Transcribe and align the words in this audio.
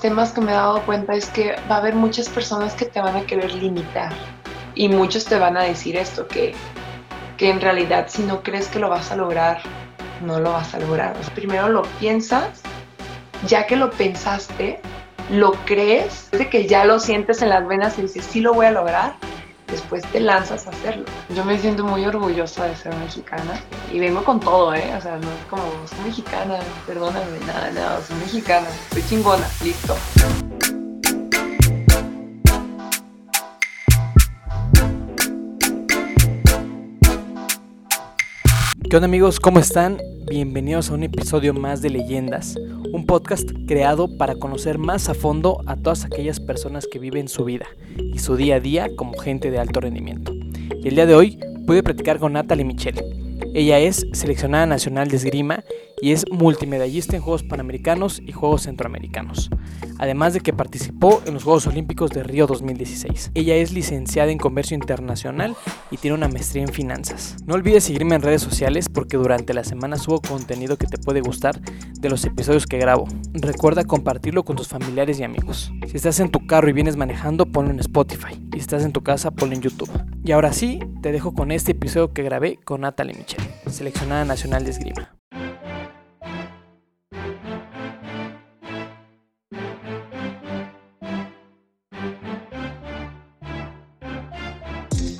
temas 0.00 0.32
que 0.32 0.40
me 0.40 0.52
he 0.52 0.54
dado 0.54 0.82
cuenta 0.82 1.14
es 1.14 1.26
que 1.26 1.56
va 1.70 1.76
a 1.76 1.78
haber 1.78 1.94
muchas 1.94 2.28
personas 2.28 2.74
que 2.74 2.86
te 2.86 3.00
van 3.00 3.16
a 3.16 3.22
querer 3.22 3.52
limitar 3.54 4.12
y 4.74 4.88
muchos 4.88 5.24
te 5.24 5.38
van 5.38 5.56
a 5.56 5.62
decir 5.62 5.96
esto, 5.96 6.26
que, 6.26 6.54
que 7.36 7.50
en 7.50 7.60
realidad 7.60 8.06
si 8.08 8.22
no 8.22 8.42
crees 8.42 8.68
que 8.68 8.78
lo 8.78 8.88
vas 8.88 9.10
a 9.10 9.16
lograr, 9.16 9.60
no 10.24 10.40
lo 10.40 10.52
vas 10.52 10.74
a 10.74 10.78
lograr. 10.78 11.14
primero 11.34 11.68
lo 11.68 11.82
piensas, 11.98 12.62
ya 13.46 13.66
que 13.66 13.76
lo 13.76 13.90
pensaste, 13.90 14.80
lo 15.30 15.52
crees, 15.64 16.30
de 16.30 16.48
que 16.48 16.66
ya 16.66 16.84
lo 16.84 16.98
sientes 16.98 17.42
en 17.42 17.50
las 17.50 17.66
venas 17.66 17.98
y 17.98 18.02
dices, 18.02 18.24
sí 18.24 18.40
lo 18.40 18.54
voy 18.54 18.66
a 18.66 18.70
lograr, 18.70 19.14
después 19.70 20.02
te 20.12 20.20
lanzas 20.20 20.66
a 20.66 20.70
hacerlo. 20.70 21.04
Yo 21.34 21.44
me 21.44 21.58
siento 21.58 21.84
muy 21.84 22.04
orgullosa 22.04 22.66
de 22.66 22.76
ser 22.76 22.94
mexicana 22.96 23.60
y 23.92 23.98
vengo 23.98 24.24
con 24.24 24.40
todo, 24.40 24.74
¿eh? 24.74 24.92
O 24.96 25.00
sea, 25.00 25.16
no 25.16 25.30
es 25.30 25.44
como, 25.48 25.64
soy 25.86 26.00
mexicana, 26.06 26.58
perdóname, 26.86 27.38
nada, 27.46 27.70
nada, 27.70 28.00
soy 28.02 28.16
mexicana, 28.16 28.68
soy 28.92 29.02
chingona, 29.08 29.46
listo. 29.62 29.96
¿Qué 38.90 38.96
onda 38.96 39.06
amigos? 39.06 39.38
¿Cómo 39.38 39.60
están? 39.60 39.98
Bienvenidos 40.28 40.90
a 40.90 40.94
un 40.94 41.04
episodio 41.04 41.54
más 41.54 41.80
de 41.80 41.90
Leyendas, 41.90 42.56
un 42.92 43.06
podcast 43.06 43.48
creado 43.68 44.18
para 44.18 44.34
conocer 44.34 44.78
más 44.78 45.08
a 45.08 45.14
fondo 45.14 45.62
a 45.66 45.76
todas 45.76 46.04
aquellas 46.04 46.40
personas 46.40 46.88
que 46.90 46.98
viven 46.98 47.28
su 47.28 47.44
vida 47.44 47.66
y 47.96 48.18
su 48.18 48.34
día 48.34 48.56
a 48.56 48.60
día 48.60 48.88
como 48.96 49.16
gente 49.16 49.52
de 49.52 49.60
alto 49.60 49.78
rendimiento. 49.80 50.34
Y 50.34 50.88
el 50.88 50.96
día 50.96 51.06
de 51.06 51.14
hoy 51.14 51.38
pude 51.68 51.84
platicar 51.84 52.18
con 52.18 52.32
Natalie 52.32 52.64
Michel. 52.64 52.96
Ella 53.54 53.78
es 53.78 54.08
seleccionada 54.12 54.66
nacional 54.66 55.06
de 55.06 55.18
esgrima 55.18 55.62
y 56.00 56.12
es 56.12 56.24
multimedallista 56.30 57.16
en 57.16 57.22
Juegos 57.22 57.42
Panamericanos 57.42 58.20
y 58.24 58.32
Juegos 58.32 58.62
Centroamericanos, 58.62 59.50
además 59.98 60.34
de 60.34 60.40
que 60.40 60.52
participó 60.52 61.22
en 61.26 61.34
los 61.34 61.44
Juegos 61.44 61.66
Olímpicos 61.66 62.10
de 62.10 62.22
Río 62.22 62.46
2016. 62.46 63.32
Ella 63.34 63.56
es 63.56 63.72
licenciada 63.72 64.30
en 64.30 64.38
Comercio 64.38 64.74
Internacional 64.74 65.56
y 65.90 65.96
tiene 65.96 66.16
una 66.16 66.28
maestría 66.28 66.62
en 66.62 66.72
Finanzas. 66.72 67.36
No 67.46 67.54
olvides 67.54 67.84
seguirme 67.84 68.14
en 68.14 68.22
redes 68.22 68.42
sociales 68.42 68.88
porque 68.88 69.16
durante 69.16 69.54
la 69.54 69.64
semana 69.64 69.98
subo 69.98 70.20
contenido 70.20 70.76
que 70.76 70.86
te 70.86 70.98
puede 70.98 71.20
gustar 71.20 71.60
de 71.60 72.08
los 72.08 72.24
episodios 72.24 72.66
que 72.66 72.78
grabo. 72.78 73.06
Recuerda 73.32 73.84
compartirlo 73.84 74.44
con 74.44 74.56
tus 74.56 74.68
familiares 74.68 75.20
y 75.20 75.24
amigos. 75.24 75.72
Si 75.86 75.96
estás 75.96 76.20
en 76.20 76.30
tu 76.30 76.46
carro 76.46 76.68
y 76.68 76.72
vienes 76.72 76.96
manejando, 76.96 77.46
ponlo 77.46 77.70
en 77.70 77.80
Spotify. 77.80 78.34
Y 78.52 78.56
si 78.56 78.60
estás 78.60 78.84
en 78.84 78.92
tu 78.92 79.02
casa, 79.02 79.30
ponlo 79.30 79.54
en 79.54 79.62
YouTube. 79.62 79.90
Y 80.24 80.32
ahora 80.32 80.52
sí, 80.52 80.80
te 81.02 81.12
dejo 81.12 81.34
con 81.34 81.50
este 81.50 81.72
episodio 81.72 82.12
que 82.12 82.22
grabé 82.22 82.58
con 82.64 82.82
Natalie 82.82 83.14
Michel, 83.14 83.44
seleccionada 83.70 84.24
nacional 84.24 84.64
de 84.64 84.70
esgrima. 84.70 85.19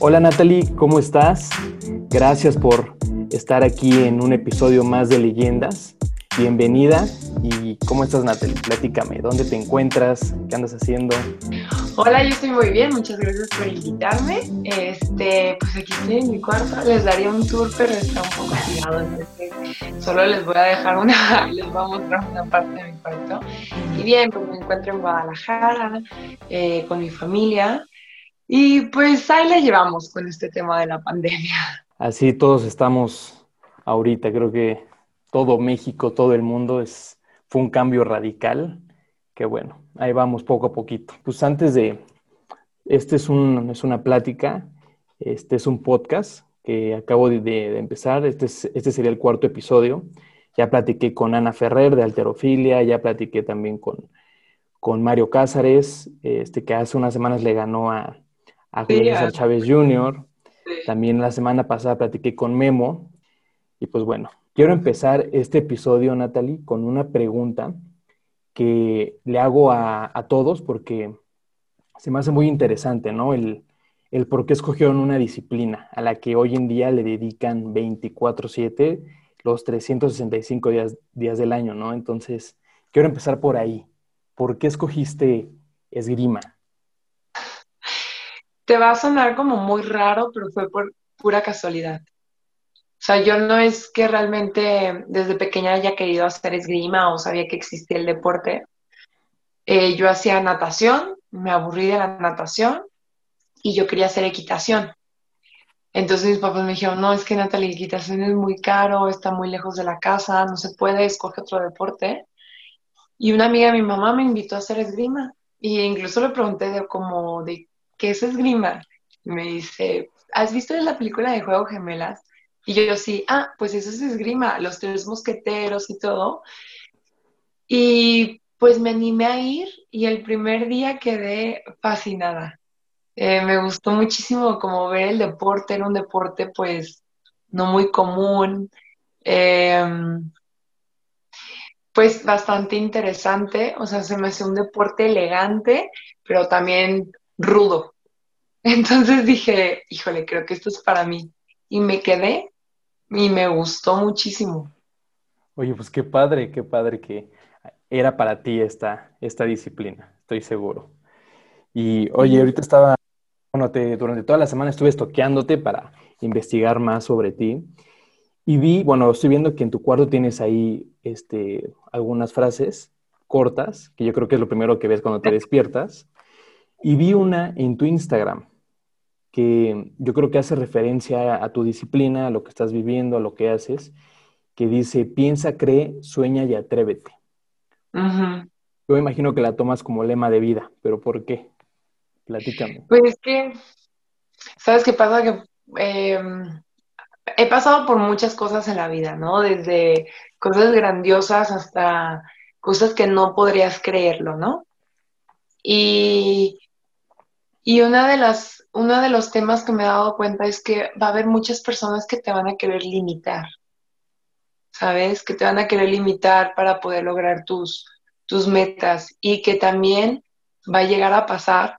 Hola 0.03 0.19
Natalie, 0.19 0.65
¿cómo 0.77 0.99
estás? 0.99 1.51
Gracias 2.09 2.57
por 2.57 2.97
estar 3.31 3.63
aquí 3.63 3.93
en 4.05 4.23
un 4.23 4.33
episodio 4.33 4.83
más 4.83 5.11
de 5.11 5.19
Leyendas. 5.19 5.95
Bienvenida. 6.39 7.07
¿Y 7.43 7.77
cómo 7.85 8.05
estás 8.05 8.25
Natalie? 8.25 8.55
Platícame, 8.55 9.19
¿dónde 9.19 9.45
te 9.45 9.57
encuentras? 9.57 10.35
¿Qué 10.49 10.55
andas 10.55 10.73
haciendo? 10.73 11.15
Hola, 11.97 12.23
yo 12.23 12.31
estoy 12.31 12.49
muy 12.49 12.71
bien, 12.71 12.95
muchas 12.95 13.19
gracias 13.19 13.49
por 13.51 13.69
invitarme. 13.69 14.41
Este, 14.65 15.59
pues 15.61 15.77
aquí 15.77 15.93
estoy 15.93 16.17
en 16.17 16.31
mi 16.31 16.41
cuarto, 16.41 16.83
les 16.87 17.05
daría 17.05 17.29
un 17.29 17.47
tour, 17.47 17.71
pero 17.77 17.93
está 17.93 18.23
un 18.23 18.31
poco 18.31 18.55
tirado, 18.73 19.01
entonces 19.01 20.03
solo 20.03 20.25
les 20.25 20.47
voy 20.47 20.57
a 20.57 20.63
dejar 20.63 20.97
una, 20.97 21.47
les 21.53 21.67
voy 21.67 21.77
a 21.85 21.87
mostrar 21.89 22.27
una 22.31 22.45
parte 22.47 22.73
de 22.73 22.93
mi 22.93 22.99
cuarto. 23.01 23.41
Y 23.99 24.03
bien, 24.03 24.31
pues 24.31 24.49
me 24.49 24.57
encuentro 24.57 24.95
en 24.95 25.01
Guadalajara 25.03 26.01
eh, 26.49 26.87
con 26.89 27.01
mi 27.01 27.11
familia. 27.11 27.85
Y 28.53 28.81
pues 28.87 29.31
ahí 29.31 29.49
la 29.49 29.61
llevamos 29.61 30.13
con 30.13 30.27
este 30.27 30.49
tema 30.49 30.81
de 30.81 30.89
la 30.89 31.01
pandemia. 31.01 31.55
Así 31.99 32.33
todos 32.33 32.65
estamos 32.65 33.47
ahorita, 33.85 34.33
creo 34.33 34.51
que 34.51 34.85
todo 35.31 35.57
México, 35.57 36.15
todo 36.15 36.35
el 36.35 36.43
mundo 36.43 36.81
es, 36.81 37.21
fue 37.47 37.63
un 37.63 37.71
cambio 37.71 38.03
radical, 38.03 38.81
que 39.35 39.45
bueno, 39.45 39.79
ahí 39.95 40.13
vamos 40.13 40.43
poco 40.43 40.67
a 40.67 40.73
poquito. 40.73 41.15
Pues 41.23 41.45
antes 41.45 41.75
de, 41.75 42.05
este 42.87 43.15
es, 43.15 43.29
un, 43.29 43.71
es 43.71 43.85
una 43.85 44.03
plática, 44.03 44.67
este 45.21 45.55
es 45.55 45.69
un 45.69 45.81
podcast 45.81 46.45
que 46.65 46.97
acabo 46.97 47.29
de, 47.29 47.79
empezar, 47.79 48.27
este, 48.27 48.47
este 48.47 48.91
sería 48.91 49.13
el 49.13 49.19
cuarto 49.19 49.47
episodio. 49.47 50.03
Ya 50.57 50.71
platiqué 50.71 51.15
con 51.15 51.37
Ana 51.37 51.53
Ferrer 51.53 51.95
de 51.95 52.03
Alterofilia, 52.03 52.83
ya 52.83 53.01
platiqué 53.01 53.45
también 53.45 53.79
con, 53.79 54.11
con 54.81 55.05
Mario 55.05 55.31
Cázares, 55.31 56.11
este, 56.25 56.65
que 56.65 56.75
hace 56.75 56.97
unas 56.97 57.13
semanas 57.13 57.45
le 57.45 57.55
ganó 57.55 57.93
a, 57.93 58.17
a 58.73 58.85
Julio 58.85 59.31
Chávez 59.31 59.65
Jr. 59.67 60.25
También 60.87 61.21
la 61.21 61.31
semana 61.31 61.67
pasada 61.67 61.99
platiqué 61.99 62.35
con 62.35 62.55
Memo. 62.55 63.11
Y 63.79 63.87
pues 63.87 64.05
bueno, 64.05 64.31
quiero 64.55 64.73
empezar 64.73 65.29
este 65.33 65.59
episodio, 65.59 66.15
Natalie, 66.15 66.65
con 66.65 66.85
una 66.85 67.09
pregunta 67.09 67.75
que 68.53 69.17
le 69.25 69.39
hago 69.39 69.73
a, 69.73 70.27
todos 70.29 70.63
porque 70.63 71.15
se 71.99 72.11
me 72.11 72.19
hace 72.19 72.31
muy 72.31 72.47
interesante, 72.47 73.13
¿no? 73.13 73.33
El, 73.33 73.65
el 74.11 74.27
por 74.27 74.47
qué 74.47 74.53
escogieron 74.53 74.97
una 74.97 75.19
disciplina 75.19 75.89
a 75.93 76.03
la 76.03 76.17
que 76.17 76.37
hoy 76.37 76.55
en 76.55 76.69
día 76.69 76.91
le 76.91 77.03
dedican 77.03 77.73
24/7 77.73 79.03
los 79.45 79.65
365 79.65 80.71
días, 80.71 80.99
días 81.13 81.39
del 81.39 81.53
año, 81.53 81.75
¿no? 81.75 81.93
Entonces, 81.93 82.59
quiero 82.91 83.09
empezar 83.09 83.41
por 83.41 83.57
ahí. 83.57 83.87
¿Por 84.35 84.59
qué 84.59 84.67
escogiste 84.67 85.49
esgrima? 85.91 86.41
Te 88.71 88.79
va 88.79 88.93
a 88.93 88.95
sonar 88.95 89.35
como 89.35 89.57
muy 89.57 89.83
raro, 89.83 90.31
pero 90.33 90.47
fue 90.53 90.71
por 90.71 90.95
pura 91.17 91.43
casualidad. 91.43 92.03
O 92.05 93.01
sea, 93.01 93.21
yo 93.21 93.37
no 93.37 93.59
es 93.59 93.91
que 93.91 94.07
realmente 94.07 95.07
desde 95.09 95.35
pequeña 95.35 95.73
haya 95.73 95.97
querido 95.97 96.25
hacer 96.25 96.55
esgrima 96.55 97.13
o 97.13 97.19
sabía 97.19 97.49
que 97.49 97.57
existía 97.57 97.99
el 97.99 98.07
deporte. 98.07 98.63
Eh, 99.67 99.97
yo 99.97 100.09
hacía 100.09 100.41
natación, 100.41 101.17
me 101.33 101.51
aburrí 101.51 101.89
de 101.89 101.99
la 101.99 102.17
natación 102.19 102.85
y 103.61 103.75
yo 103.75 103.89
quería 103.89 104.07
hacer 104.07 104.23
equitación. 104.23 104.93
Entonces 105.93 106.29
mis 106.29 106.39
papás 106.39 106.63
me 106.63 106.71
dijeron, 106.71 107.01
no, 107.01 107.13
es 107.13 107.25
que 107.25 107.35
Natalia, 107.35 107.71
equitación 107.71 108.23
es 108.23 108.37
muy 108.37 108.61
caro, 108.61 109.09
está 109.09 109.33
muy 109.33 109.51
lejos 109.51 109.75
de 109.75 109.83
la 109.83 109.99
casa, 109.99 110.45
no 110.45 110.57
se 110.57 110.77
puede, 110.77 111.05
escoge 111.05 111.41
otro 111.41 111.59
deporte. 111.59 112.25
Y 113.19 113.33
una 113.33 113.47
amiga 113.47 113.73
de 113.73 113.81
mi 113.81 113.83
mamá 113.83 114.13
me 114.13 114.23
invitó 114.23 114.55
a 114.55 114.59
hacer 114.59 114.79
esgrima. 114.79 115.33
Y 115.59 115.81
incluso 115.81 116.21
le 116.21 116.29
pregunté 116.29 116.71
de 116.71 116.87
como 116.87 117.43
de 117.43 117.69
¿qué 118.01 118.11
es 118.11 118.23
esgrima? 118.23 118.83
Me 119.23 119.45
dice, 119.45 120.11
¿has 120.33 120.53
visto 120.53 120.75
la 120.75 120.99
película 120.99 121.33
de 121.33 121.43
Juego 121.43 121.67
Gemelas? 121.67 122.23
Y 122.67 122.75
yo, 122.75 122.83
yo 122.83 122.97
sí, 122.97 123.25
ah, 123.29 123.53
pues 123.59 123.75
eso 123.75 123.91
es 123.91 124.01
esgrima, 124.01 124.59
los 124.59 124.79
tres 124.81 125.07
mosqueteros 125.07 125.89
y 125.91 125.99
todo. 125.99 126.43
Y 127.69 128.41
pues 128.59 128.81
me 128.81 128.91
animé 128.91 129.27
a 129.27 129.39
ir 129.39 129.69
y 129.91 130.07
el 130.07 130.23
primer 130.23 130.67
día 130.67 130.99
quedé 130.99 131.63
fascinada. 131.81 132.59
Eh, 133.15 133.45
me 133.45 133.63
gustó 133.63 133.93
muchísimo 133.93 134.59
como 134.59 134.89
ver 134.89 135.09
el 135.09 135.19
deporte, 135.19 135.75
era 135.75 135.87
un 135.87 135.93
deporte 135.95 136.51
pues 136.55 137.03
no 137.51 137.67
muy 137.67 137.91
común, 137.91 138.71
em, 139.23 140.31
pues 141.93 142.25
bastante 142.25 142.77
interesante, 142.77 143.75
o 143.79 143.87
sea, 143.87 144.03
se 144.03 144.17
me 144.17 144.29
hace 144.29 144.45
un 144.45 144.55
deporte 144.55 145.07
elegante, 145.07 145.91
pero 146.23 146.49
también 146.49 147.11
rudo. 147.41 147.95
Entonces 148.63 149.25
dije, 149.25 149.85
híjole, 149.89 150.25
creo 150.25 150.45
que 150.45 150.55
esto 150.55 150.69
es 150.69 150.81
para 150.83 151.05
mí. 151.05 151.33
Y 151.69 151.81
me 151.81 152.01
quedé 152.01 152.53
y 153.09 153.29
me 153.29 153.49
gustó 153.49 153.97
muchísimo. 153.97 154.71
Oye, 155.55 155.75
pues 155.75 155.91
qué 155.91 156.05
padre, 156.05 156.51
qué 156.51 156.63
padre 156.63 157.01
que 157.01 157.31
era 157.89 158.17
para 158.17 158.43
ti 158.43 158.61
esta, 158.61 159.17
esta 159.21 159.45
disciplina, 159.45 160.15
estoy 160.21 160.43
seguro. 160.43 160.91
Y 161.75 162.09
oye, 162.13 162.39
ahorita 162.39 162.61
estaba, 162.61 162.95
bueno, 163.53 163.71
te, 163.71 163.97
durante 163.97 164.23
toda 164.23 164.39
la 164.39 164.47
semana 164.47 164.71
estuve 164.71 164.89
estoqueándote 164.89 165.59
para 165.59 165.93
investigar 166.21 166.79
más 166.79 167.05
sobre 167.05 167.33
ti. 167.33 167.65
Y 168.47 168.59
vi, 168.59 168.83
bueno, 168.83 169.11
estoy 169.11 169.31
viendo 169.31 169.55
que 169.55 169.65
en 169.65 169.71
tu 169.71 169.83
cuarto 169.83 170.09
tienes 170.09 170.41
ahí 170.41 170.91
este, 171.03 171.73
algunas 171.93 172.33
frases 172.33 172.93
cortas, 173.27 173.91
que 173.91 174.05
yo 174.05 174.13
creo 174.13 174.27
que 174.27 174.37
es 174.37 174.41
lo 174.41 174.49
primero 174.49 174.79
que 174.79 174.89
ves 174.89 175.03
cuando 175.03 175.21
te 175.21 175.31
despiertas. 175.33 176.09
Y 176.83 176.97
vi 176.97 177.15
una 177.15 177.53
en 177.57 177.77
tu 177.77 177.85
Instagram 177.85 178.51
que 179.31 179.93
yo 179.99 180.13
creo 180.13 180.31
que 180.31 180.39
hace 180.39 180.57
referencia 180.57 181.43
a 181.43 181.53
tu 181.53 181.63
disciplina, 181.63 182.27
a 182.27 182.31
lo 182.31 182.43
que 182.43 182.49
estás 182.49 182.73
viviendo, 182.73 183.17
a 183.17 183.21
lo 183.21 183.35
que 183.35 183.51
haces, 183.51 183.93
que 184.55 184.67
dice, 184.67 185.05
piensa, 185.05 185.57
cree, 185.57 186.03
sueña 186.03 186.45
y 186.45 186.55
atrévete. 186.55 187.13
Yo 187.93 188.95
me 188.95 188.99
imagino 188.99 189.35
que 189.35 189.41
la 189.41 189.57
tomas 189.57 189.83
como 189.83 190.05
lema 190.05 190.31
de 190.31 190.41
vida, 190.41 190.71
pero 190.83 191.01
¿por 191.01 191.25
qué? 191.25 191.49
Platícame. 192.25 192.85
Pues 192.89 193.03
es 193.05 193.19
que, 193.23 193.53
¿sabes 194.59 194.85
qué 194.85 194.93
pasa? 194.93 195.23
Que 195.23 195.43
em, 195.77 196.63
he 197.37 197.47
pasado 197.47 197.87
por 197.87 197.99
muchas 197.99 198.35
cosas 198.35 198.67
en 198.69 198.77
la 198.77 198.89
vida, 198.89 199.17
¿no? 199.17 199.41
Desde 199.41 200.09
cosas 200.39 200.73
grandiosas 200.73 201.53
hasta 201.53 202.23
cosas 202.59 202.95
que 202.95 203.07
no 203.07 203.35
podrías 203.35 203.81
creerlo, 203.81 204.37
¿no? 204.37 204.67
Y, 205.63 206.61
y 207.71 207.83
una 207.83 208.09
de 208.09 208.17
las, 208.17 208.67
uno 208.73 209.01
de 209.01 209.11
los 209.11 209.31
temas 209.31 209.63
que 209.63 209.71
me 209.71 209.85
he 209.85 209.87
dado 209.87 210.17
cuenta 210.17 210.45
es 210.45 210.61
que 210.61 210.91
va 211.01 211.07
a 211.07 211.11
haber 211.11 211.29
muchas 211.29 211.61
personas 211.61 212.05
que 212.05 212.17
te 212.17 212.33
van 212.33 212.49
a 212.49 212.57
querer 212.57 212.83
limitar, 212.83 213.47
¿sabes? 214.73 215.23
Que 215.23 215.35
te 215.35 215.45
van 215.45 215.61
a 215.61 215.69
querer 215.69 215.89
limitar 215.89 216.57
para 216.57 216.81
poder 216.81 217.05
lograr 217.05 217.45
tus, 217.45 217.87
tus 218.27 218.49
metas 218.49 219.15
y 219.21 219.41
que 219.41 219.55
también 219.55 220.25
va 220.67 220.81
a 220.81 220.85
llegar 220.85 221.13
a 221.13 221.27
pasar 221.27 221.77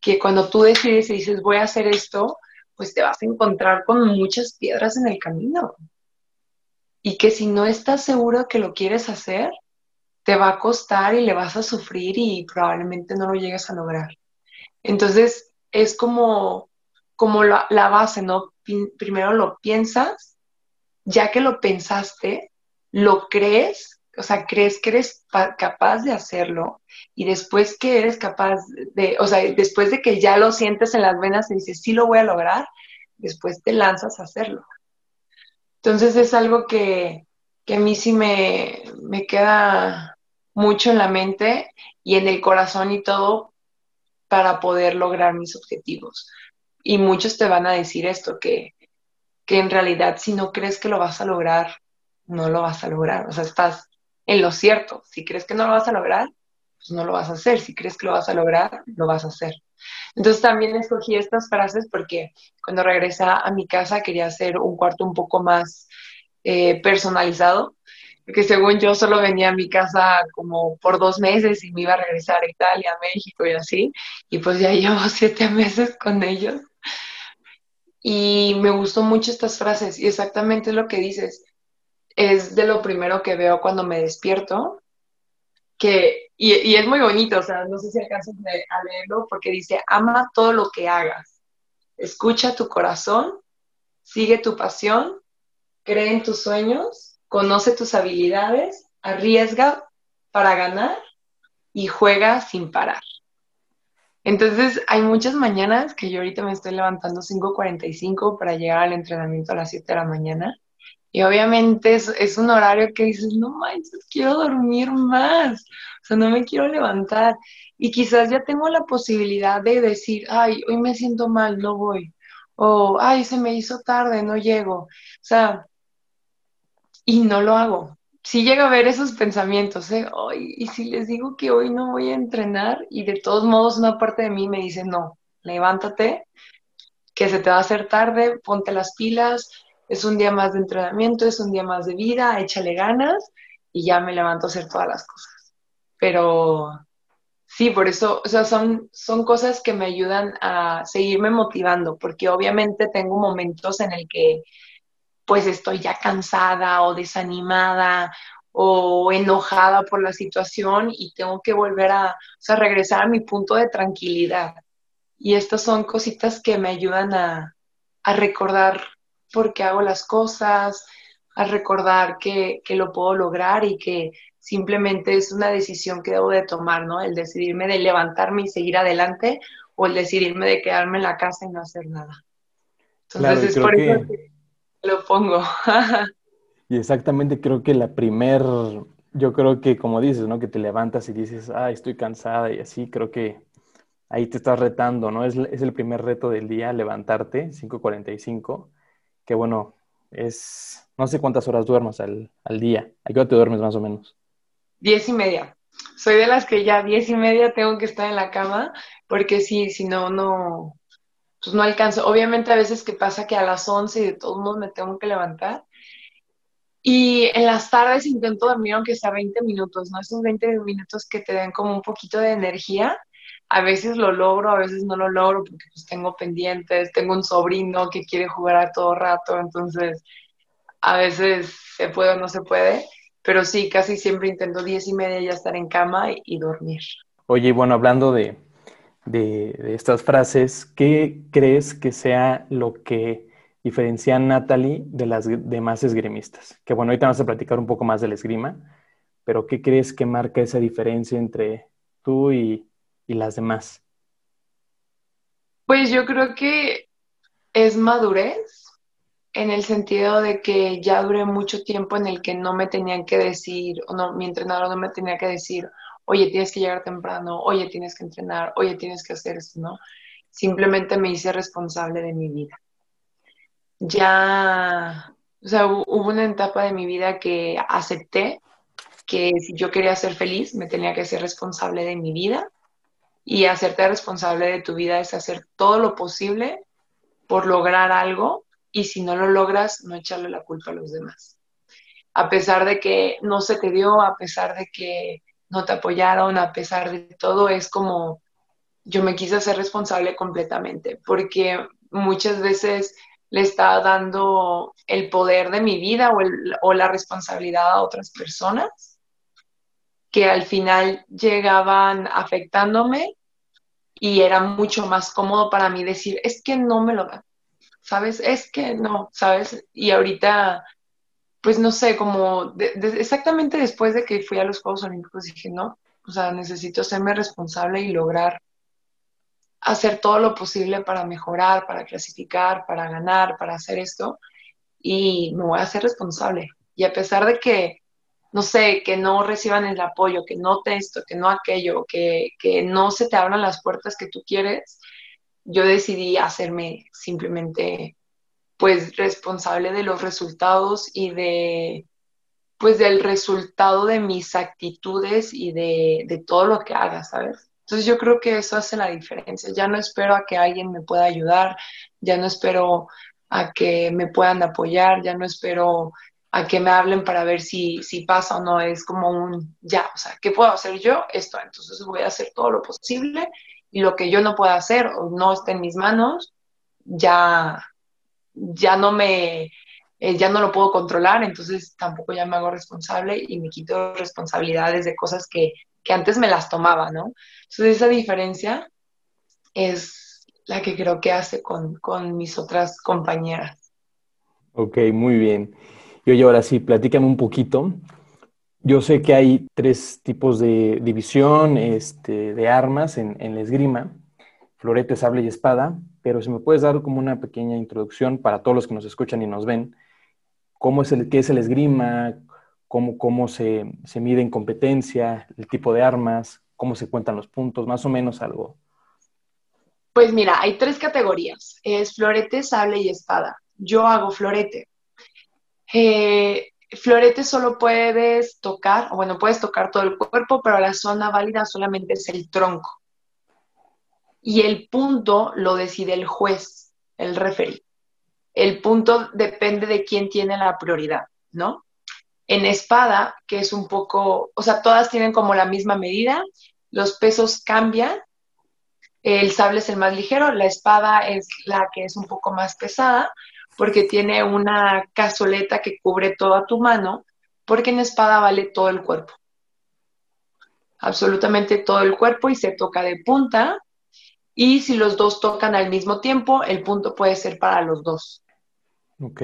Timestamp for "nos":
408.74-408.84, 409.26-409.44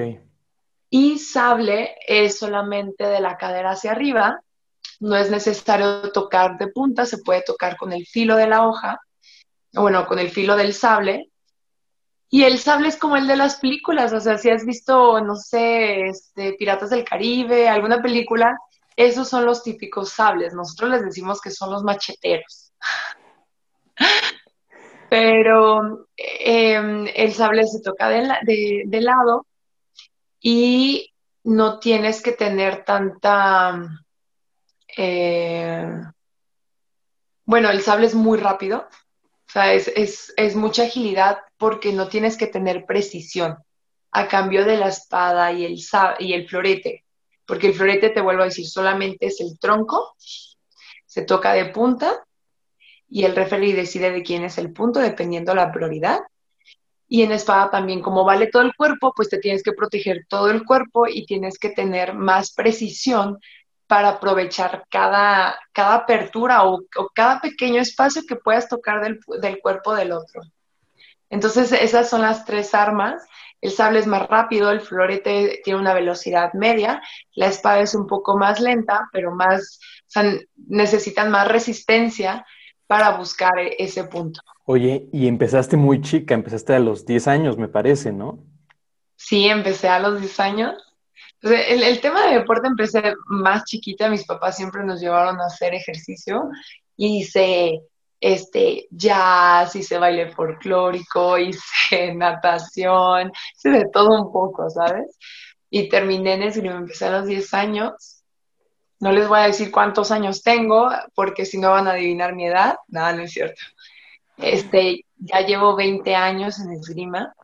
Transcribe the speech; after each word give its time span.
Y 0.89 1.19
sable 1.19 1.95
es 2.07 2.39
solamente 2.39 3.05
de 3.05 3.21
la 3.21 3.37
cadera 3.37 3.71
hacia 3.71 3.91
arriba. 3.91 4.41
No 4.99 5.15
es 5.15 5.29
necesario 5.29 6.11
tocar 6.11 6.57
de 6.57 6.67
punta, 6.69 7.05
se 7.05 7.19
puede 7.19 7.43
tocar 7.43 7.77
con 7.77 7.93
el 7.93 8.07
filo 8.07 8.35
de 8.35 8.47
la 8.47 8.67
hoja, 8.67 8.99
bueno, 9.73 10.07
con 10.07 10.17
el 10.17 10.31
filo 10.31 10.55
del 10.55 10.73
sable. 10.73 11.29
Y 12.29 12.43
el 12.43 12.57
sable 12.57 12.87
es 12.87 12.97
como 12.97 13.15
el 13.15 13.27
de 13.27 13.35
las 13.35 13.57
películas, 13.57 14.13
o 14.13 14.19
sea, 14.19 14.39
si 14.39 14.49
has 14.49 14.65
visto, 14.65 15.21
no 15.21 15.35
sé, 15.35 16.07
este, 16.07 16.53
Piratas 16.53 16.89
del 16.89 17.03
Caribe, 17.03 17.69
alguna 17.69 18.01
película, 18.01 18.57
esos 18.95 19.29
son 19.29 19.45
los 19.45 19.61
típicos 19.61 20.09
sables. 20.09 20.55
Nosotros 20.55 20.89
les 20.89 21.05
decimos 21.05 21.39
que 21.39 21.51
son 21.51 21.69
los 21.71 21.83
macheteros. 21.83 22.71
Pero 25.13 26.07
em, 26.17 27.07
el 27.13 27.33
sable 27.33 27.67
se 27.67 27.81
toca 27.81 28.09
de, 28.09 28.99
lado 28.99 29.45
y 30.41 31.13
no 31.43 31.77
tienes 31.77 32.19
que 32.23 32.31
tener 32.31 32.83
tanta... 32.83 33.79
Eh, 34.97 36.01
bueno, 37.45 37.69
el 37.69 37.81
sable 37.83 38.07
es 38.07 38.15
muy 38.15 38.39
rápido, 38.39 38.87
o 38.89 39.51
sea, 39.51 39.71
es, 39.75 40.55
mucha 40.55 40.85
agilidad 40.85 41.41
porque 41.57 41.93
no 41.93 42.07
tienes 42.07 42.35
que 42.35 42.47
tener 42.47 42.87
precisión 42.87 43.59
a 44.09 44.27
cambio 44.27 44.65
de 44.65 44.77
la 44.77 44.87
espada 44.87 45.51
y 45.51 45.63
el, 45.63 45.79
y 46.17 46.33
el 46.33 46.49
florete, 46.49 47.05
porque 47.45 47.67
el 47.67 47.75
florete, 47.75 48.09
te 48.09 48.21
vuelvo 48.21 48.41
a 48.41 48.45
decir, 48.45 48.65
solamente 48.65 49.27
es 49.27 49.39
el 49.41 49.59
tronco, 49.59 50.15
se 51.05 51.21
toca 51.21 51.53
de 51.53 51.65
punta 51.65 52.25
y 53.13 53.25
el 53.25 53.35
referee 53.35 53.75
decide 53.75 54.09
de 54.09 54.23
quién 54.23 54.43
es 54.43 54.57
el 54.57 54.73
punto 54.73 54.99
dependiendo 54.99 55.53
la 55.53 55.71
prioridad 55.71 56.21
y 57.07 57.21
en 57.21 57.31
espada 57.31 57.69
también, 57.69 58.01
como 58.01 58.23
vale 58.23 58.47
todo 58.47 58.63
el 58.63 58.75
cuerpo, 58.75 59.13
pues 59.15 59.29
te 59.29 59.37
tienes 59.37 59.61
que 59.61 59.73
proteger 59.73 60.25
todo 60.27 60.49
el 60.49 60.65
cuerpo 60.65 61.05
y 61.07 61.27
tienes 61.27 61.59
que 61.59 61.69
tener 61.69 62.15
más 62.15 62.51
precisión 62.53 63.39
para 63.85 64.09
aprovechar 64.09 64.85
cada, 64.89 65.55
cada 65.73 65.93
apertura 65.93 66.65
o, 66.65 66.81
cada 67.13 67.39
pequeño 67.39 67.79
espacio 67.79 68.23
que 68.27 68.35
puedas 68.35 68.67
tocar 68.67 69.03
del, 69.03 69.19
del 69.39 69.59
cuerpo 69.59 69.93
del 69.93 70.11
otro. 70.11 70.41
Entonces, 71.29 71.71
esas 71.71 72.09
son 72.09 72.23
las 72.23 72.45
tres 72.45 72.73
armas. 72.73 73.23
El 73.61 73.69
sable 73.69 73.99
es 73.99 74.07
más 74.07 74.27
rápido, 74.27 74.71
el 74.71 74.81
florete 74.81 75.61
tiene 75.63 75.79
una 75.79 75.93
velocidad 75.93 76.51
media, 76.53 76.99
la 77.35 77.45
espada 77.45 77.81
es 77.81 77.93
un 77.93 78.07
poco 78.07 78.37
más 78.37 78.59
lenta, 78.59 79.07
pero 79.11 79.35
más, 79.35 79.79
necesitan 80.67 81.29
más 81.29 81.47
resistencia 81.47 82.43
para 82.93 83.17
buscar 83.17 83.53
ese 83.79 84.03
punto. 84.03 84.39
Oye, 84.65 85.09
y 85.11 85.27
empezaste 85.27 85.75
muy 85.75 85.99
chica, 86.01 86.35
empezaste 86.35 86.75
a 86.75 86.79
los 86.79 87.07
10 87.07 87.27
años, 87.27 87.57
me 87.57 87.67
parece, 87.67 88.11
¿no? 88.11 88.37
Sí, 89.15 89.47
empecé 89.47 89.87
a 89.89 89.99
los 89.99 90.21
10 90.21 90.39
años. 90.39 90.75
el, 91.41 91.81
el, 91.81 91.99
tema 92.01 92.27
de 92.27 92.35
deporte 92.35 92.67
empecé 92.67 93.15
más 93.25 93.63
chiquita, 93.63 94.11
mis 94.11 94.27
papás 94.27 94.57
siempre 94.57 94.83
nos 94.83 95.01
llevaron 95.01 95.41
a 95.41 95.47
hacer 95.47 95.73
ejercicio 95.73 96.43
y 96.95 97.21
hice 97.21 97.81
este, 98.19 98.85
jazz, 98.91 99.75
hice 99.75 99.97
baile 99.97 100.29
folclórico, 100.29 101.35
hice 101.39 102.13
natación, 102.13 103.31
hice 103.57 103.69
de 103.71 103.85
todo 103.91 104.21
un 104.21 104.31
poco, 104.31 104.69
¿sabes? 104.69 105.17
Y 105.71 105.89
terminé 105.89 106.35
en 106.35 106.43
esgrima, 106.43 106.75
empecé 106.75 107.05
a 107.05 107.21
los 107.21 107.25
10 107.25 107.53
años. 107.55 108.12
No 109.03 109.11
les 109.11 109.27
voy 109.27 109.39
a 109.39 109.47
decir 109.47 109.69
cuántos 109.69 110.11
años 110.11 110.43
tengo, 110.43 110.89
porque 111.13 111.45
si 111.45 111.57
no 111.57 111.71
van 111.71 111.89
a 111.89 111.91
adivinar 111.91 112.33
mi 112.33 112.45
edad. 112.45 112.77
Nada, 112.87 113.11
no 113.11 113.23
es 113.23 113.33
cierto. 113.33 113.61
Este, 114.37 115.03
ya 115.17 115.41
llevo 115.41 115.75
20 115.75 116.15
años 116.15 116.57
en 116.61 116.71
esgrima. 116.71 117.35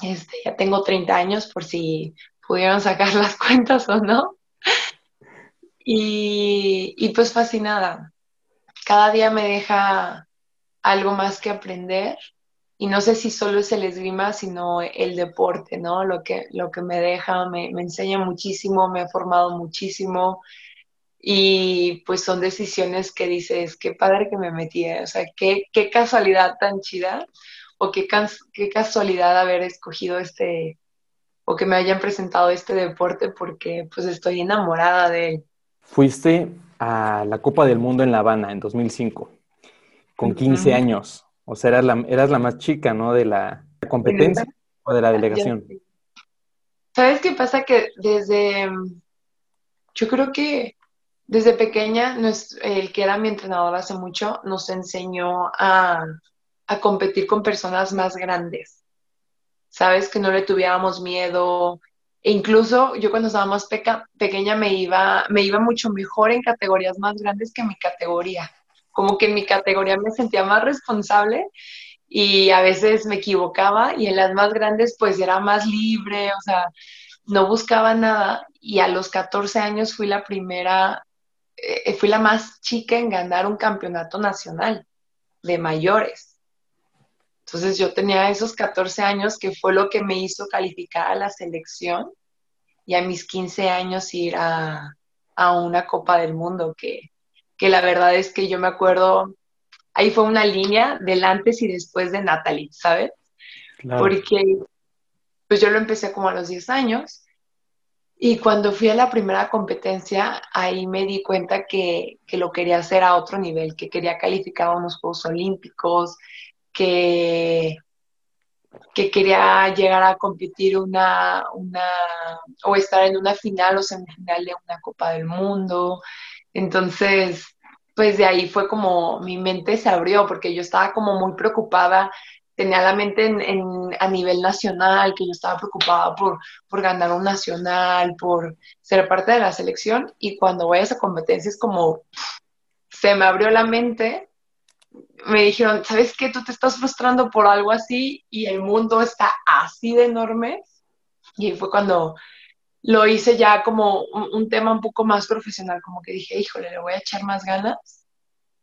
Este, 0.00 0.38
ya 0.46 0.56
tengo 0.56 0.82
30 0.82 1.14
años 1.14 1.52
por 1.52 1.62
si 1.62 2.14
pudieron 2.46 2.80
sacar 2.80 3.12
las 3.14 3.36
cuentas 3.36 3.86
o 3.90 3.98
no. 3.98 4.38
Y, 5.78 6.94
y 6.96 7.10
pues 7.10 7.34
fascinada. 7.34 8.14
Cada 8.86 9.12
día 9.12 9.30
me 9.30 9.46
deja 9.46 10.26
algo 10.80 11.12
más 11.12 11.38
que 11.38 11.50
aprender 11.50 12.16
y 12.78 12.86
no 12.86 13.02
sé 13.02 13.14
si 13.14 13.30
solo 13.30 13.58
es 13.58 13.70
el 13.72 13.82
esgrima, 13.82 14.32
sino 14.32 14.80
el 14.80 15.16
deporte, 15.16 15.76
¿no? 15.76 16.02
Lo 16.04 16.22
que, 16.22 16.46
lo 16.52 16.70
que 16.70 16.80
me 16.80 16.98
deja, 16.98 17.46
me, 17.50 17.68
me 17.74 17.82
enseña 17.82 18.16
muchísimo, 18.16 18.88
me 18.88 19.02
ha 19.02 19.08
formado 19.08 19.58
muchísimo 19.58 20.40
y 21.20 22.02
pues 22.06 22.22
son 22.22 22.40
decisiones 22.40 23.12
que 23.12 23.26
dices, 23.26 23.76
qué 23.76 23.92
padre 23.92 24.28
que 24.30 24.36
me 24.36 24.52
metí, 24.52 24.84
¿eh? 24.84 25.02
o 25.02 25.06
sea, 25.06 25.26
qué, 25.36 25.64
qué 25.72 25.90
casualidad 25.90 26.56
tan 26.60 26.80
chida 26.80 27.26
o 27.78 27.90
qué, 27.90 28.06
qué 28.52 28.68
casualidad 28.68 29.38
haber 29.38 29.62
escogido 29.62 30.18
este 30.18 30.78
o 31.44 31.56
que 31.56 31.64
me 31.64 31.76
hayan 31.76 31.98
presentado 31.98 32.50
este 32.50 32.74
deporte 32.74 33.30
porque 33.30 33.88
pues 33.92 34.06
estoy 34.06 34.40
enamorada 34.40 35.08
de 35.08 35.28
él. 35.28 35.44
Fuiste 35.80 36.48
a 36.78 37.24
la 37.26 37.38
Copa 37.38 37.64
del 37.64 37.78
Mundo 37.78 38.02
en 38.02 38.12
La 38.12 38.18
Habana 38.18 38.52
en 38.52 38.60
2005, 38.60 39.30
con 40.14 40.34
15 40.34 40.74
años. 40.74 41.24
O 41.46 41.56
sea, 41.56 41.70
eras 41.70 41.84
la, 41.84 42.04
eras 42.06 42.28
la 42.28 42.38
más 42.38 42.58
chica, 42.58 42.92
¿no? 42.92 43.14
De 43.14 43.24
la 43.24 43.64
competencia 43.88 44.44
o 44.82 44.92
de 44.92 45.00
la 45.00 45.10
delegación. 45.10 45.64
¿Sabes 46.94 47.20
qué 47.22 47.32
pasa? 47.32 47.62
Que 47.62 47.92
desde, 47.96 48.70
yo 49.94 50.08
creo 50.08 50.30
que 50.32 50.76
desde 51.28 51.52
pequeña, 51.52 52.18
el 52.62 52.92
que 52.92 53.02
era 53.04 53.16
mi 53.18 53.28
entrenador 53.28 53.76
hace 53.76 53.94
mucho, 53.94 54.40
nos 54.42 54.68
enseñó 54.70 55.46
a, 55.56 56.04
competir 56.80 57.26
con 57.26 57.42
personas 57.42 57.92
más 57.92 58.16
grandes. 58.16 58.82
¿Sabes? 59.68 60.08
Que 60.08 60.18
no 60.18 60.32
le 60.32 60.42
tuviéramos 60.42 61.00
miedo, 61.00 61.80
e 62.22 62.32
incluso 62.32 62.96
yo 62.96 63.10
cuando 63.10 63.28
estaba 63.28 63.46
más 63.46 63.68
pequeña 64.18 64.56
me 64.56 64.74
iba, 64.74 65.24
me 65.28 65.42
iba 65.42 65.60
mucho 65.60 65.90
mejor 65.90 66.32
en 66.32 66.42
categorías 66.42 66.98
más 66.98 67.14
grandes 67.14 67.52
que 67.52 67.62
en 67.62 67.68
mi 67.68 67.76
categoría 67.76 68.50
como 68.98 69.16
que 69.16 69.26
en 69.26 69.34
mi 69.34 69.46
categoría 69.46 69.96
me 69.96 70.10
sentía 70.10 70.42
más 70.42 70.64
responsable 70.64 71.46
y 72.08 72.50
a 72.50 72.62
veces 72.62 73.06
me 73.06 73.14
equivocaba 73.14 73.94
y 73.96 74.08
en 74.08 74.16
las 74.16 74.34
más 74.34 74.52
grandes 74.52 74.96
pues 74.98 75.20
era 75.20 75.38
más 75.38 75.66
libre, 75.68 76.32
o 76.36 76.40
sea, 76.40 76.64
no 77.24 77.46
buscaba 77.46 77.94
nada 77.94 78.48
y 78.60 78.80
a 78.80 78.88
los 78.88 79.08
14 79.08 79.60
años 79.60 79.94
fui 79.94 80.08
la 80.08 80.24
primera, 80.24 81.06
eh, 81.62 81.94
fui 81.94 82.08
la 82.08 82.18
más 82.18 82.60
chica 82.60 82.96
en 82.96 83.10
ganar 83.10 83.46
un 83.46 83.56
campeonato 83.56 84.18
nacional 84.18 84.86
de 85.42 85.58
mayores. 85.58 86.38
Entonces 87.46 87.78
yo 87.78 87.94
tenía 87.94 88.30
esos 88.30 88.54
14 88.54 89.02
años 89.02 89.38
que 89.38 89.52
fue 89.54 89.72
lo 89.72 89.88
que 89.88 90.02
me 90.02 90.18
hizo 90.18 90.46
calificar 90.48 91.10
a 91.10 91.14
la 91.14 91.30
selección 91.30 92.10
y 92.84 92.94
a 92.94 93.02
mis 93.02 93.26
15 93.26 93.70
años 93.70 94.12
ir 94.14 94.36
a, 94.36 94.94
a 95.34 95.60
una 95.60 95.86
Copa 95.86 96.18
del 96.18 96.34
Mundo 96.34 96.74
que, 96.76 97.10
que 97.56 97.68
la 97.68 97.80
verdad 97.80 98.14
es 98.14 98.32
que 98.32 98.48
yo 98.48 98.58
me 98.58 98.68
acuerdo, 98.68 99.34
ahí 99.94 100.10
fue 100.10 100.24
una 100.24 100.44
línea 100.44 100.98
del 101.00 101.24
antes 101.24 101.62
y 101.62 101.68
después 101.68 102.12
de 102.12 102.22
Natalie, 102.22 102.68
¿sabes? 102.70 103.12
Porque 103.98 104.58
pues 105.46 105.60
yo 105.60 105.70
lo 105.70 105.78
empecé 105.78 106.12
como 106.12 106.28
a 106.28 106.34
los 106.34 106.48
10 106.48 106.68
años 106.70 107.24
y 108.20 108.38
cuando 108.38 108.72
fui 108.72 108.88
a 108.88 108.94
la 108.94 109.08
primera 109.08 109.48
competencia, 109.48 110.42
ahí 110.52 110.86
me 110.88 111.06
di 111.06 111.22
cuenta 111.22 111.66
que, 111.66 112.18
lo 112.32 112.50
quería 112.50 112.78
hacer 112.78 113.04
a 113.04 113.14
otro 113.14 113.38
nivel, 113.38 113.76
que 113.76 113.88
quería 113.88 114.18
calificar 114.18 114.68
a 114.68 114.76
unos 114.76 114.98
Juegos 114.98 115.24
Olímpicos, 115.24 116.16
que, 116.72 117.76
que 118.92 119.10
quería 119.10 119.72
llegar 119.72 120.02
a 120.02 120.16
competir 120.16 120.76
una, 120.76 121.44
una, 121.54 121.84
o 122.64 122.74
estar 122.74 123.04
en 123.04 123.16
una 123.16 123.34
final 123.34 123.78
o 123.78 123.82
semifinal 123.82 124.44
de 124.44 124.54
una 124.64 124.80
Copa 124.80 125.12
del 125.12 125.24
Mundo, 125.24 126.00
entonces, 126.52 127.46
pues 127.94 128.18
de 128.18 128.26
ahí 128.26 128.48
fue 128.48 128.66
como 128.66 129.20
mi 129.20 129.36
mente 129.38 129.76
se 129.76 129.88
abrió 129.88 130.26
porque 130.26 130.52
yo 130.52 130.62
estaba 130.62 130.92
como 130.92 131.20
muy 131.20 131.34
preocupada, 131.36 132.10
tenía 132.58 132.82
la 132.82 132.92
mente 132.92 133.24
en, 133.24 133.96
a 134.00 134.08
nivel 134.08 134.42
nacional, 134.42 135.14
que 135.16 135.24
yo 135.24 135.30
estaba 135.30 135.58
preocupada 135.58 136.12
por, 136.16 136.40
por 136.68 136.82
ganar 136.82 137.12
un 137.12 137.22
nacional, 137.22 138.16
por 138.18 138.56
ser 138.80 139.06
parte 139.06 139.30
de 139.30 139.38
la 139.38 139.52
selección 139.52 140.12
y 140.18 140.36
cuando 140.36 140.66
voy 140.66 140.78
a 140.78 140.82
esa 140.82 140.98
competencia 140.98 141.50
es 141.50 141.56
como 141.56 142.02
se 142.88 143.14
me 143.14 143.26
abrió 143.26 143.48
la 143.50 143.64
mente, 143.64 144.28
me 145.26 145.44
dijeron, 145.44 145.84
¿sabes 145.84 146.16
qué? 146.16 146.30
Tú 146.30 146.42
te 146.42 146.50
estás 146.50 146.78
frustrando 146.78 147.30
por 147.30 147.46
algo 147.46 147.70
así 147.70 148.26
y 148.28 148.46
el 148.46 148.60
mundo 148.60 149.00
está 149.02 149.30
así 149.46 149.94
de 149.94 150.06
enorme. 150.06 150.64
Y 151.36 151.52
fue 151.52 151.70
cuando 151.70 152.16
lo 152.82 153.06
hice 153.06 153.36
ya 153.36 153.62
como 153.62 154.02
un, 154.02 154.48
tema 154.48 154.72
un 154.72 154.80
poco 154.80 155.04
más 155.04 155.28
profesional, 155.28 155.80
como 155.80 156.02
que 156.02 156.10
dije, 156.10 156.40
híjole, 156.40 156.70
le 156.70 156.80
voy 156.80 156.94
a 156.94 156.98
echar 156.98 157.22
más 157.22 157.44
ganas 157.44 157.97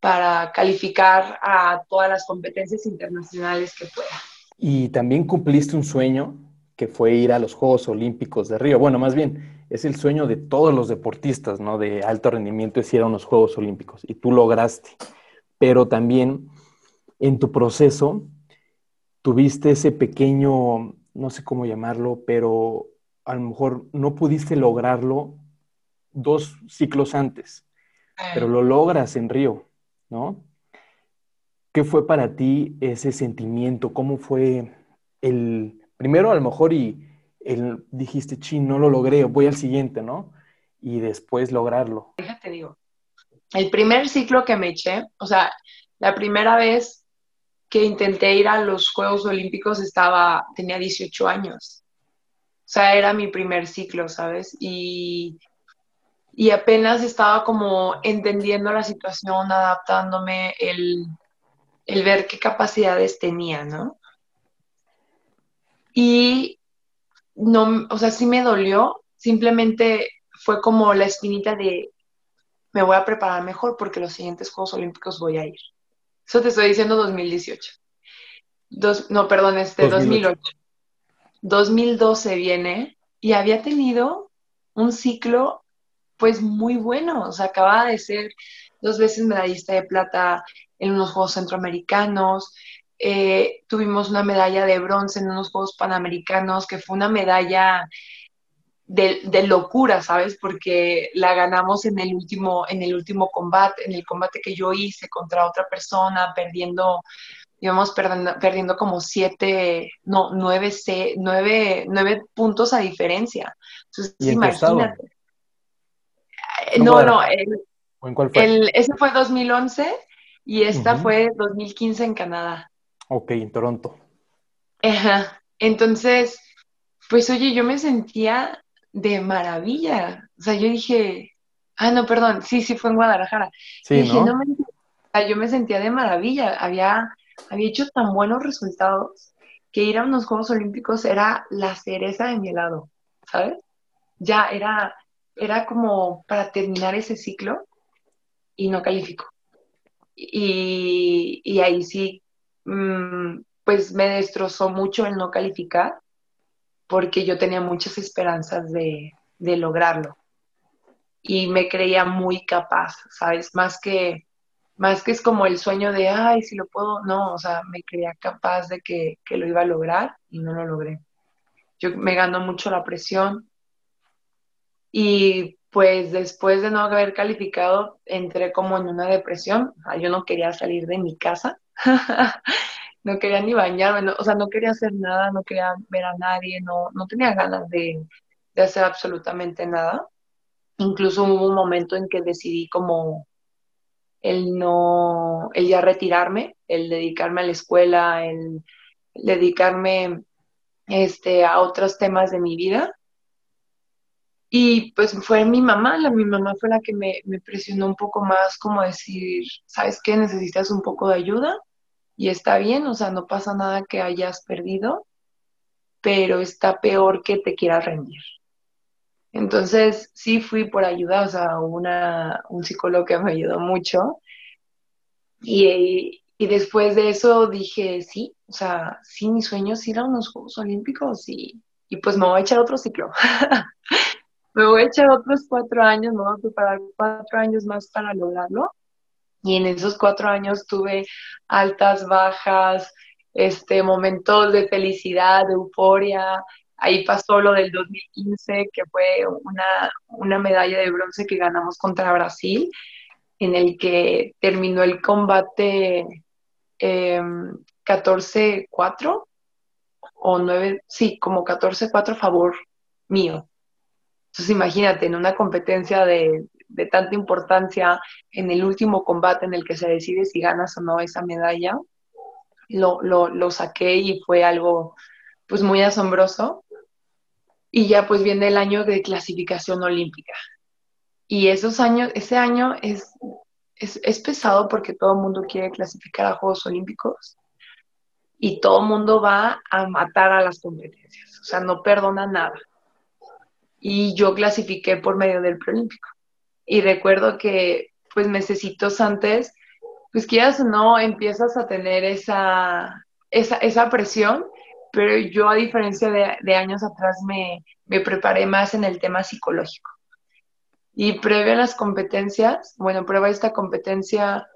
para 0.05 0.51
calificar 0.51 1.39
a 1.41 1.83
todas 1.89 2.07
las 2.07 2.27
competencias 2.27 2.85
internacionales 2.85 3.73
que 3.75 3.87
pueda. 3.87 4.07
Y 4.55 4.89
también 4.89 5.25
cumpliste 5.25 5.75
un 5.75 5.83
sueño 5.83 6.35
que 6.75 6.87
fue 6.87 7.15
ir 7.15 7.33
a 7.33 7.39
los 7.39 7.55
Juegos 7.55 7.87
Olímpicos 7.87 8.47
de 8.47 8.59
Río. 8.59 8.77
Bueno, 8.77 8.99
más 8.99 9.15
bien, 9.15 9.65
es 9.67 9.83
el 9.83 9.95
sueño 9.95 10.27
de 10.27 10.35
todos 10.35 10.71
los 10.75 10.89
deportistas, 10.89 11.59
¿no? 11.59 11.79
De 11.79 12.03
alto 12.03 12.29
rendimiento 12.29 12.79
es 12.79 12.93
ir 12.93 13.01
a 13.01 13.07
unos 13.07 13.25
Juegos 13.25 13.57
Olímpicos 13.57 14.01
y 14.03 14.13
tú 14.13 14.31
lograste. 14.31 14.91
Pero 15.57 15.87
también 15.87 16.51
en 17.17 17.39
tu 17.39 17.51
proceso 17.51 18.27
tuviste 19.23 19.71
ese 19.71 19.91
pequeño, 19.91 20.93
no 21.15 21.29
sé 21.31 21.43
cómo 21.43 21.65
llamarlo, 21.65 22.21
pero 22.27 22.89
a 23.23 23.33
lo 23.33 23.41
mejor 23.41 23.85
no 23.91 24.13
pudiste 24.13 24.55
lograrlo 24.55 25.33
dos 26.11 26.59
ciclos 26.69 27.15
antes, 27.15 27.65
pero 28.35 28.47
lo 28.47 28.61
logras 28.61 29.15
en 29.15 29.29
Río, 29.29 29.64
¿no? 30.09 30.43
¿Qué 31.71 31.83
fue 31.83 32.07
para 32.07 32.35
ti 32.35 32.77
ese 32.79 33.11
sentimiento? 33.11 33.93
¿Cómo 33.93 34.17
fue 34.17 34.73
el, 35.21 35.81
primero 35.97 36.31
a 36.31 36.35
lo 36.35 36.41
mejor 36.41 36.73
y 36.73 37.05
el, 37.41 37.85
dijiste, 37.91 38.39
ching, 38.39 38.67
no 38.67 38.79
lo 38.79 38.89
logré, 38.89 39.23
voy 39.23 39.47
al 39.47 39.55
siguiente, 39.55 40.01
¿no? 40.01 40.33
Y 40.81 40.99
después 40.99 41.51
lograrlo. 41.51 42.13
Déjate 42.17 42.49
digo, 42.49 42.77
el 43.53 43.69
primer 43.69 44.09
ciclo 44.09 44.45
que 44.45 44.55
me 44.55 44.69
eché, 44.69 45.03
o 45.17 45.25
sea, 45.25 45.51
la 45.99 46.15
primera 46.15 46.57
vez 46.57 47.05
que 47.69 47.83
intenté 47.83 48.35
ir 48.35 48.47
a 48.47 48.63
los 48.63 48.91
Juegos 48.91 49.25
Olímpicos 49.25 49.79
estaba, 49.79 50.45
tenía 50.55 50.77
18 50.77 51.27
años. 51.27 51.83
O 52.59 52.67
sea, 52.67 52.95
era 52.95 53.13
mi 53.13 53.27
primer 53.27 53.67
ciclo, 53.67 54.09
¿sabes? 54.09 54.55
Y, 54.59 55.37
y 56.35 56.49
apenas 56.49 57.01
estaba 57.01 57.45
como 57.45 57.95
entendiendo 58.03 58.71
la 58.71 58.83
situación, 58.83 59.51
adaptándome, 59.51 60.53
el, 60.59 61.07
el 61.85 62.03
ver 62.03 62.27
qué 62.27 62.37
capacidades 62.37 63.19
tenía, 63.19 63.63
¿no? 63.63 63.97
Y 65.93 66.59
no, 67.35 67.87
o 67.89 67.97
sea, 67.97 68.11
sí 68.11 68.25
me 68.25 68.41
dolió, 68.41 69.01
simplemente 69.15 70.09
fue 70.31 70.61
como 70.61 70.93
la 70.93 71.05
espinita 71.05 71.55
de 71.55 71.91
me 72.73 72.83
voy 72.83 72.97
a 72.97 73.05
preparar 73.05 73.41
mejor 73.41 73.77
porque 73.77 74.01
los 74.01 74.11
siguientes 74.11 74.51
Juegos 74.51 74.73
Olímpicos 74.73 75.19
voy 75.19 75.37
a 75.37 75.45
ir. 75.45 75.59
Eso 76.27 76.41
te 76.41 76.49
estoy 76.49 76.67
diciendo 76.67 76.97
2018. 76.97 77.71
Dos, 78.69 79.09
no, 79.09 79.29
perdón, 79.29 79.57
este 79.57 79.87
2008. 79.87 80.41
2012 81.41 82.35
viene 82.35 82.97
y 83.21 83.31
había 83.31 83.61
tenido 83.61 84.31
un 84.73 84.91
ciclo 84.91 85.64
pues 86.17 86.41
muy 86.41 86.77
bueno, 86.77 87.27
o 87.27 87.31
sea, 87.31 87.47
acababa 87.47 87.85
de 87.85 87.97
ser 87.97 88.31
dos 88.81 88.97
veces 88.97 89.25
medallista 89.25 89.73
de 89.73 89.83
plata 89.83 90.43
en 90.79 90.91
unos 90.91 91.11
Juegos 91.11 91.33
Centroamericanos, 91.33 92.53
eh, 92.97 93.63
tuvimos 93.67 94.09
una 94.09 94.23
medalla 94.23 94.65
de 94.65 94.79
bronce 94.79 95.19
en 95.19 95.29
unos 95.29 95.51
Juegos 95.51 95.75
Panamericanos, 95.77 96.67
que 96.67 96.79
fue 96.79 96.95
una 96.95 97.09
medalla 97.09 97.89
de, 98.87 99.21
de, 99.23 99.47
locura, 99.47 100.01
¿sabes? 100.01 100.37
Porque 100.39 101.09
la 101.13 101.33
ganamos 101.33 101.85
en 101.85 101.99
el 101.99 102.13
último, 102.13 102.65
en 102.69 102.83
el 102.83 102.93
último 102.93 103.29
combate, 103.29 103.85
en 103.85 103.93
el 103.93 104.05
combate 104.05 104.39
que 104.41 104.53
yo 104.53 104.71
hice 104.73 105.09
contra 105.09 105.47
otra 105.47 105.67
persona, 105.69 106.31
perdiendo 106.35 107.01
íbamos 107.59 107.91
perdiendo, 107.91 108.37
perdiendo 108.39 108.77
como 108.77 109.01
siete, 109.01 109.91
no, 110.03 110.31
nueve, 110.33 110.71
nueve, 111.17 111.85
nueve 111.87 112.23
puntos 112.33 112.73
a 112.73 112.79
diferencia. 112.79 113.55
Entonces, 113.85 114.15
imagínate. 114.19 115.14
No, 116.79 117.03
no, 117.03 117.23
el, 117.23 117.61
¿En 118.03 118.13
cuál 118.13 118.29
fue? 118.29 118.69
ese 118.73 118.93
fue 118.97 119.11
2011 119.11 119.95
y 120.45 120.63
esta 120.63 120.95
fue 120.97 121.29
2015 121.35 122.03
en 122.03 122.13
Canadá. 122.13 122.71
Ok, 123.07 123.31
en 123.31 123.51
Toronto. 123.51 123.97
Ajá. 124.81 125.41
Entonces, 125.59 126.39
pues 127.09 127.29
oye, 127.29 127.53
yo 127.53 127.63
me 127.63 127.77
sentía 127.77 128.63
de 128.91 129.21
maravilla. 129.21 130.29
O 130.37 130.41
sea, 130.41 130.53
yo 130.55 130.67
dije, 130.67 131.31
ah, 131.77 131.91
no, 131.91 132.05
perdón, 132.05 132.41
sí, 132.41 132.61
sí 132.61 132.77
fue 132.77 132.91
en 132.91 132.97
Guadalajara. 132.97 133.49
Sí, 133.83 134.03
¿no? 134.03 134.39
yo 135.27 135.35
me 135.35 135.47
sentía 135.47 135.79
de 135.79 135.89
maravilla. 135.89 136.55
Había 136.55 137.15
había 137.49 137.69
hecho 137.69 137.87
tan 137.89 138.13
buenos 138.13 138.43
resultados 138.43 139.33
que 139.71 139.83
ir 139.83 139.97
a 139.97 140.03
unos 140.03 140.25
Juegos 140.25 140.49
Olímpicos 140.51 141.05
era 141.05 141.45
la 141.49 141.75
cereza 141.75 142.27
de 142.27 142.39
mi 142.39 142.49
helado, 142.49 142.89
¿sabes? 143.29 143.57
Ya 144.19 144.47
era, 144.47 144.95
era 145.35 145.65
como 145.65 146.23
para 146.27 146.51
terminar 146.51 146.95
ese 146.95 147.15
ciclo 147.15 147.65
y 148.55 148.69
no 148.69 148.81
califico. 148.81 149.25
Y, 150.15 151.59
ahí 151.59 151.83
sí, 151.83 152.23
mm, 152.63 153.41
pues 153.63 153.93
me 153.93 154.07
destrozó 154.09 154.69
mucho 154.69 155.05
el 155.05 155.15
no 155.15 155.29
calificar 155.29 155.99
porque 156.87 157.25
yo 157.25 157.37
tenía 157.37 157.59
muchas 157.61 157.97
esperanzas 157.97 158.71
de, 158.71 159.11
de 159.39 159.57
lograrlo. 159.57 160.17
Y 161.21 161.47
me 161.47 161.67
creía 161.67 162.05
muy 162.05 162.45
capaz, 162.45 162.95
¿sabes? 163.09 163.53
Más 163.55 163.79
que, 163.79 164.27
más 164.77 165.03
que 165.03 165.11
es 165.11 165.21
como 165.21 165.45
el 165.45 165.57
sueño 165.57 165.91
de, 165.91 166.07
ay, 166.07 166.43
si 166.43 166.55
lo 166.55 166.67
puedo, 166.67 167.01
no, 167.03 167.33
o 167.33 167.37
sea, 167.37 167.63
me 167.63 167.81
creía 167.81 168.13
capaz 168.19 168.67
de 168.67 168.81
que, 168.81 169.19
que 169.25 169.37
lo 169.37 169.47
iba 169.47 169.61
a 169.61 169.65
lograr 169.65 170.15
y 170.29 170.39
no 170.39 170.53
lo 170.53 170.65
logré. 170.65 170.99
Yo 171.79 171.97
me 171.97 172.13
ganó 172.15 172.39
mucho 172.39 172.69
la 172.69 172.83
presión 172.83 173.49
y 174.97 175.57
pues 175.71 176.13
después 176.13 176.61
de 176.61 176.71
no 176.71 176.79
haber 176.79 177.13
calificado, 177.13 177.99
entré 178.05 178.53
como 178.53 178.77
en 178.77 178.87
una 178.87 179.07
depresión. 179.07 179.73
Yo 179.99 180.09
no 180.09 180.23
quería 180.23 180.53
salir 180.53 180.87
de 180.87 180.97
mi 180.99 181.17
casa, 181.17 181.59
no 183.03 183.19
quería 183.19 183.41
ni 183.41 183.53
bañarme, 183.53 184.13
o 184.17 184.23
sea, 184.23 184.35
no 184.35 184.47
quería 184.47 184.69
hacer 184.69 184.93
nada, 184.93 185.31
no 185.31 185.43
quería 185.43 185.75
ver 185.89 186.05
a 186.05 186.13
nadie, 186.17 186.61
no, 186.61 186.91
no 186.93 187.07
tenía 187.07 187.33
ganas 187.33 187.67
de, 187.69 188.05
de 188.53 188.61
hacer 188.61 188.85
absolutamente 188.85 189.67
nada. 189.67 190.07
Incluso 190.77 191.25
hubo 191.25 191.49
un 191.49 191.55
momento 191.55 191.97
en 191.97 192.07
que 192.07 192.21
decidí 192.21 192.69
como 192.69 193.27
el 194.21 194.57
no, 194.57 195.49
el 195.53 195.67
ya 195.67 195.81
retirarme, 195.81 196.55
el 196.69 196.87
dedicarme 196.87 197.41
a 197.41 197.45
la 197.45 197.51
escuela, 197.51 198.25
el 198.25 198.63
dedicarme 199.13 200.21
este, 200.87 201.43
a 201.43 201.59
otros 201.59 201.97
temas 201.97 202.31
de 202.31 202.39
mi 202.39 202.55
vida 202.55 202.95
y 204.57 204.93
pues 204.93 205.11
fue 205.21 205.43
mi 205.43 205.59
mamá, 205.59 205.97
la, 205.97 206.09
mi 206.09 206.23
mamá 206.23 206.55
fue 206.57 206.69
la 206.69 206.79
que 206.79 206.93
me, 206.93 207.21
presionó 207.43 207.87
un 207.87 207.95
poco 207.95 208.23
más, 208.23 208.57
como 208.57 208.81
decir, 208.83 209.43
¿sabes 209.65 209.99
qué? 210.01 210.15
Necesitas 210.15 210.71
un 210.71 210.81
poco 210.81 211.09
de 211.09 211.15
ayuda 211.15 211.59
y 212.15 212.29
está 212.29 212.57
bien, 212.57 212.87
o 212.87 212.93
sea, 212.93 213.11
no 213.11 213.27
pasa 213.27 213.53
nada 213.53 213.83
que 213.83 214.01
hayas 214.01 214.45
perdido, 214.45 215.07
pero 215.99 216.39
está 216.39 216.79
peor 216.79 217.21
que 217.21 217.39
te 217.39 217.53
quieras 217.53 217.83
rendir. 217.83 218.21
Entonces, 219.33 220.09
sí 220.13 220.39
fui 220.39 220.69
por 220.69 220.85
ayuda, 220.85 221.23
o 221.23 221.27
sea, 221.27 221.59
una, 221.59 222.41
un 222.47 222.63
psicólogo 222.63 223.03
que 223.03 223.19
me 223.19 223.33
ayudó 223.33 223.59
mucho. 223.59 224.19
Y, 225.41 226.23
y 226.37 226.47
después 226.47 226.95
de 226.95 227.09
eso 227.09 227.47
dije, 227.47 228.01
sí, 228.03 228.33
o 228.47 228.53
sea, 228.53 229.01
sí, 229.03 229.29
mi 229.29 229.41
sueño 229.41 229.73
es 229.73 229.85
ir 229.85 229.99
a 229.99 230.05
unos 230.05 230.29
Juegos 230.29 230.57
Olímpicos 230.57 231.27
y, 231.27 231.61
y 231.89 231.97
pues 231.97 232.15
me 232.15 232.25
voy 232.25 232.39
a 232.39 232.43
echar 232.43 232.59
otro 232.59 232.77
ciclo. 232.77 233.11
me 234.55 234.65
voy 234.65 234.83
a 234.83 234.85
echar 234.85 235.11
otros 235.11 235.45
cuatro 235.49 235.83
años, 235.83 236.13
me 236.13 236.23
voy 236.23 236.33
a 236.33 236.41
preparar 236.41 236.79
cuatro 236.95 237.39
años 237.39 237.65
más 237.65 237.91
para 237.91 238.13
lograrlo. 238.13 238.71
Y 239.43 239.57
en 239.57 239.65
esos 239.65 239.97
cuatro 239.97 240.29
años 240.29 240.65
tuve 240.65 241.05
altas, 241.49 242.07
bajas, 242.07 242.93
este, 243.33 243.83
momentos 243.83 244.53
de 244.53 244.69
felicidad, 244.69 245.45
de 245.45 245.53
euforia. 245.53 246.41
Ahí 246.77 247.03
pasó 247.03 247.41
lo 247.41 247.51
del 247.51 247.69
2015, 247.69 248.69
que 248.71 248.83
fue 248.89 249.27
una, 249.43 249.91
una 250.07 250.39
medalla 250.39 250.79
de 250.79 250.89
bronce 250.89 251.25
que 251.25 251.35
ganamos 251.35 251.77
contra 251.77 252.13
Brasil, 252.13 252.71
en 253.39 253.55
el 253.55 253.77
que 253.77 254.35
terminó 254.39 254.83
el 254.83 255.01
combate 255.01 256.05
14-4 256.79 256.79
em, 256.79 257.57
o 260.13 260.39
9, 260.39 260.81
sí, 260.87 261.19
como 261.19 261.43
14-4 261.43 262.13
a 262.13 262.15
favor 262.15 262.55
mío. 263.09 263.49
Entonces 264.35 264.53
imagínate, 264.53 265.05
en 265.05 265.15
una 265.15 265.33
competencia 265.33 266.05
de, 266.05 266.49
tanta 266.91 267.15
importancia, 267.15 268.01
en 268.31 268.51
el 268.51 268.65
último 268.65 269.05
combate 269.05 269.45
en 269.45 269.53
el 269.53 269.63
que 269.63 269.77
se 269.77 269.87
decide 269.87 270.25
si 270.25 270.41
ganas 270.41 270.77
o 270.77 270.81
no 270.81 270.99
esa 270.99 271.21
medalla, 271.21 271.79
lo, 272.67 273.01
lo, 273.01 273.49
saqué 273.51 273.95
y 273.95 274.19
fue 274.25 274.43
algo 274.43 274.97
pues 275.47 275.61
muy 275.63 275.81
asombroso. 275.81 276.65
Y 277.71 277.87
ya 277.87 278.07
pues 278.07 278.23
viene 278.23 278.49
el 278.49 278.57
año 278.57 278.83
de 278.83 279.01
clasificación 279.01 279.81
olímpica. 279.81 280.33
Y 281.29 281.47
esos 281.47 281.79
años, 281.79 282.11
ese 282.13 282.35
año 282.35 282.75
es, 282.81 283.13
es, 283.77 284.01
es 284.03 284.19
pesado 284.19 284.67
porque 284.67 284.91
todo 284.91 285.13
el 285.13 285.19
mundo 285.19 285.45
quiere 285.47 285.71
clasificar 285.71 286.25
a 286.25 286.35
Juegos 286.35 286.65
Olímpicos 286.65 287.37
y 288.37 288.59
todo 288.59 288.81
el 288.81 288.87
mundo 288.87 289.21
va 289.21 289.61
a 289.71 289.87
matar 289.87 290.33
a 290.33 290.41
las 290.41 290.59
competencias, 290.59 291.39
o 291.39 291.43
sea, 291.45 291.61
no 291.61 291.81
perdona 291.81 292.27
nada 292.27 292.53
y 293.87 294.15
yo 294.15 294.33
clasifiqué 294.33 294.97
por 294.97 295.15
medio 295.15 295.43
del 295.43 295.59
preolímpico. 295.59 296.09
Y 296.65 296.81
recuerdo 296.81 297.37
que 297.37 297.91
pues 298.15 298.27
necesitos 298.27 298.99
antes, 298.99 299.53
pues 300.11 300.25
quieras 300.25 300.59
o 300.59 300.63
no, 300.63 300.97
empiezas 300.97 301.55
a 301.55 301.67
tener 301.67 302.03
esa, 302.03 303.05
esa, 303.29 303.57
esa 303.57 303.91
presión, 303.91 304.43
pero 304.91 305.15
yo 305.15 305.47
a 305.47 305.53
diferencia 305.53 306.09
de, 306.09 306.35
de 306.41 306.55
años 306.55 306.81
atrás 306.81 307.17
me, 307.27 307.63
me, 307.85 307.99
preparé 307.99 308.47
más 308.47 308.73
en 308.73 308.85
el 308.85 308.97
tema 308.97 309.21
psicológico. 309.21 309.91
Y 310.95 311.19
previo 311.19 311.53
a 311.53 311.57
las 311.57 311.75
competencias, 311.75 312.73
bueno, 312.77 313.05
prueba 313.05 313.29
esta 313.29 313.53
competencia 313.53 314.47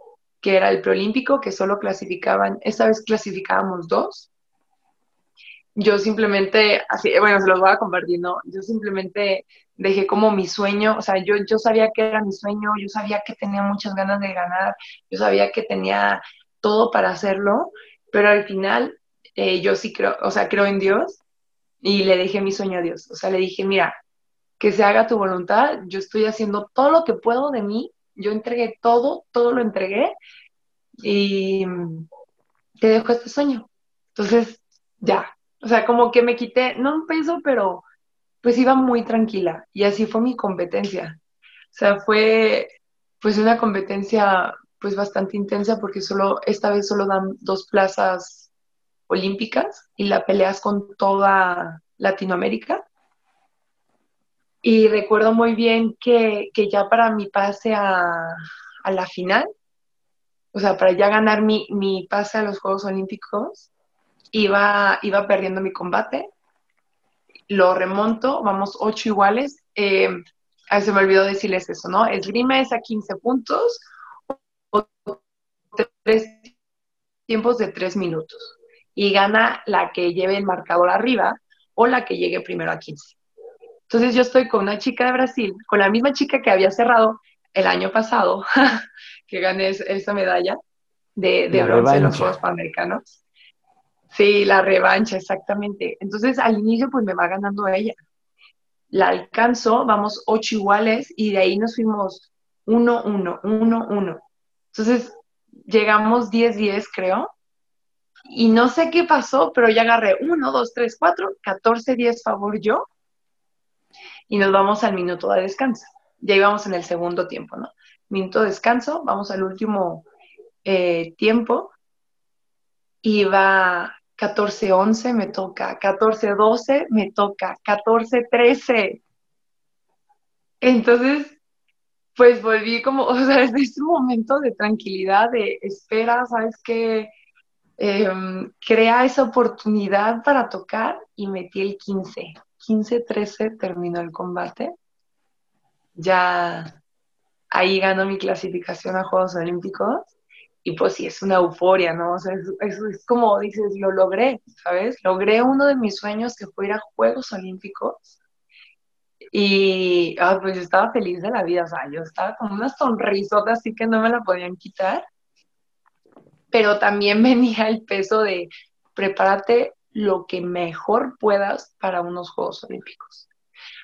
que 0.42 0.58
era 0.58 0.72
el 0.72 0.82
preolímpico, 0.82 1.40
que 1.40 1.52
solo 1.52 1.78
clasificaban, 1.78 2.58
esta 2.62 2.88
vez 2.88 3.04
clasificábamos 3.04 3.88
dos, 3.88 4.32
yo 5.76 5.98
simplemente, 6.00 6.82
así, 6.90 7.12
bueno, 7.20 7.40
se 7.40 7.48
los 7.48 7.60
voy 7.60 7.70
a 7.70 7.78
compartir, 7.78 8.20
¿no? 8.20 8.38
Yo 8.46 8.62
simplemente 8.62 9.46
dejé 9.76 10.06
como 10.08 10.32
mi 10.32 10.48
sueño, 10.48 10.98
o 10.98 11.02
sea, 11.02 11.24
yo, 11.24 11.36
yo 11.48 11.58
sabía 11.58 11.92
que 11.94 12.08
era 12.08 12.22
mi 12.24 12.34
sueño, 12.34 12.72
yo 12.82 12.90
sabía 12.90 13.22
que 13.26 13.36
tenía 13.36 13.62
muchas 13.62 13.96
ganas 13.96 14.20
de 14.20 14.34
ganar, 14.34 14.76
yo 15.10 15.18
sabía 15.18 15.52
que 15.52 15.64
tenía 15.64 16.22
todo 16.60 16.92
para 16.92 17.12
hacerlo, 17.12 17.72
pero 18.12 18.30
al 18.30 18.46
final 18.46 19.00
eh, 19.36 19.62
yo 19.62 19.76
sí 19.76 19.94
creo, 19.94 20.18
o 20.22 20.32
sea, 20.32 20.50
creo 20.50 20.66
en 20.66 20.80
Dios 20.80 21.20
y 21.82 22.04
le 22.04 22.18
dejé 22.18 22.42
mi 22.42 22.52
sueño 22.52 22.80
a 22.80 22.82
Dios, 22.82 23.10
o 23.10 23.16
sea, 23.16 23.30
le 23.30 23.38
dije, 23.38 23.64
mira, 23.64 23.96
que 24.58 24.74
se 24.74 24.84
haga 24.84 25.08
tu 25.08 25.18
voluntad, 25.18 25.80
yo 25.88 26.00
estoy 26.00 26.26
haciendo 26.26 26.70
todo 26.74 26.92
lo 26.92 27.04
que 27.06 27.14
puedo 27.14 27.50
de 27.50 27.64
mí, 27.64 27.92
yo 28.16 28.32
entregué 28.32 28.78
todo, 28.82 29.24
todo 29.32 29.54
lo 29.54 29.62
entregué 29.62 30.14
y 30.98 31.66
te 32.82 32.88
dejo 32.88 33.14
este 33.14 33.30
sueño. 33.30 33.70
Entonces, 34.10 34.62
ya, 34.98 35.34
o 35.62 35.68
sea, 35.68 35.86
como 35.86 36.12
que 36.12 36.22
me 36.22 36.36
quité, 36.36 36.76
no 36.76 36.96
un 36.96 37.08
peso, 37.08 37.40
pero 37.44 37.84
pues 38.42 38.58
iba 38.58 38.76
muy 38.76 39.04
tranquila. 39.04 39.66
Y 39.74 39.84
así 39.84 40.06
fue 40.06 40.22
mi 40.22 40.36
competencia. 40.36 41.20
O 41.42 41.72
sea, 41.72 42.00
fue 42.00 42.68
pues 43.22 43.38
una 43.38 43.58
competencia 43.58 44.54
pues 44.80 44.96
bastante 44.96 45.36
intensa 45.36 45.80
porque 45.80 46.02
solo, 46.02 46.40
esta 46.46 46.70
vez 46.72 46.88
solo 46.88 47.06
dan 47.06 47.36
dos 47.42 47.68
plazas 47.68 48.52
olímpicas 49.08 49.90
y 49.96 50.06
la 50.06 50.26
peleas 50.26 50.62
con 50.62 50.96
toda 50.96 51.82
Latinoamérica. 51.98 52.86
Y 54.62 54.88
recuerdo 54.88 55.34
muy 55.34 55.56
bien 55.56 55.98
que, 56.00 56.52
ya 56.72 56.90
para 56.90 57.12
mi 57.12 57.28
pase 57.28 57.74
a, 57.74 58.36
la 58.86 59.06
final, 59.06 59.46
o 60.52 60.60
sea, 60.60 60.78
para 60.78 60.94
ya 60.94 61.10
ganar 61.10 61.42
mi, 61.42 61.68
mi 61.70 62.08
pase 62.10 62.40
a 62.40 62.44
los 62.44 62.60
Juegos 62.60 62.86
Olímpicos, 62.86 63.72
iba, 64.32 65.00
iba 65.02 65.28
perdiendo 65.28 65.62
mi 65.62 65.72
combate, 65.72 66.30
lo 67.48 67.74
remonto, 67.74 68.44
vamos 68.44 68.78
ocho 68.80 69.10
iguales. 69.10 69.64
Eh, 69.76 70.10
se 70.82 70.92
me 70.92 71.00
olvidó 71.00 71.24
decirles 71.24 71.70
eso, 71.70 71.90
¿no? 71.90 72.06
Esgrima 72.06 72.60
es 72.60 72.72
a 72.72 72.80
15 72.80 73.16
puntos 73.18 73.80
o 74.70 74.88
tres 76.04 76.28
tiempos 77.26 77.58
de 77.58 77.70
tres 77.70 77.96
minutos. 77.96 78.58
Y 78.94 79.12
gana 79.12 79.64
la 79.66 79.92
que 79.92 80.14
lleve 80.14 80.38
el 80.38 80.46
marcador 80.46 80.90
arriba 80.90 81.36
o 81.74 81.88
la 81.88 82.06
que 82.06 82.18
llegue 82.18 82.42
primero 82.42 82.72
a 82.72 82.80
15. 82.80 83.16
Entonces 83.84 84.14
yo 84.14 84.22
estoy 84.22 84.48
con 84.48 84.62
una 84.62 84.78
chica 84.78 85.06
de 85.06 85.14
Brasil, 85.14 85.56
con 85.66 85.80
la 85.80 85.90
misma 85.90 86.12
chica 86.14 86.42
que 86.42 86.52
había 86.52 86.70
cerrado 86.70 87.20
el 87.54 87.66
año 87.66 87.92
pasado, 87.92 88.46
que 89.28 89.40
gané 89.40 89.70
esa 89.70 90.14
medalla 90.14 90.58
de, 91.16 91.50
de 91.50 91.64
bronce 91.64 91.98
en 91.98 92.04
los 92.04 92.18
Juegos 92.18 92.38
Panamericanos. 92.38 93.24
Sí, 94.10 94.46
la 94.46 94.62
revancha, 94.62 95.18
exactamente. 95.18 95.98
Entonces, 96.00 96.40
al 96.40 96.58
inicio, 96.58 96.90
pues 96.90 97.06
me 97.06 97.14
va 97.14 97.28
ganando 97.28 97.68
ella. 97.68 97.94
La 98.90 99.10
alcanzo, 99.10 99.86
vamos 99.86 100.24
ocho 100.26 100.56
iguales 100.56 101.14
y 101.16 101.32
de 101.32 101.38
ahí 101.38 101.58
nos 101.60 101.76
fuimos 101.76 102.32
uno, 102.66 103.04
uno, 103.04 103.40
uno, 103.44 103.88
uno. 103.90 104.20
Entonces, 104.72 105.14
llegamos 105.66 106.32
diez, 106.32 106.56
diez, 106.56 106.88
creo. 106.94 107.30
Y 108.24 108.50
no 108.50 108.68
sé 108.68 108.90
qué 108.90 109.04
pasó, 109.04 109.52
pero 109.54 109.70
ya 109.70 109.84
agarré 109.84 110.18
uno, 110.22 110.52
dos, 110.52 110.74
tres, 110.74 110.98
cuatro, 111.00 111.30
catorce, 111.42 111.96
diez, 111.96 112.24
favor 112.24 112.60
yo. 112.60 112.88
Y 114.28 114.38
nos 114.38 114.52
vamos 114.52 114.84
al 114.84 114.94
minuto 114.94 115.30
de 115.30 115.42
descanso. 115.42 115.86
Ya 116.20 116.36
íbamos 116.36 116.66
en 116.66 116.74
el 116.74 116.84
segundo 116.84 117.28
tiempo, 117.28 117.58
¿no? 117.58 117.70
Minuto 118.10 118.42
de 118.42 118.48
descanso, 118.48 119.04
vamos 119.04 119.30
al 119.32 119.44
último 119.44 120.04
eh, 120.64 121.14
tiempo 121.16 121.72
iba 123.02 123.96
14-11, 124.20 125.14
me 125.14 125.28
toca, 125.28 125.80
14-12, 125.80 126.88
me 126.90 127.12
toca, 127.12 127.58
14-13. 127.64 129.02
Entonces, 130.60 131.38
pues 132.16 132.42
volví 132.42 132.82
como, 132.82 133.04
o 133.06 133.16
sea, 133.16 133.38
desde 133.38 133.62
ese 133.62 133.82
momento 133.82 134.40
de 134.40 134.52
tranquilidad, 134.52 135.32
de 135.32 135.60
espera, 135.62 136.26
¿sabes 136.26 136.58
qué? 136.64 137.10
Em, 137.78 138.52
crea 138.60 139.06
esa 139.06 139.24
oportunidad 139.24 140.22
para 140.22 140.50
tocar 140.50 141.00
y 141.16 141.28
metí 141.28 141.62
el 141.62 141.78
15. 141.78 142.34
15-13 142.68 143.58
terminó 143.58 144.02
el 144.02 144.12
combate. 144.12 144.76
Ya 145.94 146.82
ahí 147.50 147.80
ganó 147.80 148.06
mi 148.06 148.18
clasificación 148.18 148.98
a 148.98 149.06
Juegos 149.06 149.36
Olímpicos 149.36 150.02
y 150.64 150.74
pues 150.74 150.94
sí, 150.94 151.08
es 151.08 151.22
una 151.22 151.36
euforia, 151.36 151.94
¿no? 151.94 152.14
O 152.14 152.20
sea, 152.20 152.34
es, 152.34 152.80
es, 152.80 153.06
como 153.06 153.40
dices, 153.40 153.74
lo 153.78 153.92
logré, 153.92 154.42
¿sabes? 154.64 154.98
Logré 155.04 155.42
uno 155.42 155.66
de 155.66 155.76
mis 155.76 155.98
sueños 155.98 156.36
que 156.36 156.48
fue 156.48 156.68
ir 156.68 156.74
a 156.74 156.82
Juegos 156.96 157.32
Olímpicos 157.32 158.20
y 159.32 160.16
ah, 160.20 160.40
pues 160.42 160.58
estaba 160.58 160.92
feliz 160.92 161.22
de 161.22 161.30
la 161.30 161.44
vida, 161.44 161.64
o 161.64 161.68
sea, 161.68 161.90
yo 161.92 162.02
estaba 162.02 162.36
con 162.36 162.52
una 162.52 162.70
sonrisota 162.70 163.52
así 163.54 163.76
que 163.76 163.86
no 163.86 164.02
me 164.02 164.10
la 164.10 164.22
podían 164.22 164.56
quitar, 164.56 165.06
pero 166.50 166.80
también 166.80 167.22
venía 167.24 167.68
el 167.70 167.84
peso 167.84 168.22
de 168.22 168.50
prepárate 168.94 169.74
lo 169.92 170.26
que 170.28 170.42
mejor 170.42 171.18
puedas 171.20 171.76
para 171.80 172.02
unos 172.02 172.32
Juegos 172.32 172.64
Olímpicos. 172.64 173.28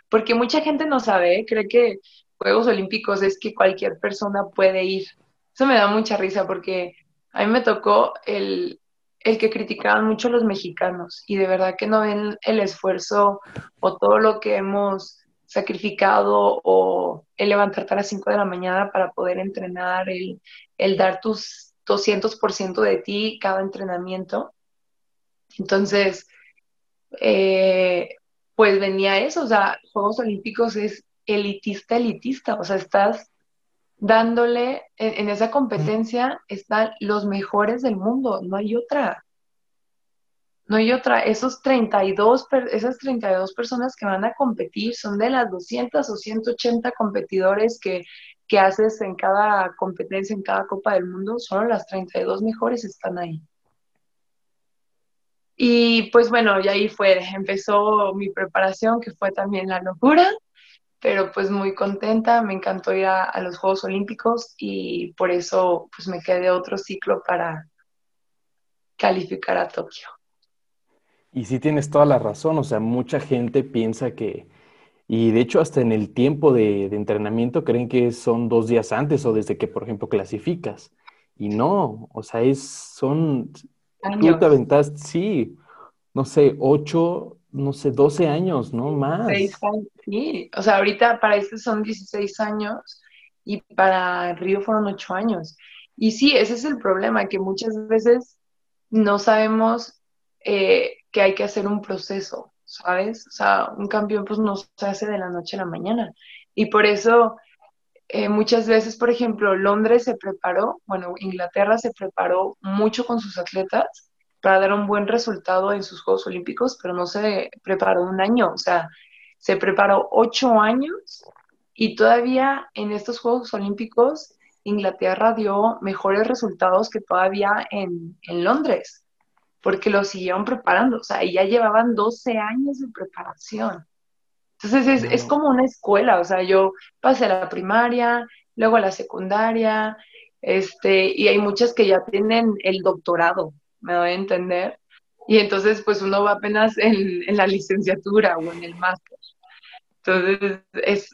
Porque 0.10 0.36
mucha 0.36 0.62
gente 0.62 0.86
no 0.86 1.00
sabe, 1.00 1.46
cree 1.48 1.68
que 1.68 2.00
Juegos 2.38 2.68
Olímpicos 2.68 3.24
es 3.24 3.40
que 3.40 3.54
cualquier 3.54 3.98
persona 4.00 4.46
puede 4.54 4.84
ir. 4.84 5.08
Eso 5.56 5.66
me 5.66 5.76
da 5.76 5.88
mucha 5.88 6.18
risa 6.18 6.46
porque 6.46 6.98
a 7.32 7.46
mí 7.46 7.52
me 7.52 7.62
tocó 7.62 8.14
el, 8.26 8.82
el 9.22 9.38
que 9.38 9.50
criticaban 9.50 10.06
mucho 10.06 10.28
los 10.28 10.44
mexicanos 10.44 11.24
y 11.28 11.38
de 11.38 11.48
verdad 11.48 11.76
que 11.78 11.88
no 11.88 12.02
ven 12.02 12.38
el 12.42 12.60
esfuerzo 12.60 13.40
o 13.80 13.98
todo 13.98 14.20
lo 14.20 14.42
que 14.42 14.58
hemos 14.58 15.18
sacrificado 15.46 16.60
o 16.64 17.26
el 17.38 17.50
levantarte 17.50 17.94
a 17.94 17.98
las 17.98 18.10
5 18.10 18.30
de 18.32 18.38
la 18.38 18.44
mañana 18.44 18.92
para 18.92 19.12
poder 19.12 19.40
entrenar, 19.40 20.10
el, 20.10 20.42
el 20.78 20.98
dar 20.98 21.22
tus 21.22 21.74
200% 21.86 22.82
de 22.82 22.98
ti 22.98 23.40
cada 23.42 23.62
entrenamiento. 23.62 24.54
Entonces, 25.58 26.28
eh, 27.22 28.10
pues 28.56 28.80
venía 28.80 29.20
eso, 29.20 29.44
o 29.44 29.48
sea, 29.48 29.80
Juegos 29.94 30.20
Olímpicos 30.20 30.76
es 30.76 31.06
elitista, 31.26 31.96
elitista, 31.96 32.56
o 32.56 32.64
sea, 32.66 32.76
estás 32.76 33.32
dándole, 34.06 34.84
en, 34.98 35.30
esa 35.30 35.50
competencia 35.50 36.40
están 36.48 36.92
los 37.00 37.26
mejores 37.26 37.82
del 37.82 37.96
mundo, 37.96 38.40
no 38.44 38.58
hay 38.58 38.76
otra. 38.76 39.26
No 40.68 40.78
hay 40.78 40.92
otra. 40.92 41.22
Esos 41.22 41.62
32, 41.64 42.48
esas 42.72 43.00
32 43.00 43.54
personas 43.54 43.96
que 43.96 44.06
van 44.06 44.24
a 44.24 44.34
competir 44.34 44.96
son 44.96 45.18
de 45.18 45.32
las 45.32 45.50
200 45.50 46.08
o 46.08 46.16
180 46.16 46.92
competidores 46.92 47.80
que, 47.80 48.04
que 48.48 48.60
haces 48.60 49.02
en 49.02 49.16
cada 49.16 49.74
competencia, 49.76 50.36
en 50.36 50.44
cada 50.44 50.68
Copa 50.68 50.94
del 50.94 51.06
Mundo, 51.06 51.40
solo 51.40 51.68
las 51.68 51.88
32 51.88 52.44
mejores 52.44 52.86
están 52.86 53.18
ahí. 53.18 53.42
Y 55.58 56.12
pues 56.12 56.30
bueno, 56.30 56.60
y 56.60 56.68
ahí 56.68 56.90
fue, 56.90 57.24
empezó 57.34 58.14
mi 58.14 58.30
preparación, 58.30 59.02
que 59.02 59.12
fue 59.12 59.32
también 59.32 59.70
la 59.70 59.82
locura 59.82 60.30
pero 61.06 61.32
pues 61.32 61.52
muy 61.52 61.76
contenta, 61.76 62.42
me 62.42 62.56
encantó 62.56 62.92
ir 62.92 63.06
a, 63.06 63.40
los 63.40 63.60
Juegos 63.60 63.84
Olímpicos 63.84 64.56
y 64.58 65.14
por 65.14 65.30
eso 65.30 65.88
pues 65.96 66.08
me 66.08 66.20
quedé 66.20 66.50
otro 66.50 66.80
ciclo 66.80 67.22
para 67.28 67.70
calificar 68.98 69.56
a 69.56 69.68
Tokio. 69.68 70.08
Y 71.32 71.46
sí 71.46 71.60
tienes 71.60 71.92
toda 71.92 72.08
la 72.08 72.18
razón, 72.18 72.58
o 72.58 72.64
sea, 72.64 72.80
mucha 72.80 73.20
gente 73.20 73.64
piensa 73.64 74.16
que, 74.16 74.48
y 75.08 75.30
de 75.30 75.42
hecho 75.42 75.62
hasta 75.62 75.80
en 75.80 75.92
el 75.92 76.12
tiempo 76.12 76.52
de, 76.52 76.86
entrenamiento 76.86 77.64
creen 77.64 77.88
que 77.88 78.12
son 78.12 78.50
dos 78.50 78.68
días 78.68 78.92
antes 78.92 79.28
o 79.28 79.34
desde 79.34 79.60
que, 79.60 79.68
por 79.68 79.84
ejemplo, 79.84 80.10
clasificas. 80.10 80.92
Y 81.38 81.50
no, 81.50 82.10
o 82.14 82.24
sea, 82.24 82.42
es, 82.42 82.64
son, 82.68 83.52
Años. 84.02 84.40
tú 84.40 84.66
te 84.66 84.84
sí, 84.98 85.56
no 86.16 86.26
sé, 86.26 86.56
ocho, 86.58 87.38
no 87.56 87.74
sé, 87.74 87.92
12 87.92 88.28
años, 88.28 88.74
¿no? 88.74 88.92
Más. 88.92 89.28
sí. 90.04 90.52
O 90.56 90.62
sea, 90.62 90.78
ahorita 90.78 91.20
para 91.20 91.38
este 91.38 91.58
son 91.58 91.84
16 91.84 92.40
años 92.42 93.02
y 93.44 93.62
para 93.62 94.34
Río 94.34 94.62
fueron 94.62 94.88
8 94.88 95.14
años. 95.14 95.58
Y 95.96 96.12
sí, 96.12 96.36
ese 96.36 96.56
es 96.56 96.66
el 96.66 96.78
problema, 96.78 97.28
que 97.28 97.40
muchas 97.40 97.88
veces 97.88 98.38
no 98.90 99.18
sabemos 99.18 100.02
eh, 100.44 100.98
que 101.12 101.22
hay 101.22 101.34
que 101.34 101.46
hacer 101.46 101.68
un 101.68 101.82
proceso, 101.82 102.54
¿sabes? 102.66 103.26
O 103.28 103.32
sea, 103.32 103.70
un 103.78 103.88
campeón 103.88 104.26
pues 104.26 104.40
no 104.40 104.56
se 104.58 104.86
hace 104.86 105.08
de 105.08 105.18
la 105.18 105.30
noche 105.30 105.56
a 105.56 105.60
la 105.60 105.66
mañana. 105.66 106.12
Y 106.54 106.66
por 106.66 106.86
eso 106.86 107.38
eh, 108.10 108.28
muchas 108.28 108.68
veces, 108.68 108.98
por 108.98 109.10
ejemplo, 109.10 109.56
Londres 109.56 110.04
se 110.04 110.16
preparó, 110.16 110.82
bueno, 110.86 111.14
Inglaterra 111.20 111.78
se 111.78 111.92
preparó 111.92 112.58
mucho 112.62 113.06
con 113.06 113.20
sus 113.20 113.38
atletas 113.38 114.05
para 114.46 114.60
dar 114.60 114.74
un 114.74 114.86
buen 114.86 115.08
resultado 115.08 115.74
en 115.74 115.82
sus 115.82 116.04
Juegos 116.04 116.28
Olímpicos, 116.28 116.78
pero 116.80 116.94
no 116.94 117.08
se 117.08 117.50
preparó 117.64 118.04
un 118.04 118.22
año, 118.22 118.52
o 118.54 118.58
sea, 118.60 118.90
se 119.40 119.58
preparó 119.58 120.08
ocho 120.12 120.62
años 120.62 121.26
y 121.74 121.96
todavía 121.96 122.70
en 122.76 122.92
estos 122.92 123.18
Juegos 123.18 123.52
Olímpicos 123.56 124.36
Inglaterra 124.64 125.34
dio 125.34 125.80
mejores 125.82 126.28
resultados 126.28 126.92
que 126.92 127.02
todavía 127.02 127.66
en, 127.72 128.20
Londres, 128.28 129.04
porque 129.62 129.90
lo 129.90 130.04
siguieron 130.04 130.46
preparando, 130.46 130.98
o 130.98 131.04
sea, 131.04 131.24
ya 131.24 131.44
llevaban 131.44 131.96
12 131.96 132.38
años 132.38 132.78
de 132.78 132.90
preparación. 132.94 133.88
Entonces 134.62 135.06
es, 135.06 135.12
es 135.12 135.24
como 135.24 135.50
una 135.50 135.66
escuela, 135.66 136.20
o 136.20 136.24
sea, 136.24 136.44
yo 136.44 136.74
pasé 137.02 137.26
a 137.26 137.30
la 137.30 137.50
primaria, 137.50 138.28
luego 138.56 138.76
a 138.76 138.82
la 138.82 138.92
secundaria, 138.92 139.98
este, 140.40 141.20
y 141.20 141.30
hay 141.30 141.40
muchas 141.40 141.74
que 141.74 141.88
ya 141.88 142.06
tienen 142.06 142.54
el 142.60 142.84
doctorado, 142.84 143.56
me 143.86 143.94
doy 143.94 144.10
a 144.10 144.14
entender. 144.14 144.80
Y 145.28 145.38
entonces, 145.38 145.82
pues 145.82 146.02
uno 146.02 146.24
va 146.24 146.32
apenas 146.32 146.78
en, 146.78 147.24
la 147.36 147.48
licenciatura 147.48 148.38
o 148.38 148.52
en 148.52 148.64
el 148.64 148.76
máster. 148.76 149.18
Entonces, 150.04 150.60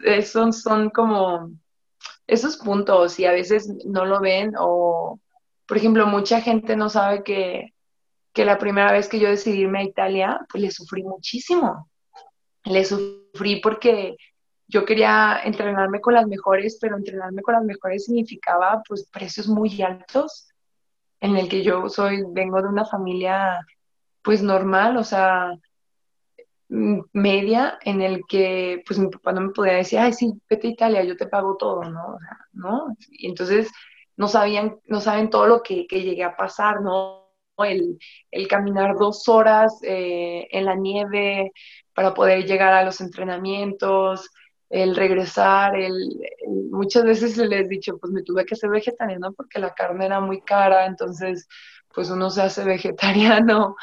es, 0.03 0.31
son, 0.31 0.51
son 0.53 0.89
como 0.89 1.51
esos 2.27 2.57
puntos 2.57 3.19
y 3.19 3.25
a 3.25 3.31
veces 3.31 3.69
no 3.85 4.05
lo 4.05 4.19
ven 4.19 4.53
o, 4.57 5.19
por 5.67 5.77
ejemplo, 5.77 6.05
mucha 6.07 6.41
gente 6.41 6.75
no 6.75 6.89
sabe 6.89 7.23
que, 7.23 7.73
que 8.33 8.45
la 8.45 8.57
primera 8.57 8.91
vez 8.91 9.07
que 9.07 9.19
yo 9.19 9.29
decidí 9.29 9.61
irme 9.61 9.79
a 9.79 9.83
Italia, 9.83 10.39
pues 10.49 10.61
le 10.61 10.71
sufrí 10.71 11.03
muchísimo. 11.03 11.89
Le 12.65 12.83
sufrí 12.85 13.61
porque 13.61 14.17
yo 14.67 14.85
quería 14.85 15.41
entrenarme 15.43 15.99
con 15.99 16.13
las 16.13 16.27
mejores, 16.27 16.77
pero 16.79 16.97
entrenarme 16.97 17.41
con 17.41 17.55
las 17.55 17.63
mejores 17.63 18.05
significaba 18.05 18.81
pues 18.87 19.09
precios 19.09 19.47
muy 19.47 19.81
altos 19.81 20.50
en 21.21 21.37
el 21.37 21.47
que 21.47 21.63
yo 21.63 21.87
soy, 21.87 22.23
vengo 22.27 22.61
de 22.61 22.67
una 22.67 22.85
familia 22.85 23.65
pues 24.23 24.41
normal, 24.43 24.97
o 24.97 25.03
sea, 25.03 25.53
media, 26.67 27.77
en 27.83 28.01
el 28.01 28.23
que 28.27 28.83
pues 28.85 28.99
mi 28.99 29.09
papá 29.09 29.31
no 29.33 29.41
me 29.41 29.49
podía 29.49 29.73
decir, 29.73 29.99
ay, 29.99 30.13
sí, 30.13 30.33
vete 30.49 30.67
a 30.67 30.71
Italia, 30.71 31.03
yo 31.03 31.17
te 31.17 31.27
pago 31.27 31.57
todo, 31.57 31.83
¿no? 31.83 32.15
O 32.15 32.19
sea, 32.19 32.37
¿no? 32.53 32.95
Y 33.09 33.27
entonces 33.27 33.71
no 34.17 34.27
sabían, 34.27 34.79
no 34.85 35.01
saben 35.01 35.29
todo 35.29 35.47
lo 35.47 35.61
que, 35.63 35.87
que 35.87 36.01
llegué 36.01 36.23
a 36.23 36.35
pasar, 36.35 36.81
¿no? 36.81 37.29
El, 37.57 37.99
el 38.31 38.47
caminar 38.47 38.95
dos 38.95 39.27
horas 39.27 39.79
eh, 39.83 40.47
en 40.51 40.65
la 40.65 40.75
nieve 40.75 41.51
para 41.93 42.13
poder 42.13 42.45
llegar 42.45 42.73
a 42.73 42.83
los 42.83 43.01
entrenamientos, 43.01 44.31
el 44.71 44.95
regresar, 44.95 45.75
el, 45.75 46.17
muchas 46.71 47.03
veces 47.03 47.37
les 47.37 47.65
he 47.65 47.67
dicho, 47.67 47.97
pues 47.97 48.13
me 48.13 48.23
tuve 48.23 48.45
que 48.45 48.55
ser 48.55 48.69
vegetariano 48.69 49.33
porque 49.33 49.59
la 49.59 49.73
carne 49.73 50.05
era 50.05 50.21
muy 50.21 50.41
cara, 50.41 50.85
entonces 50.85 51.47
pues 51.93 52.09
uno 52.09 52.29
se 52.29 52.41
hace 52.41 52.63
vegetariano. 52.65 53.75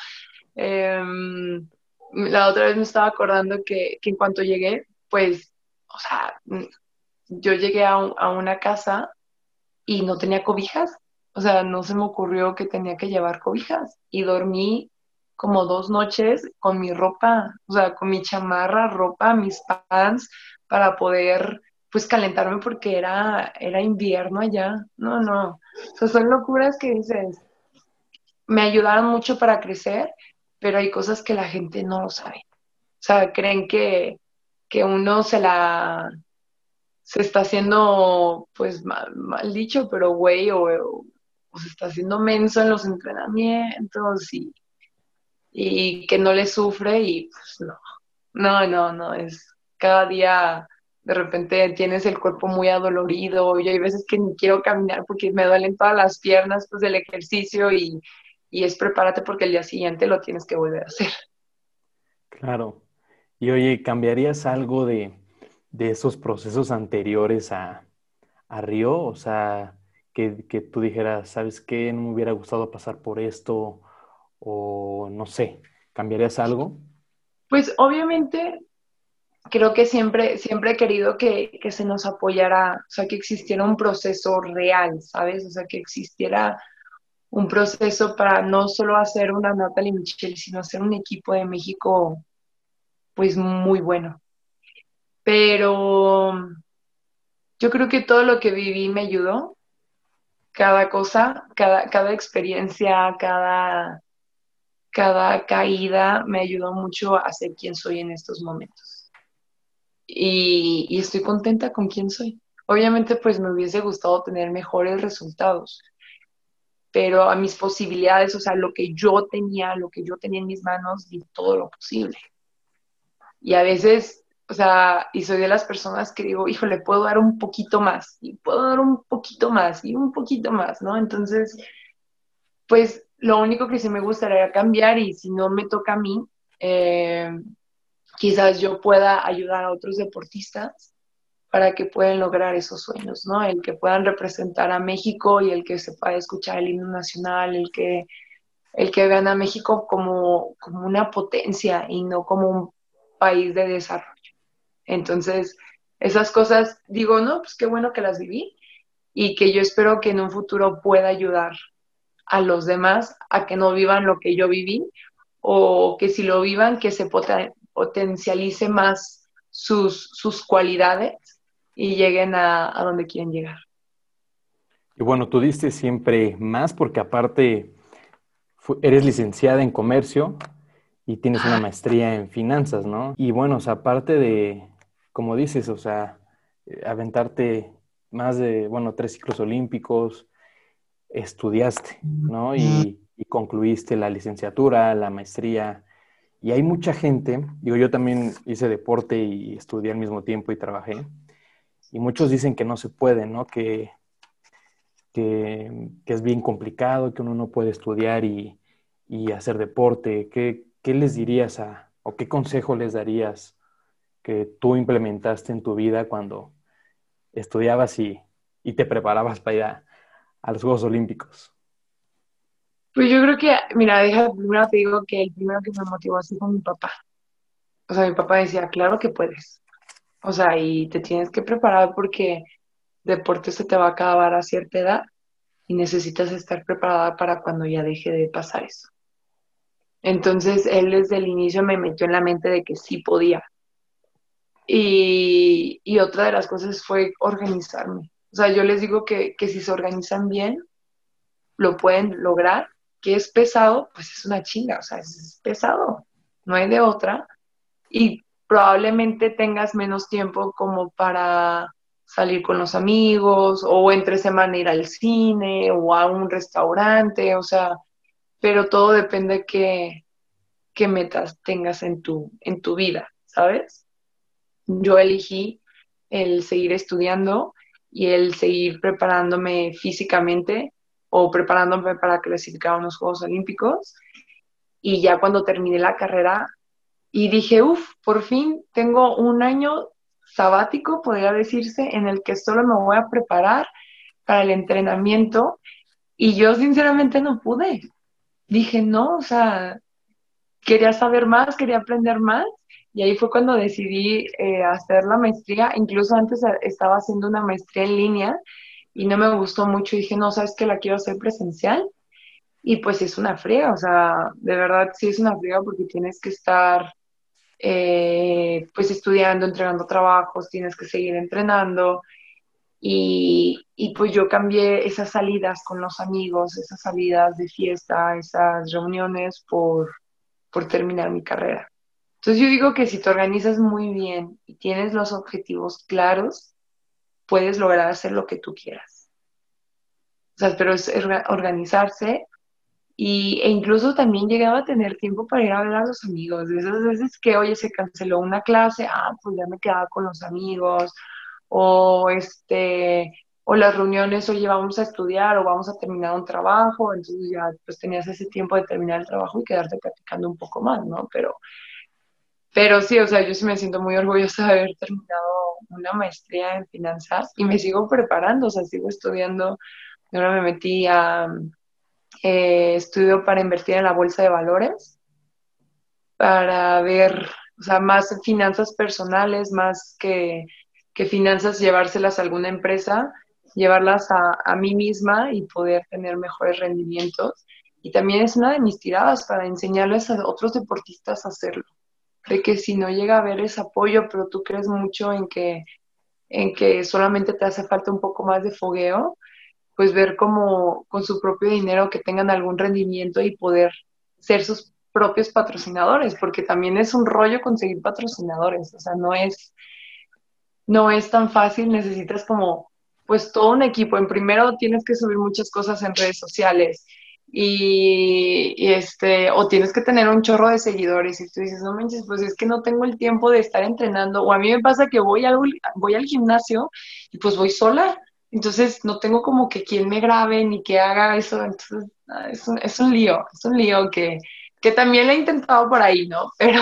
Em, 0.54 1.68
la 2.12 2.48
otra 2.48 2.66
vez 2.66 2.76
me 2.76 2.82
estaba 2.82 3.06
acordando 3.06 3.62
que, 3.64 3.98
que, 4.00 4.10
en 4.10 4.16
cuanto 4.16 4.42
llegué, 4.42 4.86
pues, 5.10 5.52
o 5.88 5.98
sea, 5.98 6.40
yo 7.28 7.52
llegué 7.52 7.84
a, 7.84 7.92
a 7.94 8.30
una 8.30 8.58
casa 8.58 9.10
y 9.84 10.02
no 10.02 10.16
tenía 10.16 10.42
cobijas, 10.42 10.96
o 11.34 11.42
sea, 11.42 11.62
no 11.62 11.82
se 11.82 11.94
me 11.94 12.04
ocurrió 12.04 12.54
que 12.54 12.66
tenía 12.66 12.96
que 12.96 13.08
llevar 13.08 13.40
cobijas 13.40 13.98
y 14.10 14.22
dormí 14.22 14.90
como 15.38 15.66
dos 15.66 15.88
noches 15.88 16.50
con 16.58 16.80
mi 16.80 16.92
ropa, 16.92 17.54
o 17.68 17.72
sea, 17.72 17.94
con 17.94 18.10
mi 18.10 18.22
chamarra, 18.22 18.88
ropa, 18.88 19.34
mis 19.34 19.62
pants, 19.88 20.28
para 20.66 20.96
poder 20.96 21.62
pues 21.92 22.08
calentarme 22.08 22.58
porque 22.58 22.98
era, 22.98 23.52
era 23.58 23.80
invierno 23.80 24.40
allá. 24.40 24.84
No, 24.96 25.22
no. 25.22 25.60
O 25.92 25.96
sea, 25.96 26.08
son 26.08 26.28
locuras 26.28 26.76
que 26.76 26.92
dices, 26.92 27.40
me 28.48 28.62
ayudaron 28.62 29.06
mucho 29.06 29.38
para 29.38 29.60
crecer, 29.60 30.12
pero 30.58 30.78
hay 30.78 30.90
cosas 30.90 31.22
que 31.22 31.34
la 31.34 31.44
gente 31.44 31.84
no 31.84 32.02
lo 32.02 32.10
sabe. 32.10 32.42
O 32.50 32.98
sea, 32.98 33.32
creen 33.32 33.68
que, 33.68 34.18
que 34.68 34.82
uno 34.82 35.22
se 35.22 35.38
la 35.38 36.10
se 37.04 37.22
está 37.22 37.40
haciendo, 37.40 38.48
pues 38.54 38.84
mal, 38.84 39.54
dicho, 39.54 39.88
pero 39.88 40.10
güey, 40.10 40.50
o, 40.50 41.04
pues 41.48 41.64
está 41.66 41.86
haciendo 41.86 42.18
menso 42.18 42.60
en 42.60 42.70
los 42.70 42.84
entrenamientos 42.84 44.34
y, 44.34 44.52
y 45.50 46.06
que 46.06 46.18
no 46.18 46.32
le 46.32 46.46
sufre 46.46 47.00
y 47.00 47.30
pues 47.30 47.56
no, 47.60 47.78
no, 48.34 48.66
no, 48.66 48.92
no, 48.92 49.14
es 49.14 49.54
cada 49.76 50.06
día 50.06 50.68
de 51.08 51.14
repente 51.14 51.70
tienes 51.70 52.04
el 52.04 52.18
cuerpo 52.18 52.48
muy 52.48 52.68
adolorido, 52.68 53.58
y 53.58 53.68
hay 53.68 53.78
veces 53.78 54.04
que 54.06 54.18
ni 54.18 54.36
quiero 54.36 54.60
caminar 54.60 55.06
porque 55.06 55.32
me 55.32 55.46
duelen 55.46 55.74
todas 55.74 55.96
las 55.96 56.18
piernas 56.18 56.68
pues 56.70 56.82
del 56.82 56.96
ejercicio 56.96 57.72
y, 57.72 57.98
y 58.50 58.64
es 58.64 58.76
prepárate 58.76 59.22
porque 59.22 59.44
el 59.44 59.52
día 59.52 59.62
siguiente 59.62 60.06
lo 60.06 60.20
tienes 60.20 60.44
que 60.44 60.56
volver 60.56 60.82
a 60.82 60.86
hacer. 60.86 61.08
Claro. 62.28 62.82
Y 63.38 63.50
oye, 63.50 63.82
¿cambiarías 63.82 64.44
algo 64.44 64.84
de, 64.84 65.14
de 65.70 65.90
esos 65.90 66.18
procesos 66.18 66.70
anteriores 66.70 67.52
a, 67.52 67.86
a 68.48 68.60
Río? 68.60 69.00
O 69.00 69.14
sea, 69.14 69.78
que, 70.12 70.44
que, 70.46 70.60
tú 70.60 70.82
dijeras, 70.82 71.30
¿sabes 71.30 71.62
qué? 71.62 71.90
No 71.92 72.02
me 72.02 72.12
hubiera 72.12 72.32
gustado 72.32 72.70
pasar 72.70 72.98
por 72.98 73.18
esto 73.18 73.80
o 74.40 75.08
no 75.10 75.26
sé, 75.26 75.60
¿cambiarías 75.92 76.38
algo? 76.38 76.78
Pues 77.48 77.74
obviamente 77.78 78.60
creo 79.50 79.72
que 79.72 79.86
siempre, 79.86 80.38
siempre 80.38 80.72
he 80.72 80.76
querido 80.76 81.16
que, 81.16 81.58
que, 81.62 81.70
se 81.70 81.84
nos 81.84 82.04
apoyara, 82.06 82.74
o 82.74 82.90
sea, 82.90 83.06
que 83.06 83.16
existiera 83.16 83.64
un 83.64 83.76
proceso 83.76 84.40
real, 84.40 85.00
¿sabes? 85.00 85.46
O 85.46 85.50
sea, 85.50 85.64
que 85.66 85.78
existiera 85.78 86.60
un 87.30 87.48
proceso 87.48 88.16
para 88.16 88.42
no 88.42 88.68
solo 88.68 88.96
hacer 88.96 89.32
una 89.32 89.54
Natalie 89.54 89.92
Michelle, 89.92 90.36
sino 90.36 90.60
hacer 90.60 90.82
un 90.82 90.94
equipo 90.94 91.34
de 91.34 91.44
México, 91.44 92.24
pues 93.14 93.36
muy 93.36 93.80
bueno. 93.80 94.20
Pero 95.22 96.32
yo 97.58 97.70
creo 97.70 97.88
que 97.88 98.00
todo 98.00 98.22
lo 98.22 98.40
que 98.40 98.50
viví 98.50 98.88
me 98.88 99.02
ayudó. 99.02 99.56
Cada 100.52 100.88
cosa, 100.88 101.46
cada, 101.54 101.88
cada 101.90 102.12
experiencia, 102.12 103.14
cada, 103.18 104.02
cada 104.98 105.46
caída 105.46 106.24
me 106.26 106.40
ayudó 106.40 106.72
mucho 106.72 107.14
a 107.14 107.32
ser 107.32 107.54
quien 107.54 107.76
soy 107.76 108.00
en 108.00 108.10
estos 108.10 108.42
momentos. 108.42 109.12
Y, 110.08 110.98
estoy 110.98 111.22
contenta 111.22 111.72
con 111.72 111.86
quien 111.86 112.10
soy. 112.10 112.40
Obviamente, 112.66 113.14
pues 113.14 113.38
me 113.38 113.52
hubiese 113.52 113.78
gustado 113.78 114.24
tener 114.24 114.50
mejores 114.50 115.00
resultados, 115.00 115.80
pero 116.90 117.30
a 117.30 117.36
mis 117.36 117.54
posibilidades, 117.54 118.34
o 118.34 118.40
sea, 118.40 118.56
lo 118.56 118.72
que 118.74 118.92
yo 118.92 119.28
tenía, 119.30 119.76
lo 119.76 119.88
que 119.88 120.02
yo 120.02 120.16
tenía 120.16 120.40
en 120.40 120.48
mis 120.48 120.64
manos, 120.64 121.08
di 121.08 121.22
todo 121.32 121.56
lo 121.56 121.70
posible. 121.70 122.18
Y 123.40 123.54
a 123.54 123.62
veces, 123.62 124.24
o 124.48 124.54
sea, 124.54 125.06
y 125.12 125.22
soy 125.22 125.38
de 125.38 125.46
las 125.46 125.62
personas 125.62 126.12
que 126.12 126.24
digo, 126.24 126.48
híjole, 126.48 126.80
puedo 126.80 127.04
dar 127.04 127.18
un 127.18 127.38
poquito 127.38 127.80
más, 127.80 128.18
y 128.20 128.34
puedo 128.34 128.68
dar 128.68 128.80
un 128.80 129.04
poquito 129.04 129.50
más, 129.50 129.84
y 129.84 129.94
un 129.94 130.10
poquito 130.10 130.50
más, 130.50 130.82
¿no? 130.82 130.96
Entonces, 130.96 131.56
pues 132.66 133.07
lo 133.18 133.40
único 133.40 133.68
que 133.68 133.78
sí 133.78 133.88
me 133.88 134.00
gustaría 134.00 134.52
cambiar, 134.52 134.98
y 134.98 135.12
si 135.12 135.30
no 135.30 135.50
me 135.50 135.66
toca 135.66 135.94
a 135.94 135.98
mí, 135.98 136.24
eh, 136.60 137.30
quizás 138.18 138.60
yo 138.60 138.80
pueda 138.80 139.26
ayudar 139.26 139.64
a 139.64 139.72
otros 139.72 139.96
deportistas 139.96 140.94
para 141.50 141.74
que 141.74 141.86
puedan 141.86 142.20
lograr 142.20 142.54
esos 142.54 142.82
sueños, 142.82 143.24
¿no? 143.26 143.42
El 143.42 143.62
que 143.62 143.72
puedan 143.72 144.04
representar 144.04 144.70
a 144.70 144.78
México 144.78 145.40
y 145.40 145.50
el 145.50 145.64
que 145.64 145.78
se 145.78 145.94
pueda 145.94 146.16
escuchar 146.16 146.58
el 146.58 146.68
himno 146.68 146.88
nacional, 146.88 147.56
el 147.56 147.70
que, 147.72 148.06
el 148.74 148.90
que 148.90 149.08
vean 149.08 149.28
a 149.28 149.34
México 149.34 149.86
como, 149.88 150.56
como 150.60 150.86
una 150.86 151.10
potencia 151.10 151.86
y 151.88 152.04
no 152.04 152.24
como 152.24 152.48
un 152.48 152.70
país 153.18 153.54
de 153.54 153.66
desarrollo. 153.66 154.14
Entonces, 154.84 155.56
esas 156.00 156.30
cosas, 156.30 156.78
digo, 156.86 157.20
no, 157.20 157.38
pues 157.38 157.56
qué 157.56 157.66
bueno 157.66 157.92
que 157.92 158.02
las 158.02 158.18
viví 158.18 158.56
y 159.14 159.34
que 159.34 159.52
yo 159.52 159.60
espero 159.60 160.00
que 160.00 160.10
en 160.10 160.20
un 160.20 160.30
futuro 160.30 160.80
pueda 160.82 161.08
ayudar 161.08 161.52
a 162.30 162.40
los 162.40 162.66
demás 162.66 163.16
a 163.30 163.46
que 163.46 163.56
no 163.56 163.72
vivan 163.72 164.06
lo 164.06 164.18
que 164.20 164.36
yo 164.36 164.48
viví 164.48 164.84
o 165.40 165.96
que 165.98 166.08
si 166.08 166.22
lo 166.22 166.40
vivan, 166.40 166.78
que 166.78 166.90
se 166.90 167.08
potencialice 167.72 168.68
más 168.68 169.28
sus, 169.50 170.10
sus 170.12 170.44
cualidades 170.44 171.16
y 171.74 171.96
lleguen 171.96 172.34
a, 172.34 172.72
donde 172.82 173.06
quieren 173.06 173.32
llegar. 173.32 173.58
Y 174.96 175.04
bueno, 175.04 175.28
tú 175.28 175.40
diste 175.40 175.70
siempre 175.70 176.36
más 176.38 176.74
porque 176.74 177.00
aparte 177.00 177.72
eres 178.82 179.04
licenciada 179.04 179.62
en 179.62 179.70
comercio 179.70 180.36
y 181.06 181.16
tienes 181.18 181.44
una 181.44 181.60
maestría 181.60 182.16
en 182.16 182.28
finanzas, 182.28 182.84
¿no? 182.84 183.14
Y 183.16 183.30
bueno, 183.30 183.56
o 183.56 183.60
sea, 183.60 183.74
aparte 183.74 184.14
de, 184.14 184.68
como 185.12 185.36
dices, 185.36 185.68
o 185.68 185.78
sea, 185.78 186.18
aventarte 186.84 187.72
más 188.10 188.38
de, 188.38 188.68
bueno, 188.68 188.94
tres 188.94 189.14
ciclos 189.14 189.40
olímpicos, 189.40 190.26
estudiaste, 191.08 191.98
¿no? 192.02 192.54
Y, 192.54 193.00
y, 193.16 193.24
concluiste 193.24 193.96
la 193.96 194.10
licenciatura, 194.10 194.94
la 194.94 195.10
maestría. 195.10 195.84
Y 196.40 196.52
hay 196.52 196.62
mucha 196.62 196.92
gente, 196.92 197.44
digo, 197.60 197.76
yo 197.76 197.90
también 197.90 198.32
hice 198.46 198.68
deporte 198.68 199.18
y 199.18 199.54
estudié 199.54 199.92
al 199.92 199.98
mismo 199.98 200.22
tiempo 200.22 200.52
y 200.52 200.56
trabajé 200.56 201.06
y 201.90 202.00
muchos 202.00 202.30
dicen 202.30 202.54
que 202.54 202.64
no 202.64 202.76
se 202.76 202.88
puede, 202.88 203.26
¿no? 203.26 203.46
Que, 203.46 203.90
que, 205.12 205.90
es 206.06 206.22
bien 206.22 206.42
complicado, 206.42 207.14
que 207.14 207.22
uno 207.22 207.34
no 207.34 207.48
puede 207.48 207.70
estudiar 207.70 208.24
y, 208.24 208.58
y 209.08 209.32
hacer 209.32 209.58
deporte. 209.58 210.28
¿Qué, 210.28 210.64
¿Qué, 210.82 210.94
les 210.94 211.14
dirías 211.14 211.60
a, 211.60 211.90
o 212.02 212.16
qué 212.16 212.28
consejo 212.28 212.76
les 212.76 212.92
darías 212.92 213.56
que 214.22 214.44
tú 214.60 214.76
implementaste 214.76 215.52
en 215.52 215.62
tu 215.62 215.74
vida 215.74 216.08
cuando 216.08 216.52
estudiabas 217.32 217.98
y, 217.98 218.20
y 218.62 218.74
te 218.74 218.84
preparabas 218.84 219.40
para 219.40 219.56
ir 219.56 219.62
a, 219.62 219.84
los 220.42 220.62
Juegos 220.62 220.84
Olímpicos? 220.84 221.52
Pues 222.94 223.10
yo 223.10 223.22
creo 223.22 223.36
que, 223.36 223.56
mira, 223.76 224.00
deja, 224.00 224.32
primero 224.32 224.66
te 224.68 224.78
digo 224.78 225.04
que 225.06 225.22
el 225.22 225.32
primero 225.32 225.60
que 225.62 225.70
me 225.70 225.88
motivó 225.88 226.18
así 226.18 226.36
fue 226.36 226.48
mi 226.48 226.60
papá. 226.60 226.90
O 227.88 227.94
sea, 227.94 228.08
mi 228.08 228.14
papá 228.14 228.36
decía, 228.36 228.68
claro 228.68 228.98
que 228.98 229.10
puedes. 229.10 229.62
O 230.22 230.32
sea, 230.32 230.58
y 230.58 230.88
te 230.88 231.00
tienes 231.00 231.30
que 231.30 231.42
preparar 231.42 231.94
porque 231.94 232.42
deporte 233.04 233.52
se 233.52 233.64
te 233.64 233.76
va 233.76 233.86
a 233.86 233.90
acabar 233.90 234.34
a 234.34 234.42
cierta 234.42 234.78
edad 234.78 235.02
y 235.66 235.74
necesitas 235.74 236.32
estar 236.32 236.64
preparada 236.64 237.16
para 237.16 237.40
cuando 237.40 237.66
ya 237.66 237.82
deje 237.82 238.10
de 238.10 238.28
pasar 238.28 238.64
eso. 238.64 238.88
Entonces, 240.02 240.66
él 240.66 240.90
desde 240.90 241.16
el 241.16 241.26
inicio 241.26 241.62
me 241.62 241.76
metió 241.76 242.06
en 242.06 242.12
la 242.12 242.20
mente 242.20 242.48
de 242.48 242.64
que 242.64 242.76
sí 242.76 243.02
podía. 243.02 243.42
Y, 244.66 245.80
y 245.84 245.98
otra 245.98 246.24
de 246.24 246.32
las 246.32 246.46
cosas 246.46 246.84
fue 246.84 247.12
organizarme. 247.20 248.10
O 248.32 248.36
sea, 248.36 248.48
yo 248.48 248.62
les 248.64 248.80
digo 248.80 249.04
que, 249.04 249.34
que 249.36 249.48
si 249.48 249.60
se 249.60 249.72
organizan 249.72 250.28
bien, 250.28 250.62
lo 251.56 251.76
pueden 251.76 252.22
lograr. 252.22 252.68
Que 253.00 253.14
es 253.14 253.30
pesado, 253.30 253.90
pues 253.94 254.10
es 254.10 254.26
una 254.26 254.42
chinga, 254.42 254.78
o 254.80 254.82
sea, 254.82 254.98
es 254.98 255.40
pesado, 255.42 256.04
no 256.44 256.56
hay 256.56 256.68
de 256.68 256.80
otra. 256.80 257.28
Y 257.88 258.24
probablemente 258.48 259.30
tengas 259.30 259.74
menos 259.74 260.08
tiempo 260.08 260.52
como 260.52 260.90
para 260.90 261.72
salir 262.04 262.42
con 262.42 262.58
los 262.58 262.74
amigos 262.74 263.64
o 263.64 263.92
entre 263.92 264.16
semana 264.16 264.56
ir 264.56 264.68
al 264.68 264.86
cine 264.86 265.70
o 265.70 265.94
a 265.94 266.06
un 266.06 266.28
restaurante, 266.28 267.36
o 267.36 267.42
sea, 267.42 267.76
pero 268.40 268.68
todo 268.68 268.92
depende 268.92 269.44
qué, 269.46 270.06
qué 270.72 270.88
metas 270.88 271.38
tengas 271.42 271.82
en 271.82 272.00
tu, 272.00 272.32
en 272.40 272.62
tu 272.62 272.74
vida, 272.74 273.08
¿sabes? 273.26 273.86
Yo 274.66 274.98
elegí 274.98 275.60
el 276.08 276.42
seguir 276.42 276.72
estudiando 276.72 277.54
y 277.98 278.06
el 278.06 278.34
seguir 278.34 278.80
preparándome 278.80 279.72
físicamente 279.74 280.72
o 281.08 281.32
preparándome 281.32 281.96
para 281.96 282.20
clasificar 282.20 282.74
a 282.74 282.76
unos 282.76 282.96
Juegos 282.96 283.22
Olímpicos. 283.22 283.96
Y 284.80 285.02
ya 285.02 285.18
cuando 285.18 285.42
terminé 285.42 285.80
la 285.80 285.96
carrera, 285.96 286.46
y 287.10 287.28
dije, 287.28 287.60
uff, 287.60 287.94
por 288.04 288.22
fin 288.22 288.62
tengo 288.72 289.16
un 289.16 289.42
año 289.42 289.88
sabático, 290.24 291.02
podría 291.02 291.32
decirse, 291.32 291.88
en 291.90 292.06
el 292.06 292.22
que 292.22 292.36
solo 292.36 292.62
me 292.62 292.74
voy 292.74 292.96
a 292.96 293.08
preparar 293.10 293.66
para 294.24 294.42
el 294.42 294.50
entrenamiento 294.50 295.58
y 296.16 296.36
yo 296.36 296.54
sinceramente 296.54 297.20
no 297.20 297.40
pude. 297.40 297.80
Dije, 298.46 298.80
no, 298.80 299.16
o 299.16 299.22
sea, 299.22 299.80
quería 300.60 300.92
saber 300.92 301.26
más, 301.26 301.56
quería 301.56 301.78
aprender 301.78 302.20
más 302.20 302.46
y 302.92 303.02
ahí 303.02 303.16
fue 303.16 303.30
cuando 303.30 303.54
decidí 303.54 304.26
eh, 304.38 304.62
hacer 304.62 305.04
la 305.04 305.16
maestría. 305.16 305.72
Incluso 305.76 306.16
antes 306.16 306.42
estaba 306.62 306.96
haciendo 306.96 307.28
una 307.28 307.42
maestría 307.42 307.84
en 307.84 307.96
línea 307.96 308.40
y 308.94 309.06
no 309.06 309.16
me 309.16 309.34
gustó 309.36 309.66
mucho. 309.66 309.96
Dije, 309.96 310.16
no, 310.16 310.30
sabes 310.30 310.54
que 310.56 310.66
la 310.66 310.78
quiero 310.78 310.96
hacer 310.96 311.16
presencial. 311.18 311.88
Y 312.62 312.78
pues 312.78 313.00
es 313.02 313.18
una 313.18 313.36
friega, 313.36 313.72
o 313.72 313.76
sea, 313.76 314.30
de 314.34 314.56
verdad 314.56 314.90
sí 314.92 315.08
es 315.08 315.18
una 315.20 315.36
friega 315.38 315.62
porque 315.62 315.84
tienes 315.84 316.20
que 316.20 316.30
estar 316.30 316.92
eh, 317.58 318.68
pues 318.74 318.90
estudiando, 318.90 319.46
entregando 319.46 319.86
trabajos, 319.86 320.50
tienes 320.50 320.76
que 320.76 320.86
seguir 320.86 321.14
entrenando. 321.14 322.02
Y, 322.80 323.64
y, 323.76 323.94
pues 323.94 324.12
yo 324.12 324.28
cambié 324.28 324.86
esas 324.86 325.10
salidas 325.10 325.62
con 325.64 325.80
los 325.80 325.98
amigos, 326.00 326.56
esas 326.58 326.80
salidas 326.80 327.36
de 327.36 327.48
fiesta, 327.48 328.16
esas 328.16 328.70
reuniones 328.72 329.44
por, 329.48 329.94
por 330.50 330.68
terminar 330.68 331.10
mi 331.10 331.22
carrera. 331.24 331.68
Entonces 332.28 332.44
yo 332.44 332.50
digo 332.50 332.74
que 332.74 332.86
si 332.86 332.98
te 333.00 333.08
organizas 333.08 333.58
muy 333.58 333.88
bien 333.94 334.38
y 334.44 334.56
tienes 334.56 334.92
los 334.92 335.14
objetivos 335.14 335.86
claros, 335.88 336.52
puedes 337.24 337.58
lograr 337.58 337.88
hacer 337.88 338.12
lo 338.12 338.26
que 338.26 338.36
tú 338.36 338.54
quieras. 338.54 339.08
O 340.34 340.38
sea, 340.40 340.54
pero 340.58 340.74
es 340.74 340.92
organizarse 341.30 342.26
y, 342.98 343.40
e 343.42 343.48
incluso 343.48 343.94
también 343.94 344.28
llegaba 344.28 344.58
a 344.58 344.64
tener 344.66 344.98
tiempo 344.98 345.26
para 345.26 345.42
ir 345.42 345.52
a 345.52 345.62
ver 345.62 345.72
a 345.72 345.86
los 345.86 346.04
amigos. 346.04 346.50
Esas 346.50 346.84
veces 346.84 347.18
que, 347.18 347.38
oye, 347.38 347.56
se 347.56 347.70
canceló 347.70 348.18
una 348.18 348.42
clase, 348.42 348.86
ah, 348.86 349.12
pues 349.22 349.34
ya 349.34 349.46
me 349.46 349.58
quedaba 349.58 349.86
con 349.86 350.04
los 350.04 350.22
amigos. 350.22 350.92
O 351.48 352.10
este, 352.10 353.10
o 353.44 353.54
las 353.54 353.74
reuniones, 353.74 354.28
oye, 354.28 354.46
vamos 354.46 354.78
a 354.78 354.82
estudiar 354.82 355.38
o 355.38 355.44
vamos 355.44 355.70
a 355.70 355.78
terminar 355.78 356.14
un 356.14 356.26
trabajo, 356.26 356.92
entonces 356.92 357.30
ya 357.32 357.50
pues 357.64 357.78
tenías 357.78 358.06
ese 358.06 358.26
tiempo 358.26 358.56
de 358.56 358.64
terminar 358.64 359.00
el 359.00 359.06
trabajo 359.06 359.40
y 359.40 359.44
quedarte 359.44 359.78
practicando 359.78 360.28
un 360.28 360.36
poco 360.36 360.60
más, 360.60 360.84
¿no? 360.84 361.08
Pero, 361.10 361.34
pero 362.58 362.82
sí, 362.82 362.98
o 362.98 363.06
sea, 363.06 363.24
yo 363.24 363.34
sí 363.34 363.44
me 363.44 363.56
siento 363.56 363.80
muy 363.80 363.96
orgullosa 363.96 364.48
de 364.48 364.52
haber 364.52 364.76
terminado 364.80 365.22
una 365.68 365.92
maestría 365.92 366.56
en 366.56 366.66
finanzas 366.66 367.32
y 367.36 367.44
me 367.44 367.56
sigo 367.56 367.86
preparando, 367.86 368.48
o 368.48 368.50
sea, 368.50 368.64
sigo 368.64 368.88
estudiando. 368.88 369.60
Ahora 370.12 370.32
me 370.32 370.40
metí 370.40 370.84
a 370.88 371.28
eh, 372.24 372.74
estudio 372.74 373.24
para 373.24 373.42
invertir 373.42 373.76
en 373.76 373.84
la 373.84 373.92
bolsa 373.92 374.24
de 374.24 374.30
valores, 374.30 374.98
para 376.16 376.82
ver, 376.82 377.28
o 377.60 377.62
sea, 377.62 377.78
más 377.78 378.12
finanzas 378.24 378.74
personales, 378.74 379.52
más 379.52 379.94
que, 379.96 380.44
que 380.92 381.06
finanzas, 381.06 381.60
llevárselas 381.60 382.18
a 382.18 382.22
alguna 382.22 382.48
empresa 382.48 383.12
llevarlas 383.54 384.10
a, 384.10 384.36
a 384.44 384.56
mí 384.56 384.74
misma 384.74 385.32
y 385.32 385.42
poder 385.42 385.86
tener 385.90 386.16
mejores 386.16 386.58
rendimientos. 386.58 387.46
Y 387.82 387.92
también 387.92 388.22
es 388.24 388.36
una 388.36 388.50
de 388.50 388.60
mis 388.60 388.80
tiradas 388.80 389.26
para 389.28 389.46
enseñarles 389.46 390.10
a 390.10 390.26
otros 390.26 390.54
deportistas 390.54 391.24
a 391.24 391.28
hacerlo. 391.28 391.62
De 392.28 392.42
que 392.42 392.56
si 392.56 392.76
no 392.76 392.88
llega 392.90 393.16
a 393.16 393.20
haber 393.20 393.40
ese 393.40 393.60
apoyo, 393.60 394.08
pero 394.10 394.28
tú 394.28 394.42
crees 394.42 394.68
mucho 394.68 395.12
en 395.12 395.28
que, 395.28 395.64
en 396.28 396.54
que 396.54 396.84
solamente 396.84 397.32
te 397.32 397.44
hace 397.44 397.64
falta 397.64 397.90
un 397.90 398.00
poco 398.00 398.24
más 398.24 398.42
de 398.42 398.50
fogueo, 398.50 399.16
pues 399.74 399.92
ver 399.92 400.16
como 400.16 400.84
con 400.88 401.04
su 401.04 401.20
propio 401.20 401.50
dinero 401.50 401.88
que 401.88 402.00
tengan 402.00 402.30
algún 402.30 402.58
rendimiento 402.58 403.20
y 403.20 403.36
poder 403.36 403.72
ser 404.18 404.44
sus 404.44 404.72
propios 404.92 405.28
patrocinadores, 405.28 406.16
porque 406.16 406.42
también 406.42 406.76
es 406.76 406.94
un 406.94 407.06
rollo 407.06 407.40
conseguir 407.40 407.80
patrocinadores, 407.80 408.74
o 408.74 408.80
sea, 408.80 408.94
no 408.96 409.14
es, 409.14 409.54
no 410.66 410.90
es 410.90 411.10
tan 411.10 411.30
fácil, 411.30 411.70
necesitas 411.70 412.24
como 412.24 412.68
pues 413.06 413.32
todo 413.32 413.52
un 413.52 413.62
equipo. 413.62 413.96
En 413.96 414.06
primero 414.06 414.56
tienes 414.56 414.84
que 414.84 414.94
subir 414.94 415.16
muchas 415.16 415.50
cosas 415.50 415.82
en 415.82 415.94
redes 415.94 416.18
sociales 416.18 416.84
y, 417.30 418.72
este, 418.72 419.30
o 419.30 419.48
tienes 419.48 419.72
que 419.72 419.82
tener 419.82 420.08
un 420.08 420.22
chorro 420.22 420.48
de 420.48 420.58
seguidores 420.58 421.20
y 421.20 421.30
tú 421.30 421.40
dices, 421.40 421.60
no 421.62 421.74
manches, 421.74 422.04
pues 422.06 422.22
es 422.22 422.34
que 422.34 422.46
no 422.46 422.62
tengo 422.62 422.84
el 422.84 422.96
tiempo 422.96 423.30
de 423.30 423.40
estar 423.40 423.62
entrenando. 423.62 424.22
O 424.22 424.32
a 424.32 424.38
mí 424.38 424.50
me 424.50 424.60
pasa 424.60 424.86
que 424.86 425.00
voy 425.00 425.24
al, 425.24 425.38
voy 425.74 425.94
al 425.94 426.04
gimnasio 426.04 426.70
y 427.10 427.18
pues 427.18 427.36
voy 427.36 427.50
sola. 427.50 428.00
Entonces 428.30 428.84
no 428.84 428.98
tengo 428.98 429.22
como 429.22 429.48
que 429.48 429.64
quien 429.64 429.88
me 429.88 430.00
grabe 430.00 430.44
ni 430.44 430.62
que 430.62 430.80
haga 430.80 431.16
eso. 431.16 431.44
Entonces 431.44 431.90
ah, 432.08 432.28
es, 432.30 432.46
un, 432.48 432.58
es 432.62 432.80
un 432.80 432.92
lío, 432.92 433.26
es 433.32 433.44
un 433.44 433.56
lío 433.56 433.90
que, 433.90 434.18
que 434.60 434.72
también 434.72 435.06
lo 435.06 435.12
he 435.12 435.16
intentado 435.16 435.68
por 435.68 435.82
ahí, 435.82 436.08
¿no? 436.08 436.32
Pero... 436.38 436.60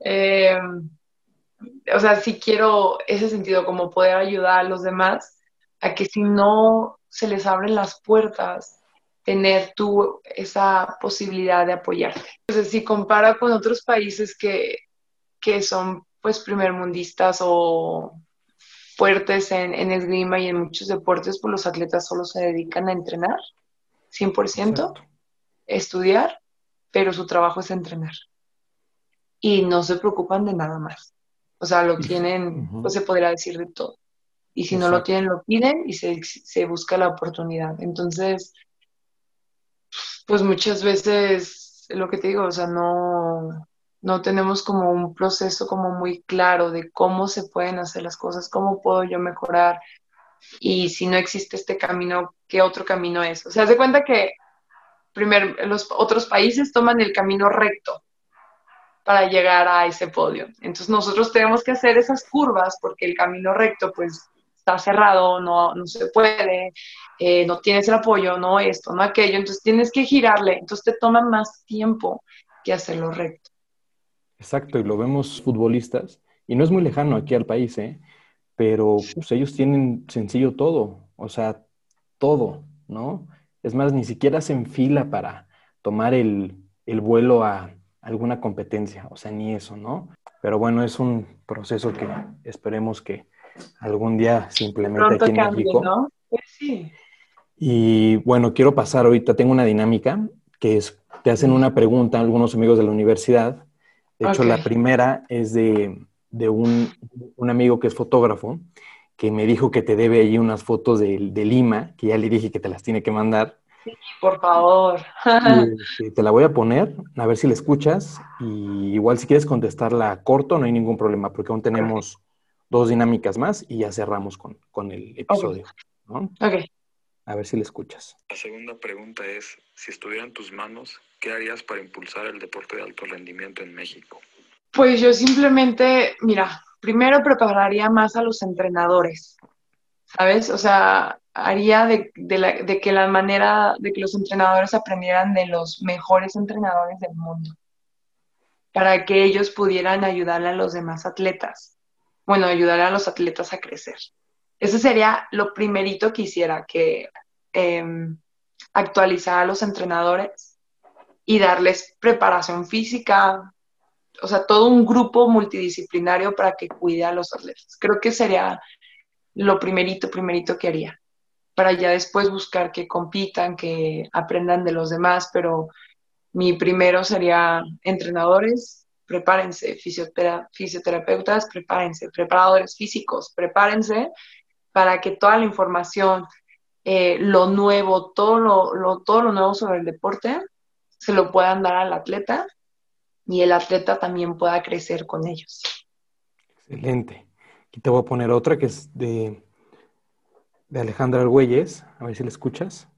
eh, 0.00 0.58
o 1.94 2.00
sea, 2.00 2.16
sí 2.16 2.40
quiero 2.40 2.98
ese 3.06 3.28
sentido, 3.28 3.64
como 3.64 3.90
poder 3.90 4.16
ayudar 4.16 4.60
a 4.60 4.64
los 4.64 4.82
demás 4.82 5.38
a 5.80 5.94
que 5.94 6.04
si 6.06 6.22
no 6.22 6.98
se 7.08 7.28
les 7.28 7.46
abren 7.46 7.74
las 7.74 8.00
puertas, 8.00 8.81
tener 9.22 9.72
tú 9.76 10.20
esa 10.24 10.96
posibilidad 11.00 11.66
de 11.66 11.74
apoyarte. 11.74 12.28
Entonces, 12.46 12.72
si 12.72 12.82
compara 12.82 13.38
con 13.38 13.52
otros 13.52 13.82
países 13.82 14.36
que, 14.36 14.78
que 15.40 15.62
son 15.62 16.04
pues 16.20 16.40
primermundistas 16.40 17.38
o 17.40 18.20
fuertes 18.96 19.50
en, 19.52 19.74
en, 19.74 19.90
esgrima 19.90 20.38
y 20.38 20.48
en 20.48 20.60
muchos 20.64 20.88
deportes, 20.88 21.40
pues 21.40 21.50
los 21.50 21.66
atletas 21.66 22.06
solo 22.06 22.24
se 22.24 22.40
dedican 22.40 22.88
a 22.88 22.92
entrenar, 22.92 23.38
100%, 24.12 24.92
estudiar, 25.66 26.38
pero 26.90 27.12
su 27.12 27.26
trabajo 27.26 27.60
es 27.60 27.70
entrenar. 27.70 28.14
Y 29.40 29.62
no 29.62 29.82
se 29.82 29.96
preocupan 29.96 30.44
de 30.44 30.54
nada 30.54 30.78
más. 30.78 31.14
O 31.58 31.66
sea, 31.66 31.84
lo 31.84 31.98
tienen, 31.98 32.68
pues 32.82 32.92
se 32.92 33.00
podría 33.00 33.30
decir 33.30 33.56
de 33.56 33.66
todo. 33.66 33.98
Y 34.54 34.64
si 34.64 34.76
no 34.76 34.88
lo 34.88 35.02
tienen, 35.02 35.26
lo 35.26 35.42
piden 35.42 35.84
y 35.86 35.94
se, 35.94 36.20
se 36.22 36.66
busca 36.66 36.98
la 36.98 37.08
oportunidad. 37.08 37.80
Entonces, 37.80 38.52
pues 40.26 40.42
muchas 40.42 40.82
veces, 40.82 41.86
lo 41.88 42.08
que 42.08 42.18
te 42.18 42.28
digo, 42.28 42.44
o 42.44 42.52
sea, 42.52 42.66
no, 42.66 43.66
no 44.00 44.22
tenemos 44.22 44.62
como 44.62 44.90
un 44.90 45.14
proceso 45.14 45.66
como 45.66 45.90
muy 45.90 46.22
claro 46.22 46.70
de 46.70 46.90
cómo 46.90 47.28
se 47.28 47.44
pueden 47.44 47.78
hacer 47.78 48.02
las 48.02 48.16
cosas, 48.16 48.48
cómo 48.48 48.80
puedo 48.82 49.04
yo 49.04 49.18
mejorar 49.18 49.80
y 50.60 50.88
si 50.88 51.06
no 51.06 51.16
existe 51.16 51.56
este 51.56 51.76
camino, 51.78 52.34
¿qué 52.48 52.62
otro 52.62 52.84
camino 52.84 53.22
es? 53.22 53.46
O 53.46 53.50
sea, 53.50 53.66
se 53.66 53.76
cuenta 53.76 54.04
que 54.04 54.34
primero 55.12 55.54
los 55.66 55.88
otros 55.90 56.26
países 56.26 56.72
toman 56.72 57.00
el 57.00 57.12
camino 57.12 57.48
recto 57.48 58.02
para 59.04 59.28
llegar 59.28 59.68
a 59.68 59.86
ese 59.86 60.08
podio. 60.08 60.46
Entonces 60.60 60.88
nosotros 60.88 61.32
tenemos 61.32 61.62
que 61.62 61.72
hacer 61.72 61.98
esas 61.98 62.24
curvas 62.28 62.78
porque 62.80 63.06
el 63.06 63.14
camino 63.14 63.52
recto 63.52 63.92
pues 63.92 64.28
está 64.62 64.78
cerrado, 64.78 65.40
no, 65.40 65.74
no 65.74 65.86
se 65.86 66.06
puede, 66.06 66.72
eh, 67.18 67.44
no 67.46 67.58
tienes 67.58 67.88
el 67.88 67.94
apoyo, 67.94 68.38
no 68.38 68.60
esto, 68.60 68.94
no 68.94 69.02
aquello, 69.02 69.36
entonces 69.36 69.62
tienes 69.62 69.90
que 69.90 70.04
girarle, 70.04 70.58
entonces 70.58 70.84
te 70.84 70.98
toma 71.00 71.20
más 71.20 71.64
tiempo 71.66 72.22
que 72.62 72.72
hacerlo 72.72 73.10
recto. 73.10 73.50
Exacto, 74.38 74.78
y 74.78 74.84
lo 74.84 74.96
vemos 74.96 75.42
futbolistas, 75.42 76.20
y 76.46 76.54
no 76.54 76.62
es 76.62 76.70
muy 76.70 76.82
lejano 76.82 77.16
aquí 77.16 77.34
al 77.34 77.44
país, 77.44 77.76
¿eh? 77.78 78.00
pero 78.54 78.98
pues, 79.14 79.32
ellos 79.32 79.54
tienen 79.54 80.04
sencillo 80.08 80.54
todo, 80.54 81.08
o 81.16 81.28
sea, 81.28 81.64
todo, 82.18 82.64
¿no? 82.86 83.26
Es 83.64 83.74
más, 83.74 83.92
ni 83.92 84.04
siquiera 84.04 84.40
se 84.40 84.52
enfila 84.52 85.10
para 85.10 85.48
tomar 85.82 86.14
el, 86.14 86.56
el 86.86 87.00
vuelo 87.00 87.42
a, 87.42 87.70
alguna 88.00 88.40
competencia, 88.40 89.06
o 89.10 89.16
sea, 89.16 89.30
ni 89.30 89.54
eso, 89.54 89.76
¿no? 89.76 90.08
Pero 90.40 90.58
bueno, 90.58 90.84
es 90.84 90.98
un 91.00 91.40
proceso 91.46 91.92
que 91.92 92.06
esperemos 92.44 93.00
que 93.00 93.26
algún 93.80 94.16
día 94.16 94.50
se 94.50 94.64
implemente 94.64 95.14
aquí 95.14 95.30
en 95.30 95.50
México. 95.50 95.82
¿no? 95.82 96.08
Pues 96.28 96.42
sí. 96.46 96.92
Y 97.56 98.16
bueno, 98.16 98.54
quiero 98.54 98.74
pasar 98.74 99.06
ahorita, 99.06 99.34
tengo 99.34 99.52
una 99.52 99.64
dinámica 99.64 100.28
que 100.58 100.76
es, 100.76 100.98
te 101.22 101.30
hacen 101.30 101.52
una 101.52 101.74
pregunta 101.74 102.18
algunos 102.18 102.54
amigos 102.54 102.78
de 102.78 102.84
la 102.84 102.90
universidad. 102.90 103.64
De 104.18 104.28
hecho, 104.28 104.44
la 104.44 104.62
primera 104.62 105.24
es 105.28 105.52
de, 105.52 105.96
un, 106.30 106.90
amigo 107.48 107.78
que 107.80 107.88
es 107.88 107.94
fotógrafo, 107.94 108.60
que 109.16 109.30
me 109.30 109.46
dijo 109.46 109.70
que 109.70 109.82
te 109.82 109.96
debe 109.96 110.20
ahí 110.20 110.38
unas 110.38 110.62
fotos 110.64 111.00
de, 111.00 111.18
de 111.32 111.44
Lima, 111.44 111.94
que 111.96 112.08
ya 112.08 112.18
le 112.18 112.28
dije 112.28 112.50
que 112.50 112.60
te 112.60 112.68
las 112.68 112.82
tiene 112.82 113.02
que 113.02 113.10
mandar. 113.10 113.58
Sí, 113.84 113.92
por 114.20 114.40
favor. 114.40 115.00
Este, 115.98 116.10
te 116.10 116.22
la 116.22 116.30
voy 116.30 116.44
a 116.44 116.52
poner, 116.52 116.94
a 117.16 117.26
ver 117.26 117.36
si 117.36 117.46
la 117.46 117.52
escuchas. 117.52 118.20
Y 118.40 118.94
igual 118.94 119.18
si 119.18 119.26
quieres 119.26 119.46
contestarla 119.46 120.22
corto, 120.22 120.58
no 120.58 120.64
hay 120.64 120.72
ningún 120.72 120.96
problema, 120.96 121.32
porque 121.32 121.52
aún 121.52 121.62
tenemos 121.62 122.18
dos 122.72 122.88
dinámicas 122.88 123.36
más 123.36 123.64
y 123.68 123.78
ya 123.80 123.92
cerramos 123.92 124.38
con, 124.38 124.90
el 124.90 125.14
episodio. 125.16 125.64
ok. 126.08 126.64
A 127.26 127.36
ver 127.36 127.46
si 127.46 127.56
la 127.56 127.62
escuchas. 127.62 128.16
La 128.30 128.36
segunda 128.36 128.74
pregunta 128.80 129.24
es, 129.24 129.58
si 129.76 129.92
estuviera 129.92 130.24
en 130.24 130.32
tus 130.32 130.50
manos, 130.50 131.00
¿qué 131.20 131.32
harías 131.32 131.62
para 131.62 131.80
impulsar 131.80 132.26
el 132.26 132.40
deporte 132.40 132.76
de 132.76 132.82
alto 132.82 133.04
rendimiento 133.04 133.62
en 133.62 133.74
México? 133.74 134.20
Pues 134.72 135.00
yo 135.00 135.12
simplemente, 135.12 136.16
mira, 136.22 136.64
primero 136.80 137.22
prepararía 137.22 137.90
más 137.90 138.16
a 138.16 138.22
los 138.22 138.42
entrenadores, 138.42 139.36
¿sabes? 140.06 140.48
O 140.48 140.56
sea, 140.56 141.20
haría 141.34 141.84
de, 141.84 142.10
que 142.82 142.92
la 142.92 143.06
manera 143.06 143.76
de 143.78 143.92
que 143.92 144.00
los 144.00 144.14
entrenadores 144.14 144.72
aprendieran 144.72 145.34
de 145.34 145.46
los 145.46 145.82
mejores 145.82 146.36
entrenadores 146.36 146.98
del 147.00 147.14
mundo, 147.14 147.50
para 148.72 149.04
que 149.04 149.22
ellos 149.22 149.50
pudieran 149.50 150.04
ayudarle 150.04 150.48
a 150.48 150.54
los 150.54 150.72
demás 150.72 151.04
atletas, 151.04 151.76
bueno, 152.26 152.46
ayudar 152.46 152.80
a 152.80 152.90
los 152.90 153.08
atletas 153.08 153.52
a 153.52 153.58
crecer. 153.58 153.96
Eso 154.58 154.78
sería 154.78 155.26
lo 155.32 155.52
primerito 155.54 156.12
que 156.12 156.22
hiciera, 156.22 156.64
que 156.66 157.08
em, 157.52 158.18
actualizar 158.72 159.40
a 159.40 159.46
los 159.46 159.62
entrenadores 159.62 160.58
y 161.24 161.38
darles 161.38 161.96
preparación 162.00 162.66
física, 162.66 163.52
o 164.22 164.28
sea, 164.28 164.46
todo 164.46 164.66
un 164.66 164.86
grupo 164.86 165.28
multidisciplinario 165.28 166.34
para 166.34 166.52
que 166.52 166.68
cuide 166.68 167.04
a 167.04 167.12
los 167.12 167.32
atletas. 167.32 167.76
Creo 167.78 168.00
que 168.00 168.12
sería 168.12 168.60
lo 169.34 169.58
primerito, 169.58 170.10
primerito 170.10 170.58
que 170.58 170.68
haría 170.68 171.02
para 171.54 171.72
ya 171.72 171.90
después 171.90 172.30
buscar 172.30 172.72
que 172.72 172.88
compitan, 172.88 173.56
que 173.56 174.08
aprendan 174.12 174.64
de 174.64 174.72
los 174.72 174.90
demás, 174.90 175.30
pero 175.32 175.68
mi 176.32 176.54
primero 176.54 177.04
sería 177.04 177.62
entrenadores, 177.82 178.81
prepárense, 179.06 179.76
fisioterapeutas, 179.76 181.46
prepárense, 181.46 182.10
preparadores 182.10 182.76
físicos, 182.76 183.32
prepárense 183.34 184.10
para 184.72 185.00
que 185.00 185.12
toda 185.12 185.38
la 185.38 185.44
información, 185.44 186.24
eh, 186.84 187.18
lo 187.18 187.46
nuevo, 187.46 188.12
todo 188.12 188.38
lo, 188.38 189.02
todo 189.04 189.22
lo 189.22 189.32
nuevo 189.32 189.54
sobre 189.54 189.80
el 189.80 189.84
deporte, 189.84 190.40
se 190.98 191.12
lo 191.12 191.30
puedan 191.30 191.62
dar 191.62 191.76
al 191.76 191.92
atleta 191.92 192.46
y 193.26 193.42
el 193.42 193.52
atleta 193.52 193.98
también 193.98 194.38
pueda 194.38 194.62
crecer 194.62 195.06
con 195.06 195.26
ellos. 195.26 195.62
Excelente. 196.66 197.26
Aquí 197.68 197.80
te 197.80 197.90
voy 197.90 198.00
a 198.00 198.04
poner 198.04 198.30
otra 198.30 198.56
que 198.56 198.66
es 198.66 198.88
de 198.96 199.42
de 200.72 200.80
Alejandra 200.80 201.20
Argüelles. 201.20 201.84
A 201.98 202.06
ver 202.06 202.16
si 202.16 202.22
la 202.22 202.30
escuchas. 202.30 202.88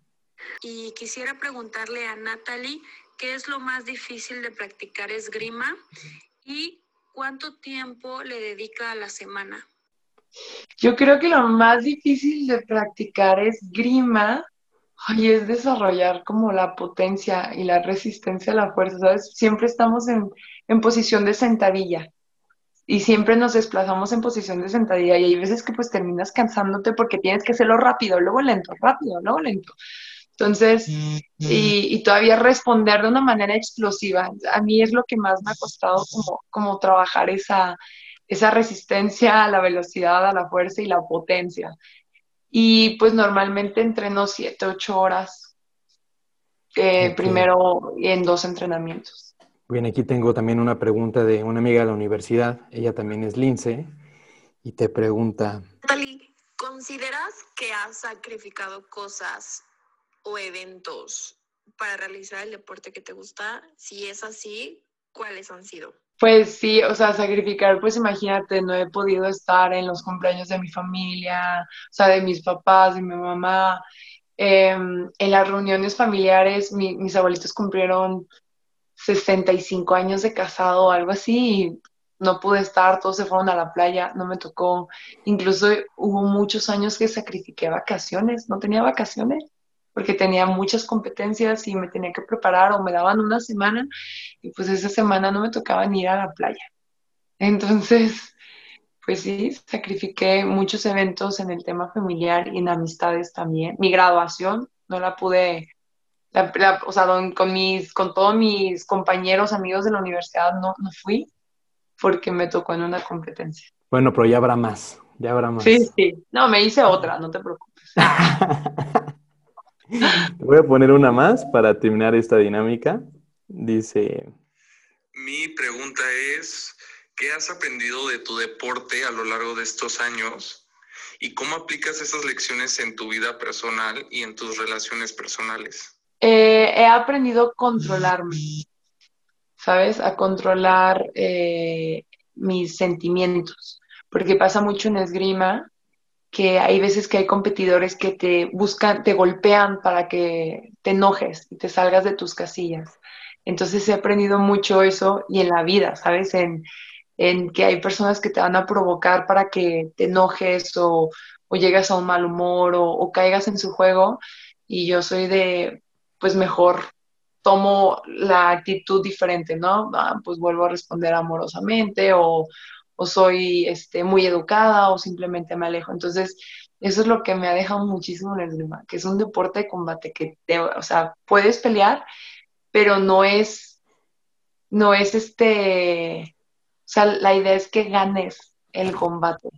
Y 0.62 0.92
quisiera 0.92 1.36
preguntarle 1.40 2.07
a 2.07 2.14
Natalie 2.14 2.80
qué 3.18 3.34
es 3.34 3.48
lo 3.48 3.60
más 3.60 3.84
difícil 3.84 4.42
de 4.42 4.50
practicar 4.50 5.10
esgrima 5.10 5.76
y 6.44 6.82
cuánto 7.12 7.56
tiempo 7.56 8.22
le 8.22 8.40
dedica 8.40 8.90
a 8.90 8.94
la 8.94 9.08
semana. 9.08 9.66
Yo 10.78 10.96
creo 10.96 11.18
que 11.18 11.28
lo 11.28 11.48
más 11.48 11.84
difícil 11.84 12.46
de 12.46 12.62
practicar 12.62 13.38
esgrima 13.40 14.44
y 15.16 15.30
es 15.30 15.46
desarrollar 15.46 16.24
como 16.24 16.52
la 16.52 16.74
potencia 16.74 17.54
y 17.54 17.64
la 17.64 17.82
resistencia 17.82 18.52
a 18.52 18.56
la 18.56 18.72
fuerza, 18.72 18.98
¿sabes? 18.98 19.32
Siempre 19.34 19.66
estamos 19.66 20.08
en, 20.08 20.30
en 20.66 20.80
posición 20.80 21.24
de 21.24 21.34
sentadilla 21.34 22.08
y 22.86 23.00
siempre 23.00 23.36
nos 23.36 23.54
desplazamos 23.54 24.12
en 24.12 24.20
posición 24.20 24.60
de 24.60 24.68
sentadilla 24.68 25.16
y 25.18 25.24
hay 25.24 25.36
veces 25.36 25.62
que 25.62 25.72
pues 25.72 25.90
terminas 25.90 26.32
cansándote 26.32 26.92
porque 26.92 27.18
tienes 27.18 27.42
que 27.44 27.52
hacerlo 27.52 27.76
rápido, 27.76 28.20
luego 28.20 28.40
lento, 28.40 28.72
rápido, 28.80 29.20
luego 29.22 29.40
lento. 29.40 29.72
Entonces, 30.39 30.89
y, 31.39 32.03
todavía 32.03 32.37
responder 32.37 33.03
de 33.03 33.09
una 33.09 33.20
manera 33.20 33.55
explosiva. 33.55 34.30
A 34.53 34.62
mí 34.62 34.82
es 34.82 34.93
lo 34.93 35.05
que 35.05 35.16
más 35.16 35.41
me 35.45 35.53
ha 35.53 35.55
costado 35.55 36.05
como, 36.11 36.41
como 36.51 36.78
trabajar 36.80 37.30
esa, 37.30 37.76
esa 38.26 38.51
resistencia 38.51 39.45
a 39.45 39.51
la 39.51 39.61
velocidad, 39.61 40.26
a 40.26 40.32
la 40.32 40.49
fuerza 40.49 40.82
y 40.82 40.87
la 40.87 41.01
potencia. 41.03 41.76
Y 42.51 42.97
pues 42.99 43.14
normalmente 43.14 43.80
entreno 43.80 44.26
siete, 44.26 44.66
ocho 44.66 44.99
horas, 44.99 45.57
eh, 46.74 47.14
primero 47.16 47.95
en 47.99 48.24
dos 48.24 48.45
entrenamientos. 48.45 49.37
Bien, 49.68 49.87
aquí 49.87 50.03
tengo 50.03 50.35
también 50.35 50.59
una 50.59 50.78
pregunta 50.78 51.24
de 51.24 51.45
una 51.45 51.61
amiga 51.61 51.80
de 51.80 51.87
la 51.87 51.93
universidad. 51.93 52.61
Ella 52.72 52.93
también 52.93 53.22
es 53.22 53.37
Lince 53.37 53.87
y 54.64 54.72
te 54.72 54.89
pregunta. 54.89 55.62
Natalie, 55.82 56.35
¿consideras 56.57 57.32
que 57.55 57.72
has 57.72 58.01
sacrificado 58.01 58.89
cosas 58.91 59.62
o 60.24 60.38
eventos 60.38 61.38
para 61.78 61.96
realizar 61.96 62.42
el 62.44 62.50
deporte 62.50 62.92
que 62.92 63.00
te 63.00 63.12
gusta? 63.12 63.62
Si 63.76 64.06
es 64.06 64.24
así, 64.24 64.84
¿cuáles 65.12 65.50
han 65.50 65.64
sido? 65.64 65.94
Pues 66.18 66.58
sí, 66.58 66.82
o 66.82 66.94
sea, 66.94 67.12
sacrificar, 67.12 67.80
pues 67.80 67.96
imagínate, 67.96 68.62
no 68.62 68.74
he 68.74 68.88
podido 68.88 69.26
estar 69.26 69.72
en 69.72 69.86
los 69.86 70.02
cumpleaños 70.02 70.48
de 70.48 70.58
mi 70.58 70.68
familia, 70.68 71.62
o 71.62 71.92
sea, 71.92 72.08
de 72.08 72.22
mis 72.22 72.42
papás, 72.42 72.94
de 72.94 73.02
mi 73.02 73.14
mamá. 73.14 73.82
Em, 74.36 75.10
en 75.18 75.30
las 75.30 75.48
reuniones 75.48 75.96
familiares, 75.96 76.72
mis 76.72 77.16
abuelitos 77.16 77.52
cumplieron 77.52 78.28
65 78.94 79.94
años 79.94 80.22
de 80.22 80.34
casado 80.34 80.90
algo 80.90 81.10
así 81.12 81.62
y 81.64 81.82
no 82.20 82.40
pude 82.40 82.60
estar, 82.60 83.00
todos 83.00 83.16
se 83.16 83.26
fueron 83.26 83.48
a 83.48 83.56
la 83.56 83.72
playa, 83.72 84.12
no 84.14 84.24
me 84.24 84.36
tocó. 84.36 84.88
Incluso 85.24 85.68
hubo 85.96 86.22
muchos 86.22 86.70
años 86.70 86.96
que 86.96 87.08
sacrifiqué 87.08 87.68
vacaciones, 87.68 88.48
no 88.48 88.58
tenía 88.58 88.82
vacaciones 88.82 89.44
porque 89.95 90.12
tenía 90.14 90.45
muchas 90.45 90.84
competencias 90.84 91.66
y 91.68 91.74
me 91.76 91.88
tenía 91.88 92.12
que 92.12 92.22
preparar 92.22 92.72
o 92.72 92.82
me 92.82 92.92
daban 92.92 93.20
una 93.20 93.40
semana 93.40 93.86
y 94.42 94.51
pues 94.51 94.68
esa 94.68 94.88
semana 94.88 95.30
no 95.30 95.40
me 95.40 95.51
tocaba 95.51 95.86
ni 95.86 96.03
ir 96.03 96.09
a 96.09 96.16
la 96.16 96.32
playa. 96.32 96.64
Entonces, 97.38 98.34
pues 99.07 99.20
sí, 99.20 99.53
sacrifiqué 99.66 100.45
muchos 100.45 100.84
eventos 100.84 101.40
en 101.40 101.51
el 101.51 101.64
tema 101.64 101.90
familiar 101.92 102.49
y 102.49 102.59
en 102.59 102.68
amistades 102.68 103.32
también. 103.32 103.76
Mi 103.78 103.90
graduación 103.90 104.68
no 104.88 105.01
la 105.01 105.16
pude 105.16 105.68
o 106.86 106.92
sea, 106.92 107.07
con, 107.34 107.53
mis, 107.53 107.92
con 107.92 108.12
todos 108.12 108.34
mis 108.34 108.84
compañeros, 108.84 109.53
amigos 109.53 109.84
de 109.84 109.92
la 109.92 110.01
universidad, 110.01 110.55
no, 110.55 110.74
no 110.78 110.90
fui 111.03 111.32
porque 112.01 112.32
me 112.32 112.49
tocó 112.49 112.74
en 112.74 112.82
una 112.82 113.01
competencia. 113.01 113.68
Bueno, 113.88 114.12
pero 114.12 114.26
ya 114.26 114.38
habrá 114.38 114.57
más, 114.57 115.01
ya 115.18 115.30
habrá 115.30 115.53
más. 115.53 115.62
Sí, 115.62 115.78
sí. 115.95 116.12
No, 116.32 116.49
me 116.49 116.62
hice 116.62 116.82
otra, 116.82 117.20
no 117.20 117.30
te 117.30 117.38
preocupes. 117.38 117.92
Voy 120.39 120.59
a 120.59 120.62
poner 120.62 120.91
una 120.91 121.12
más 121.12 121.45
para 121.47 121.78
terminar 121.78 122.14
esta 122.14 122.39
dinámica. 122.39 123.03
Dice... 123.49 124.32
Mi 125.14 125.49
pregunta 125.49 126.03
es, 126.39 126.74
¿qué 127.14 127.30
has 127.32 127.51
aprendido 127.51 128.09
de 128.09 128.18
tu 128.18 128.37
deporte 128.37 129.05
a 129.05 129.11
lo 129.11 129.24
largo 129.24 129.55
de 129.55 129.62
estos 129.62 130.01
años? 130.01 130.66
¿Y 131.20 131.35
cómo 131.35 131.57
aplicas 131.57 132.01
esas 132.01 132.24
lecciones 132.24 132.78
en 132.80 132.97
tu 132.97 133.09
vida 133.09 133.39
personal 133.39 134.07
y 134.11 134.22
en 134.22 134.35
tus 134.35 134.59
relaciones 134.59 135.12
personales? 135.12 135.97
Eh, 136.20 136.72
he 136.76 136.87
aprendido 136.87 137.49
a 137.49 137.55
controlarme, 137.55 138.64
¿sabes? 139.57 140.01
A 140.01 140.16
controlar 140.16 141.11
eh, 141.14 142.05
mis 142.35 142.76
sentimientos, 142.76 143.80
porque 144.09 144.37
pasa 144.37 144.61
mucho 144.61 144.89
en 144.89 144.97
esgrima 144.97 145.70
que 146.35 146.59
hay 146.59 146.80
veces 146.80 147.07
que 147.07 147.18
hay 147.18 147.26
competidores 147.26 147.97
que 147.97 148.11
te 148.11 148.47
buscan, 148.53 149.05
te 149.05 149.14
golpean 149.14 149.80
para 149.80 150.09
que 150.09 150.72
te 150.82 150.91
enojes 150.91 151.47
y 151.49 151.57
te 151.57 151.68
salgas 151.68 152.03
de 152.03 152.14
tus 152.14 152.35
casillas. 152.35 152.99
Entonces 153.45 153.89
he 153.89 153.93
aprendido 153.93 154.41
mucho 154.41 154.82
eso 154.82 155.24
y 155.28 155.41
en 155.41 155.49
la 155.51 155.62
vida, 155.62 155.95
¿sabes? 155.95 156.35
En, 156.35 156.64
que 157.53 157.64
hay 157.64 157.80
personas 157.80 158.20
que 158.20 158.30
te 158.30 158.41
van 158.41 158.57
a 158.57 158.66
provocar 158.66 159.26
para 159.26 159.49
que 159.49 159.93
te 159.97 160.05
enojes 160.05 160.76
o, 160.76 161.11
o 161.47 161.57
llegas 161.57 161.93
a 161.93 161.97
un 161.97 162.07
mal 162.07 162.24
humor 162.24 162.74
o, 162.74 162.91
o, 162.91 163.12
caigas 163.12 163.47
en 163.47 163.57
su 163.57 163.70
juego. 163.70 164.18
Y 164.66 164.89
yo 164.89 165.03
soy 165.03 165.28
de, 165.28 165.85
pues 166.18 166.35
mejor 166.35 166.80
tomo 167.43 168.03
la 168.07 168.51
actitud 168.51 169.05
diferente, 169.05 169.55
¿no? 169.55 169.93
Ah, 169.95 170.16
pues 170.24 170.41
vuelvo 170.41 170.64
a 170.64 170.70
responder 170.70 171.14
amorosamente 171.14 172.12
o, 172.12 172.49
soy 172.99 173.66
este, 173.66 174.05
muy 174.05 174.26
educada 174.26 174.90
o 174.90 174.99
simplemente 174.99 175.57
me 175.57 175.66
alejo. 175.66 175.92
Entonces, 175.92 176.36
eso 176.80 177.01
es 177.01 177.07
lo 177.07 177.22
que 177.22 177.34
me 177.34 177.49
ha 177.49 177.55
dejado 177.55 177.86
muchísimo 177.86 178.34
en 178.34 178.40
el 178.40 178.51
esgrima, 178.51 178.84
que 178.86 178.97
es 178.97 179.05
un 179.05 179.18
deporte 179.18 179.61
de 179.61 179.68
combate 179.68 180.12
que, 180.12 180.38
te, 180.47 180.61
o 180.61 180.82
sea, 180.82 181.14
puedes 181.24 181.59
pelear, 181.59 182.05
pero 182.70 182.99
no 182.99 183.24
es, 183.24 183.80
no 184.70 184.95
es 184.95 185.14
este, 185.14 186.36
o 186.80 186.82
sea, 186.84 187.07
la 187.07 187.34
idea 187.34 187.55
es 187.55 187.68
que 187.68 187.84
ganes 187.84 188.55
el 188.72 188.95
combate, 188.95 189.49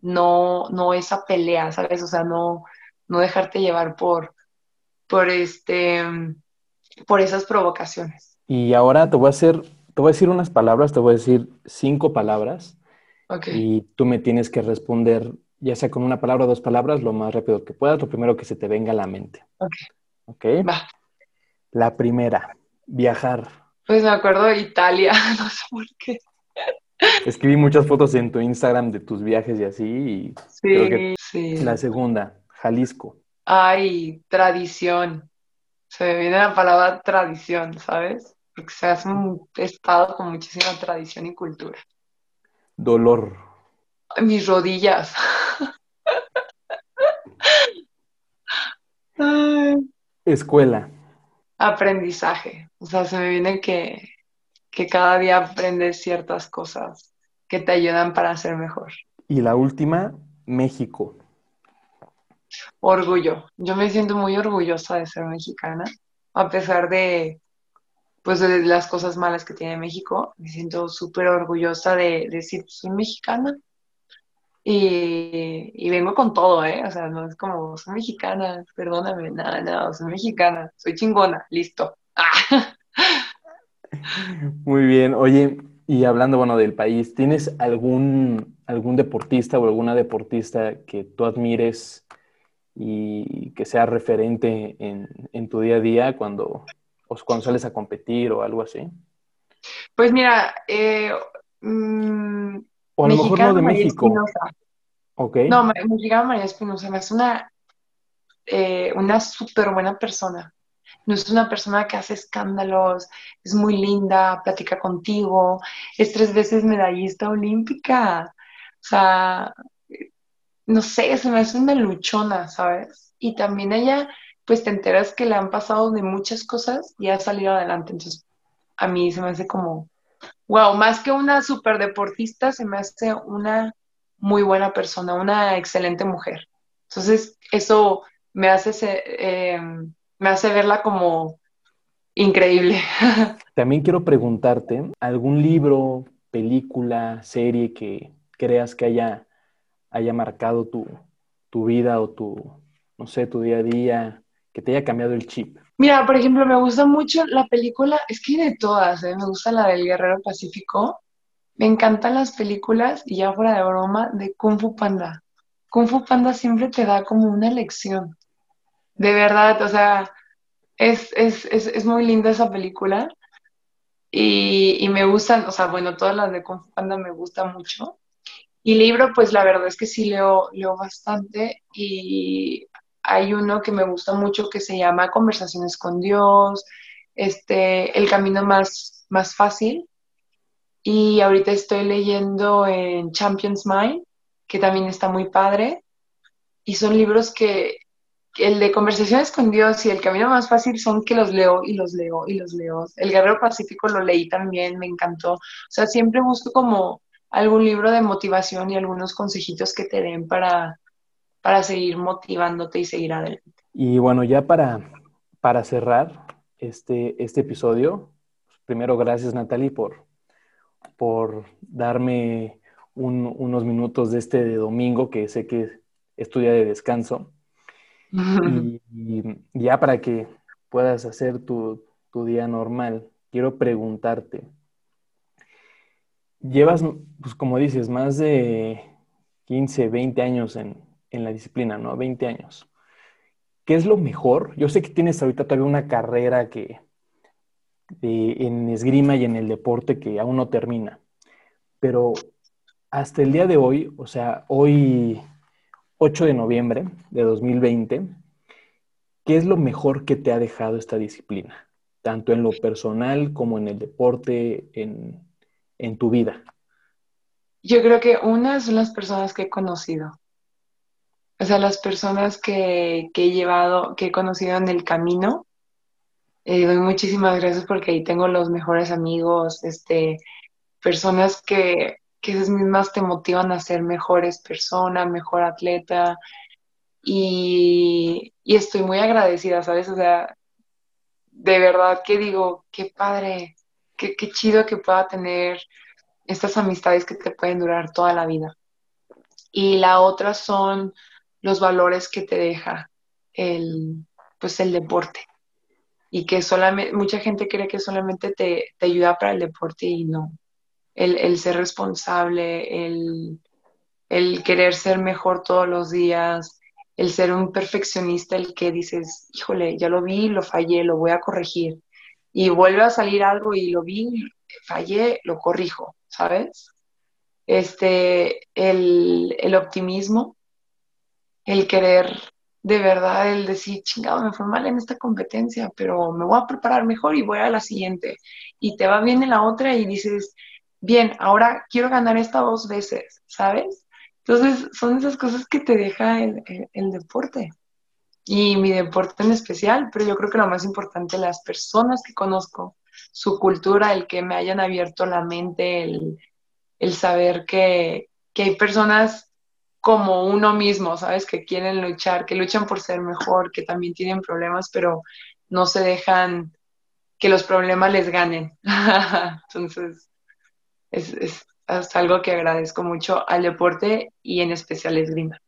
no, 0.00 0.68
no 0.70 0.94
esa 0.94 1.24
pelea, 1.24 1.72
¿sabes? 1.72 2.02
O 2.02 2.06
sea, 2.06 2.24
no, 2.24 2.64
no 3.08 3.18
dejarte 3.18 3.60
llevar 3.60 3.96
por, 3.96 4.34
por 5.06 5.28
este 5.28 6.04
por 7.06 7.20
esas 7.20 7.44
provocaciones. 7.44 8.36
Y 8.46 8.74
ahora 8.74 9.08
te 9.08 9.16
voy 9.16 9.26
a 9.26 9.30
hacer, 9.30 9.62
te 9.94 10.02
voy 10.02 10.10
a 10.10 10.12
decir 10.12 10.28
unas 10.28 10.50
palabras, 10.50 10.92
te 10.92 11.00
voy 11.00 11.14
a 11.14 11.16
decir 11.16 11.48
cinco 11.64 12.12
palabras. 12.12 12.76
Y 13.46 13.82
tú 13.94 14.06
me 14.06 14.18
tienes 14.18 14.50
que 14.50 14.60
responder, 14.60 15.32
ya 15.60 15.76
sea 15.76 15.88
con 15.88 16.02
una 16.02 16.20
palabra 16.20 16.44
o 16.44 16.48
dos 16.48 16.60
palabras, 16.60 17.00
lo 17.00 17.12
más 17.12 17.32
rápido 17.32 17.64
que 17.64 17.72
puedas, 17.72 18.00
lo 18.00 18.08
primero 18.08 18.36
que 18.36 18.44
se 18.44 18.56
te 18.56 18.66
venga 18.66 18.90
a 18.90 18.96
la 18.96 19.06
mente. 19.06 19.44
Ok. 19.58 19.74
Ok. 20.26 20.44
Va. 20.68 20.88
La 21.70 21.96
primera, 21.96 22.56
viajar. 22.86 23.48
Pues 23.86 24.02
me 24.02 24.08
acuerdo 24.08 24.44
de 24.44 24.58
Italia, 24.58 25.12
no 25.38 25.48
sé 25.48 25.64
por 25.70 25.84
qué. 25.98 26.18
Escribí 27.24 27.56
muchas 27.56 27.86
fotos 27.86 28.14
en 28.14 28.32
tu 28.32 28.40
Instagram 28.40 28.90
de 28.90 29.00
tus 29.00 29.22
viajes 29.22 29.60
y 29.60 29.64
así. 29.64 29.84
Y 29.84 30.34
sí, 30.48 31.14
sí. 31.18 31.56
La 31.58 31.76
segunda, 31.76 32.40
Jalisco. 32.48 33.16
Ay, 33.44 34.22
tradición. 34.28 35.30
Se 35.88 36.04
me 36.04 36.18
viene 36.20 36.36
la 36.36 36.54
palabra 36.54 37.00
tradición, 37.00 37.78
¿sabes? 37.78 38.36
Porque 38.60 38.74
se 38.74 38.88
hace 38.88 39.08
un 39.08 39.48
estado 39.56 40.14
con 40.16 40.32
muchísima 40.32 40.78
tradición 40.78 41.24
y 41.24 41.34
cultura. 41.34 41.78
Dolor. 42.76 43.38
Mis 44.20 44.46
rodillas. 44.46 45.14
Escuela. 50.26 50.90
Aprendizaje. 51.56 52.68
O 52.78 52.84
sea, 52.84 53.06
se 53.06 53.16
me 53.16 53.30
viene 53.30 53.62
que, 53.62 54.10
que 54.70 54.86
cada 54.86 55.18
día 55.18 55.38
aprendes 55.38 56.02
ciertas 56.02 56.46
cosas 56.50 57.14
que 57.48 57.60
te 57.60 57.72
ayudan 57.72 58.12
para 58.12 58.36
ser 58.36 58.58
mejor. 58.58 58.92
Y 59.26 59.40
la 59.40 59.56
última, 59.56 60.12
México. 60.44 61.16
Orgullo. 62.80 63.46
Yo 63.56 63.74
me 63.74 63.88
siento 63.88 64.18
muy 64.18 64.36
orgullosa 64.36 64.96
de 64.96 65.06
ser 65.06 65.24
mexicana, 65.24 65.84
a 66.34 66.50
pesar 66.50 66.90
de, 66.90 67.40
pues, 68.22 68.40
de 68.40 68.64
las 68.64 68.86
cosas 68.86 69.16
malas 69.16 69.44
que 69.44 69.54
tiene 69.54 69.76
México. 69.76 70.34
Me 70.38 70.48
siento 70.48 70.88
súper 70.88 71.28
orgullosa 71.28 71.96
de, 71.96 72.28
decir, 72.30 72.64
soy 72.66 72.90
mexicana. 72.90 73.56
Y, 74.62 75.88
vengo 75.90 76.14
con 76.14 76.34
todo, 76.34 76.64
¿eh? 76.64 76.82
O 76.86 76.90
sea, 76.90 77.08
no 77.08 77.26
es 77.26 77.34
como, 77.36 77.76
soy 77.76 77.94
mexicana, 77.94 78.64
perdóname, 78.76 79.30
nada, 79.30 79.60
nada, 79.62 79.92
soy 79.94 80.12
mexicana, 80.12 80.70
soy 80.76 80.94
chingona, 80.94 81.46
listo. 81.50 81.96
Muy 84.64 84.84
bien, 84.84 85.14
oye, 85.14 85.58
y 85.86 86.04
hablando, 86.04 86.36
bueno, 86.36 86.56
del 86.56 86.74
país, 86.74 87.14
¿tienes 87.14 87.56
algún, 87.58 88.56
algún 88.66 88.96
deportista 88.96 89.58
o 89.58 89.66
alguna 89.66 89.94
deportista 89.94 90.74
que 90.86 91.02
tú 91.02 91.24
admires 91.24 92.06
y 92.74 93.50
que 93.56 93.64
sea 93.64 93.86
referente 93.86 94.76
en, 94.78 95.48
tu 95.48 95.60
día 95.60 95.76
a 95.76 95.80
día 95.80 96.16
cuando, 96.16 96.66
cuando 97.24 97.44
sales 97.44 97.64
a 97.64 97.72
competir 97.72 98.32
o 98.32 98.42
algo 98.42 98.62
así? 98.62 98.88
Pues 99.94 100.12
mira, 100.12 100.54
eh, 100.66 101.12
mm, 101.60 102.58
o 102.94 103.04
a 103.04 103.08
lo 103.08 103.16
mejor 103.16 103.38
no 103.38 103.54
de 103.54 103.62
México. 103.62 104.12
Ok. 105.16 105.36
No, 105.48 105.64
me, 105.64 105.72
me 105.86 105.96
llegaba 105.96 106.28
María 106.28 106.44
Espinosa, 106.44 106.96
es 106.96 107.10
una, 107.10 107.52
eh, 108.46 108.92
una 108.96 109.20
súper 109.20 109.72
buena 109.72 109.98
persona. 109.98 110.54
No 111.06 111.14
es 111.14 111.28
una 111.30 111.48
persona 111.48 111.86
que 111.86 111.96
hace 111.96 112.14
escándalos, 112.14 113.08
es 113.42 113.54
muy 113.54 113.76
linda, 113.76 114.40
platica 114.42 114.78
contigo, 114.78 115.60
es 115.96 116.12
tres 116.12 116.32
veces 116.32 116.64
medallista 116.64 117.28
olímpica. 117.28 118.34
O 118.36 118.82
sea, 118.82 119.54
no 120.66 120.82
sé, 120.82 121.16
se 121.16 121.30
me 121.30 121.40
hace 121.40 121.58
una 121.58 121.74
luchona, 121.74 122.48
¿sabes? 122.48 123.14
Y 123.18 123.34
también 123.34 123.72
ella, 123.72 124.08
pues 124.50 124.64
te 124.64 124.70
enteras 124.70 125.14
que 125.14 125.26
le 125.26 125.36
han 125.36 125.48
pasado 125.48 125.92
de 125.92 126.02
muchas 126.02 126.42
cosas 126.42 126.96
y 126.98 127.08
ha 127.08 127.20
salido 127.20 127.52
adelante. 127.52 127.92
Entonces, 127.92 128.26
a 128.76 128.88
mí 128.88 129.12
se 129.12 129.22
me 129.22 129.28
hace 129.28 129.46
como, 129.46 129.88
wow, 130.48 130.74
más 130.74 130.98
que 130.98 131.12
una 131.12 131.40
super 131.40 131.78
deportista, 131.78 132.50
se 132.50 132.64
me 132.64 132.78
hace 132.78 133.14
una 133.14 133.72
muy 134.18 134.42
buena 134.42 134.72
persona, 134.72 135.14
una 135.14 135.56
excelente 135.56 136.04
mujer. 136.04 136.48
Entonces, 136.88 137.38
eso 137.52 138.02
me 138.32 138.48
hace, 138.48 138.72
eh, 139.06 139.60
me 140.18 140.28
hace 140.28 140.52
verla 140.52 140.82
como 140.82 141.38
increíble. 142.16 142.80
También 143.54 143.82
quiero 143.82 144.04
preguntarte, 144.04 144.90
¿algún 144.98 145.42
libro, 145.42 146.06
película, 146.32 147.22
serie 147.22 147.72
que 147.72 148.10
creas 148.32 148.74
que 148.74 148.86
haya, 148.86 149.28
haya 149.92 150.12
marcado 150.12 150.64
tu, 150.66 150.88
tu 151.50 151.66
vida 151.66 152.00
o 152.00 152.10
tu, 152.10 152.34
no 152.98 153.06
sé, 153.06 153.28
tu 153.28 153.42
día 153.42 153.58
a 153.58 153.62
día, 153.62 154.24
que 154.60 154.64
te 154.64 154.76
haya 154.76 154.84
cambiado 154.84 155.14
el 155.14 155.26
chip? 155.26 155.56
Mira, 155.78 156.04
por 156.04 156.16
ejemplo, 156.16 156.44
me 156.44 156.56
gusta 156.56 156.84
mucho 156.84 157.24
la 157.26 157.46
película, 157.46 158.00
es 158.08 158.20
que 158.20 158.36
de 158.36 158.56
todas, 158.56 159.02
¿eh? 159.02 159.16
Me 159.16 159.24
gusta 159.24 159.50
la 159.50 159.68
del 159.68 159.84
Guerrero 159.84 160.20
Pacífico, 160.22 161.00
me 161.56 161.66
encantan 161.66 162.14
las 162.14 162.32
películas 162.32 163.02
y 163.06 163.16
ya 163.16 163.32
fuera 163.32 163.56
de 163.56 163.64
broma, 163.64 164.10
de 164.12 164.34
Kung 164.34 164.60
Fu 164.60 164.76
Panda. 164.76 165.22
Kung 165.70 165.88
Fu 165.88 166.04
Panda 166.04 166.34
siempre 166.34 166.68
te 166.68 166.84
da 166.84 167.04
como 167.04 167.28
una 167.28 167.50
lección, 167.50 168.16
de 168.94 169.14
verdad, 169.14 169.62
o 169.62 169.68
sea, 169.68 170.10
es, 170.76 171.12
es, 171.16 171.46
es, 171.46 171.66
es 171.66 171.84
muy 171.86 172.04
linda 172.04 172.30
esa 172.30 172.50
película 172.50 173.08
y, 174.10 174.76
y 174.80 174.88
me 174.90 175.04
gustan, 175.06 175.46
o 175.46 175.50
sea, 175.50 175.66
bueno, 175.66 175.96
todas 175.96 176.14
las 176.14 176.30
de 176.30 176.42
Kung 176.42 176.60
Fu 176.60 176.70
Panda 176.72 176.98
me 176.98 177.10
gustan 177.10 177.54
mucho. 177.54 177.96
Y 178.62 178.74
libro, 178.74 179.12
pues 179.14 179.32
la 179.32 179.42
verdad 179.42 179.66
es 179.66 179.76
que 179.76 179.86
sí 179.86 180.10
leo, 180.10 180.50
leo 180.52 180.76
bastante 180.76 181.62
y 181.72 182.66
hay 183.02 183.32
uno 183.34 183.62
que 183.62 183.72
me 183.72 183.84
gusta 183.84 184.14
mucho 184.14 184.48
que 184.50 184.60
se 184.60 184.76
llama 184.76 185.10
Conversaciones 185.10 185.76
con 185.76 186.00
Dios, 186.00 186.64
este, 187.14 187.98
El 187.98 188.08
camino 188.08 188.44
más, 188.44 189.06
más 189.08 189.34
fácil. 189.34 189.88
Y 190.82 191.20
ahorita 191.20 191.52
estoy 191.52 191.84
leyendo 191.84 192.66
en 192.66 193.12
Champions 193.12 193.66
Mind, 193.66 194.02
que 194.46 194.58
también 194.58 194.86
está 194.86 195.08
muy 195.08 195.28
padre. 195.28 195.84
Y 196.64 196.74
son 196.74 196.96
libros 196.96 197.32
que, 197.32 197.76
el 198.38 198.60
de 198.60 198.72
Conversaciones 198.72 199.32
con 199.32 199.50
Dios 199.50 199.84
y 199.84 199.90
El 199.90 200.00
camino 200.00 200.28
más 200.28 200.48
fácil 200.48 200.78
son 200.78 201.04
que 201.04 201.14
los 201.14 201.32
leo 201.32 201.62
y 201.64 201.74
los 201.74 201.92
leo 201.92 202.24
y 202.26 202.34
los 202.34 202.52
leo. 202.52 202.86
El 202.96 203.10
Guerrero 203.10 203.40
Pacífico 203.40 203.88
lo 203.88 204.02
leí 204.02 204.28
también, 204.28 204.78
me 204.78 204.86
encantó. 204.86 205.34
O 205.34 205.38
sea, 205.68 205.86
siempre 205.86 206.20
busco 206.20 206.52
como 206.52 207.02
algún 207.30 207.64
libro 207.64 207.90
de 207.90 208.00
motivación 208.00 208.70
y 208.70 208.76
algunos 208.76 209.14
consejitos 209.14 209.74
que 209.74 209.84
te 209.84 210.00
den 210.00 210.28
para, 210.28 210.78
para 211.42 211.62
seguir 211.62 211.96
motivándote 211.96 212.78
y 212.80 212.84
seguir 212.84 213.12
adelante. 213.12 213.62
Y 213.72 213.98
bueno, 213.98 214.24
ya 214.24 214.46
para, 214.46 214.90
para 215.40 215.64
cerrar 215.64 216.26
este, 216.58 217.22
este 217.22 217.40
episodio, 217.42 218.10
primero 218.66 218.96
gracias 218.96 219.32
Natalie 219.34 219.70
por, 219.70 220.04
por 220.96 221.44
darme 221.62 222.58
un- 222.94 223.32
unos 223.38 223.64
minutos 223.64 224.10
de 224.10 224.18
este 224.18 224.44
de 224.44 224.56
domingo, 224.56 225.08
que 225.10 225.28
sé 225.28 225.46
que 225.46 225.70
es 226.16 226.28
tu 226.30 226.40
día 226.40 226.52
de 226.52 226.64
descanso. 226.64 227.32
Y, 228.42 228.80
y 228.92 229.22
ya 229.54 229.78
para 229.78 230.00
que 230.00 230.26
puedas 230.68 231.04
hacer 231.04 231.38
tu, 231.38 231.84
tu 232.12 232.24
día 232.24 232.48
normal, 232.48 233.06
quiero 233.30 233.56
preguntarte, 233.56 234.42
llevas, 236.40 236.82
pues 237.20 237.34
como 237.34 237.58
dices, 237.58 237.88
más 237.88 238.18
de 238.18 238.80
15, 239.44 239.88
20 239.88 240.22
años 240.22 240.56
en, 240.56 240.76
en 241.10 241.24
la 241.24 241.32
disciplina, 241.32 241.78
¿no? 241.78 241.96
20 241.96 242.26
años. 242.26 242.68
¿Qué 243.64 243.74
es 243.74 243.86
lo 243.86 243.96
mejor? 243.96 244.54
Yo 244.56 244.68
sé 244.68 244.82
que 244.82 244.90
tienes 244.90 245.22
ahorita 245.22 245.44
todavía 245.44 245.66
una 245.66 245.86
carrera 245.88 246.50
que 246.50 246.80
en 248.02 248.68
esgrima 248.68 249.16
y 249.16 249.24
en 249.24 249.36
el 249.36 249.48
deporte 249.48 249.98
que 249.98 250.20
aún 250.20 250.36
no 250.36 250.48
termina, 250.48 251.00
pero 251.80 252.12
hasta 252.90 253.22
el 253.22 253.32
día 253.32 253.46
de 253.46 253.56
hoy, 253.56 253.92
o 253.96 254.06
sea, 254.06 254.44
hoy 254.48 255.20
8 255.98 256.24
de 256.24 256.34
noviembre 256.34 256.84
de 257.10 257.22
2020, 257.22 258.08
¿qué 259.24 259.36
es 259.36 259.44
lo 259.44 259.56
mejor 259.56 260.04
que 260.04 260.16
te 260.16 260.32
ha 260.32 260.38
dejado 260.38 260.76
esta 260.76 260.98
disciplina? 260.98 261.68
Tanto 262.02 262.32
en 262.32 262.42
lo 262.42 262.50
personal 262.50 263.32
como 263.32 263.58
en 263.58 263.68
el 263.68 263.78
deporte, 263.78 264.70
en, 264.72 265.20
en 265.78 265.98
tu 265.98 266.10
vida. 266.10 266.42
Yo 267.62 267.82
creo 267.82 268.00
que 268.00 268.16
una 268.16 268.60
son 268.60 268.76
las 268.76 268.90
personas 268.90 269.34
que 269.34 269.42
he 269.42 269.50
conocido. 269.50 270.19
O 271.40 271.44
sea, 271.46 271.58
las 271.58 271.78
personas 271.78 272.38
que, 272.38 273.10
que 273.14 273.24
he 273.24 273.30
llevado, 273.30 273.96
que 273.96 274.06
he 274.06 274.12
conocido 274.12 274.58
en 274.58 274.68
el 274.68 274.84
camino. 274.84 275.46
Eh, 276.44 276.66
doy 276.66 276.76
muchísimas 276.76 277.40
gracias 277.40 277.64
porque 277.64 277.92
ahí 277.92 278.04
tengo 278.04 278.28
los 278.28 278.50
mejores 278.50 278.90
amigos, 278.90 279.64
este, 279.64 280.18
personas 280.82 281.40
que, 281.40 281.96
que 282.20 282.32
esas 282.32 282.50
mismas 282.50 282.92
te 282.92 283.00
motivan 283.00 283.52
a 283.52 283.60
ser 283.60 283.82
mejores 283.82 284.42
persona, 284.42 285.06
mejor 285.06 285.42
atleta. 285.42 286.18
Y, 287.02 288.34
y 288.44 288.56
estoy 288.56 288.82
muy 288.82 288.98
agradecida, 288.98 289.62
¿sabes? 289.62 289.88
O 289.88 289.96
sea, 289.96 290.36
de 291.30 291.58
verdad 291.58 292.02
que 292.04 292.18
digo, 292.18 292.66
qué 292.70 292.92
padre, 292.94 293.56
qué, 293.96 294.14
qué 294.14 294.30
chido 294.30 294.66
que 294.66 294.76
pueda 294.76 295.08
tener 295.08 295.58
estas 296.26 296.58
amistades 296.58 297.06
que 297.06 297.14
te 297.14 297.30
pueden 297.30 297.60
durar 297.60 297.94
toda 297.94 298.12
la 298.12 298.26
vida. 298.26 298.58
Y 299.50 299.78
la 299.78 300.00
otra 300.00 300.34
son 300.34 300.92
los 301.42 301.60
valores 301.60 302.08
que 302.08 302.22
te 302.22 302.36
deja 302.36 302.90
el, 303.32 304.06
pues 304.38 304.60
el 304.60 304.72
deporte. 304.72 305.20
Y 306.10 306.26
que 306.26 306.42
solamente, 306.42 306.92
mucha 306.92 307.20
gente 307.20 307.46
cree 307.46 307.68
que 307.68 307.78
solamente 307.78 308.32
te, 308.32 308.72
te 308.76 308.86
ayuda 308.86 309.16
para 309.16 309.32
el 309.32 309.38
deporte 309.38 309.86
y 309.86 310.04
no. 310.04 310.32
El, 310.94 311.16
el 311.16 311.38
ser 311.38 311.56
responsable, 311.56 312.86
el, 312.86 313.38
el 314.08 314.42
querer 314.42 314.74
ser 314.74 314.98
mejor 314.98 315.42
todos 315.44 315.68
los 315.68 315.90
días, 315.90 316.60
el 316.96 317.10
ser 317.10 317.32
un 317.32 317.52
perfeccionista, 317.52 318.36
el 318.36 318.52
que 318.54 318.72
dices, 318.72 319.28
híjole, 319.32 319.78
ya 319.78 319.88
lo 319.88 320.02
vi, 320.02 320.28
lo 320.28 320.42
fallé, 320.42 320.84
lo 320.84 320.96
voy 320.96 321.12
a 321.12 321.20
corregir. 321.20 321.78
Y 322.32 322.50
vuelve 322.50 322.82
a 322.82 322.90
salir 322.90 323.22
algo 323.22 323.54
y 323.54 323.70
lo 323.70 323.82
vi, 323.82 324.24
fallé, 324.66 325.20
lo 325.24 325.38
corrijo, 325.38 325.94
¿sabes? 326.08 326.72
Este, 327.46 328.48
el, 328.54 329.34
el 329.38 329.54
optimismo, 329.54 330.36
el 331.44 331.66
querer 331.66 332.18
de 332.62 332.78
verdad, 332.78 333.32
el 333.32 333.46
decir, 333.46 333.82
chingado, 333.82 334.22
me 334.22 334.32
fue 334.32 334.46
mal 334.46 334.66
en 334.66 334.76
esta 334.76 334.96
competencia, 334.98 335.70
pero 335.74 336.12
me 336.12 336.24
voy 336.24 336.38
a 336.38 336.46
preparar 336.46 336.84
mejor 336.84 337.16
y 337.16 337.22
voy 337.22 337.38
a 337.38 337.50
la 337.50 337.60
siguiente. 337.60 338.18
Y 338.58 338.76
te 338.76 338.86
va 338.86 339.00
bien 339.00 339.22
en 339.22 339.30
la 339.30 339.42
otra 339.42 339.74
y 339.74 339.86
dices, 339.86 340.34
bien, 340.80 341.12
ahora 341.18 341.64
quiero 341.70 341.88
ganar 341.88 342.16
esta 342.18 342.40
dos 342.40 342.68
veces, 342.68 343.22
¿sabes? 343.26 343.86
Entonces, 344.24 344.68
son 344.72 344.98
esas 344.98 345.16
cosas 345.16 345.46
que 345.46 345.60
te 345.60 345.76
deja 345.76 346.22
el, 346.22 346.42
el, 346.46 346.68
el 346.72 346.90
deporte. 346.90 347.50
Y 348.24 348.56
mi 348.56 348.70
deporte 348.70 349.22
en 349.22 349.32
especial, 349.32 349.88
pero 349.92 350.04
yo 350.04 350.16
creo 350.16 350.30
que 350.30 350.38
lo 350.38 350.46
más 350.46 350.64
importante, 350.64 351.16
las 351.16 351.42
personas 351.42 352.02
que 352.06 352.12
conozco, 352.12 352.76
su 353.10 353.38
cultura, 353.38 353.94
el 353.94 354.06
que 354.06 354.22
me 354.22 354.36
hayan 354.36 354.60
abierto 354.60 355.06
la 355.06 355.24
mente, 355.24 355.84
el, 355.84 356.18
el 356.78 356.92
saber 356.92 357.46
que, 357.46 358.10
que 358.34 358.42
hay 358.42 358.56
personas 358.56 359.29
como 359.80 360.24
uno 360.26 360.52
mismo, 360.52 360.96
¿sabes? 360.96 361.26
Que 361.26 361.44
quieren 361.44 361.80
luchar, 361.80 362.26
que 362.26 362.34
luchan 362.34 362.66
por 362.66 362.80
ser 362.80 363.00
mejor, 363.00 363.50
que 363.50 363.62
también 363.62 363.94
tienen 363.94 364.20
problemas, 364.20 364.70
pero 364.70 365.02
no 365.48 365.66
se 365.66 365.80
dejan 365.80 366.52
que 367.18 367.28
los 367.28 367.42
problemas 367.42 367.92
les 367.92 368.08
ganen. 368.08 368.52
Entonces, 369.48 370.08
es, 370.90 371.14
es, 371.14 371.46
algo 371.94 372.20
que 372.20 372.32
agradezco 372.32 372.82
mucho 372.82 373.28
al 373.28 373.42
deporte 373.42 374.12
y 374.22 374.40
en 374.40 374.50
especial 374.50 374.98
esgrima. 374.98 375.40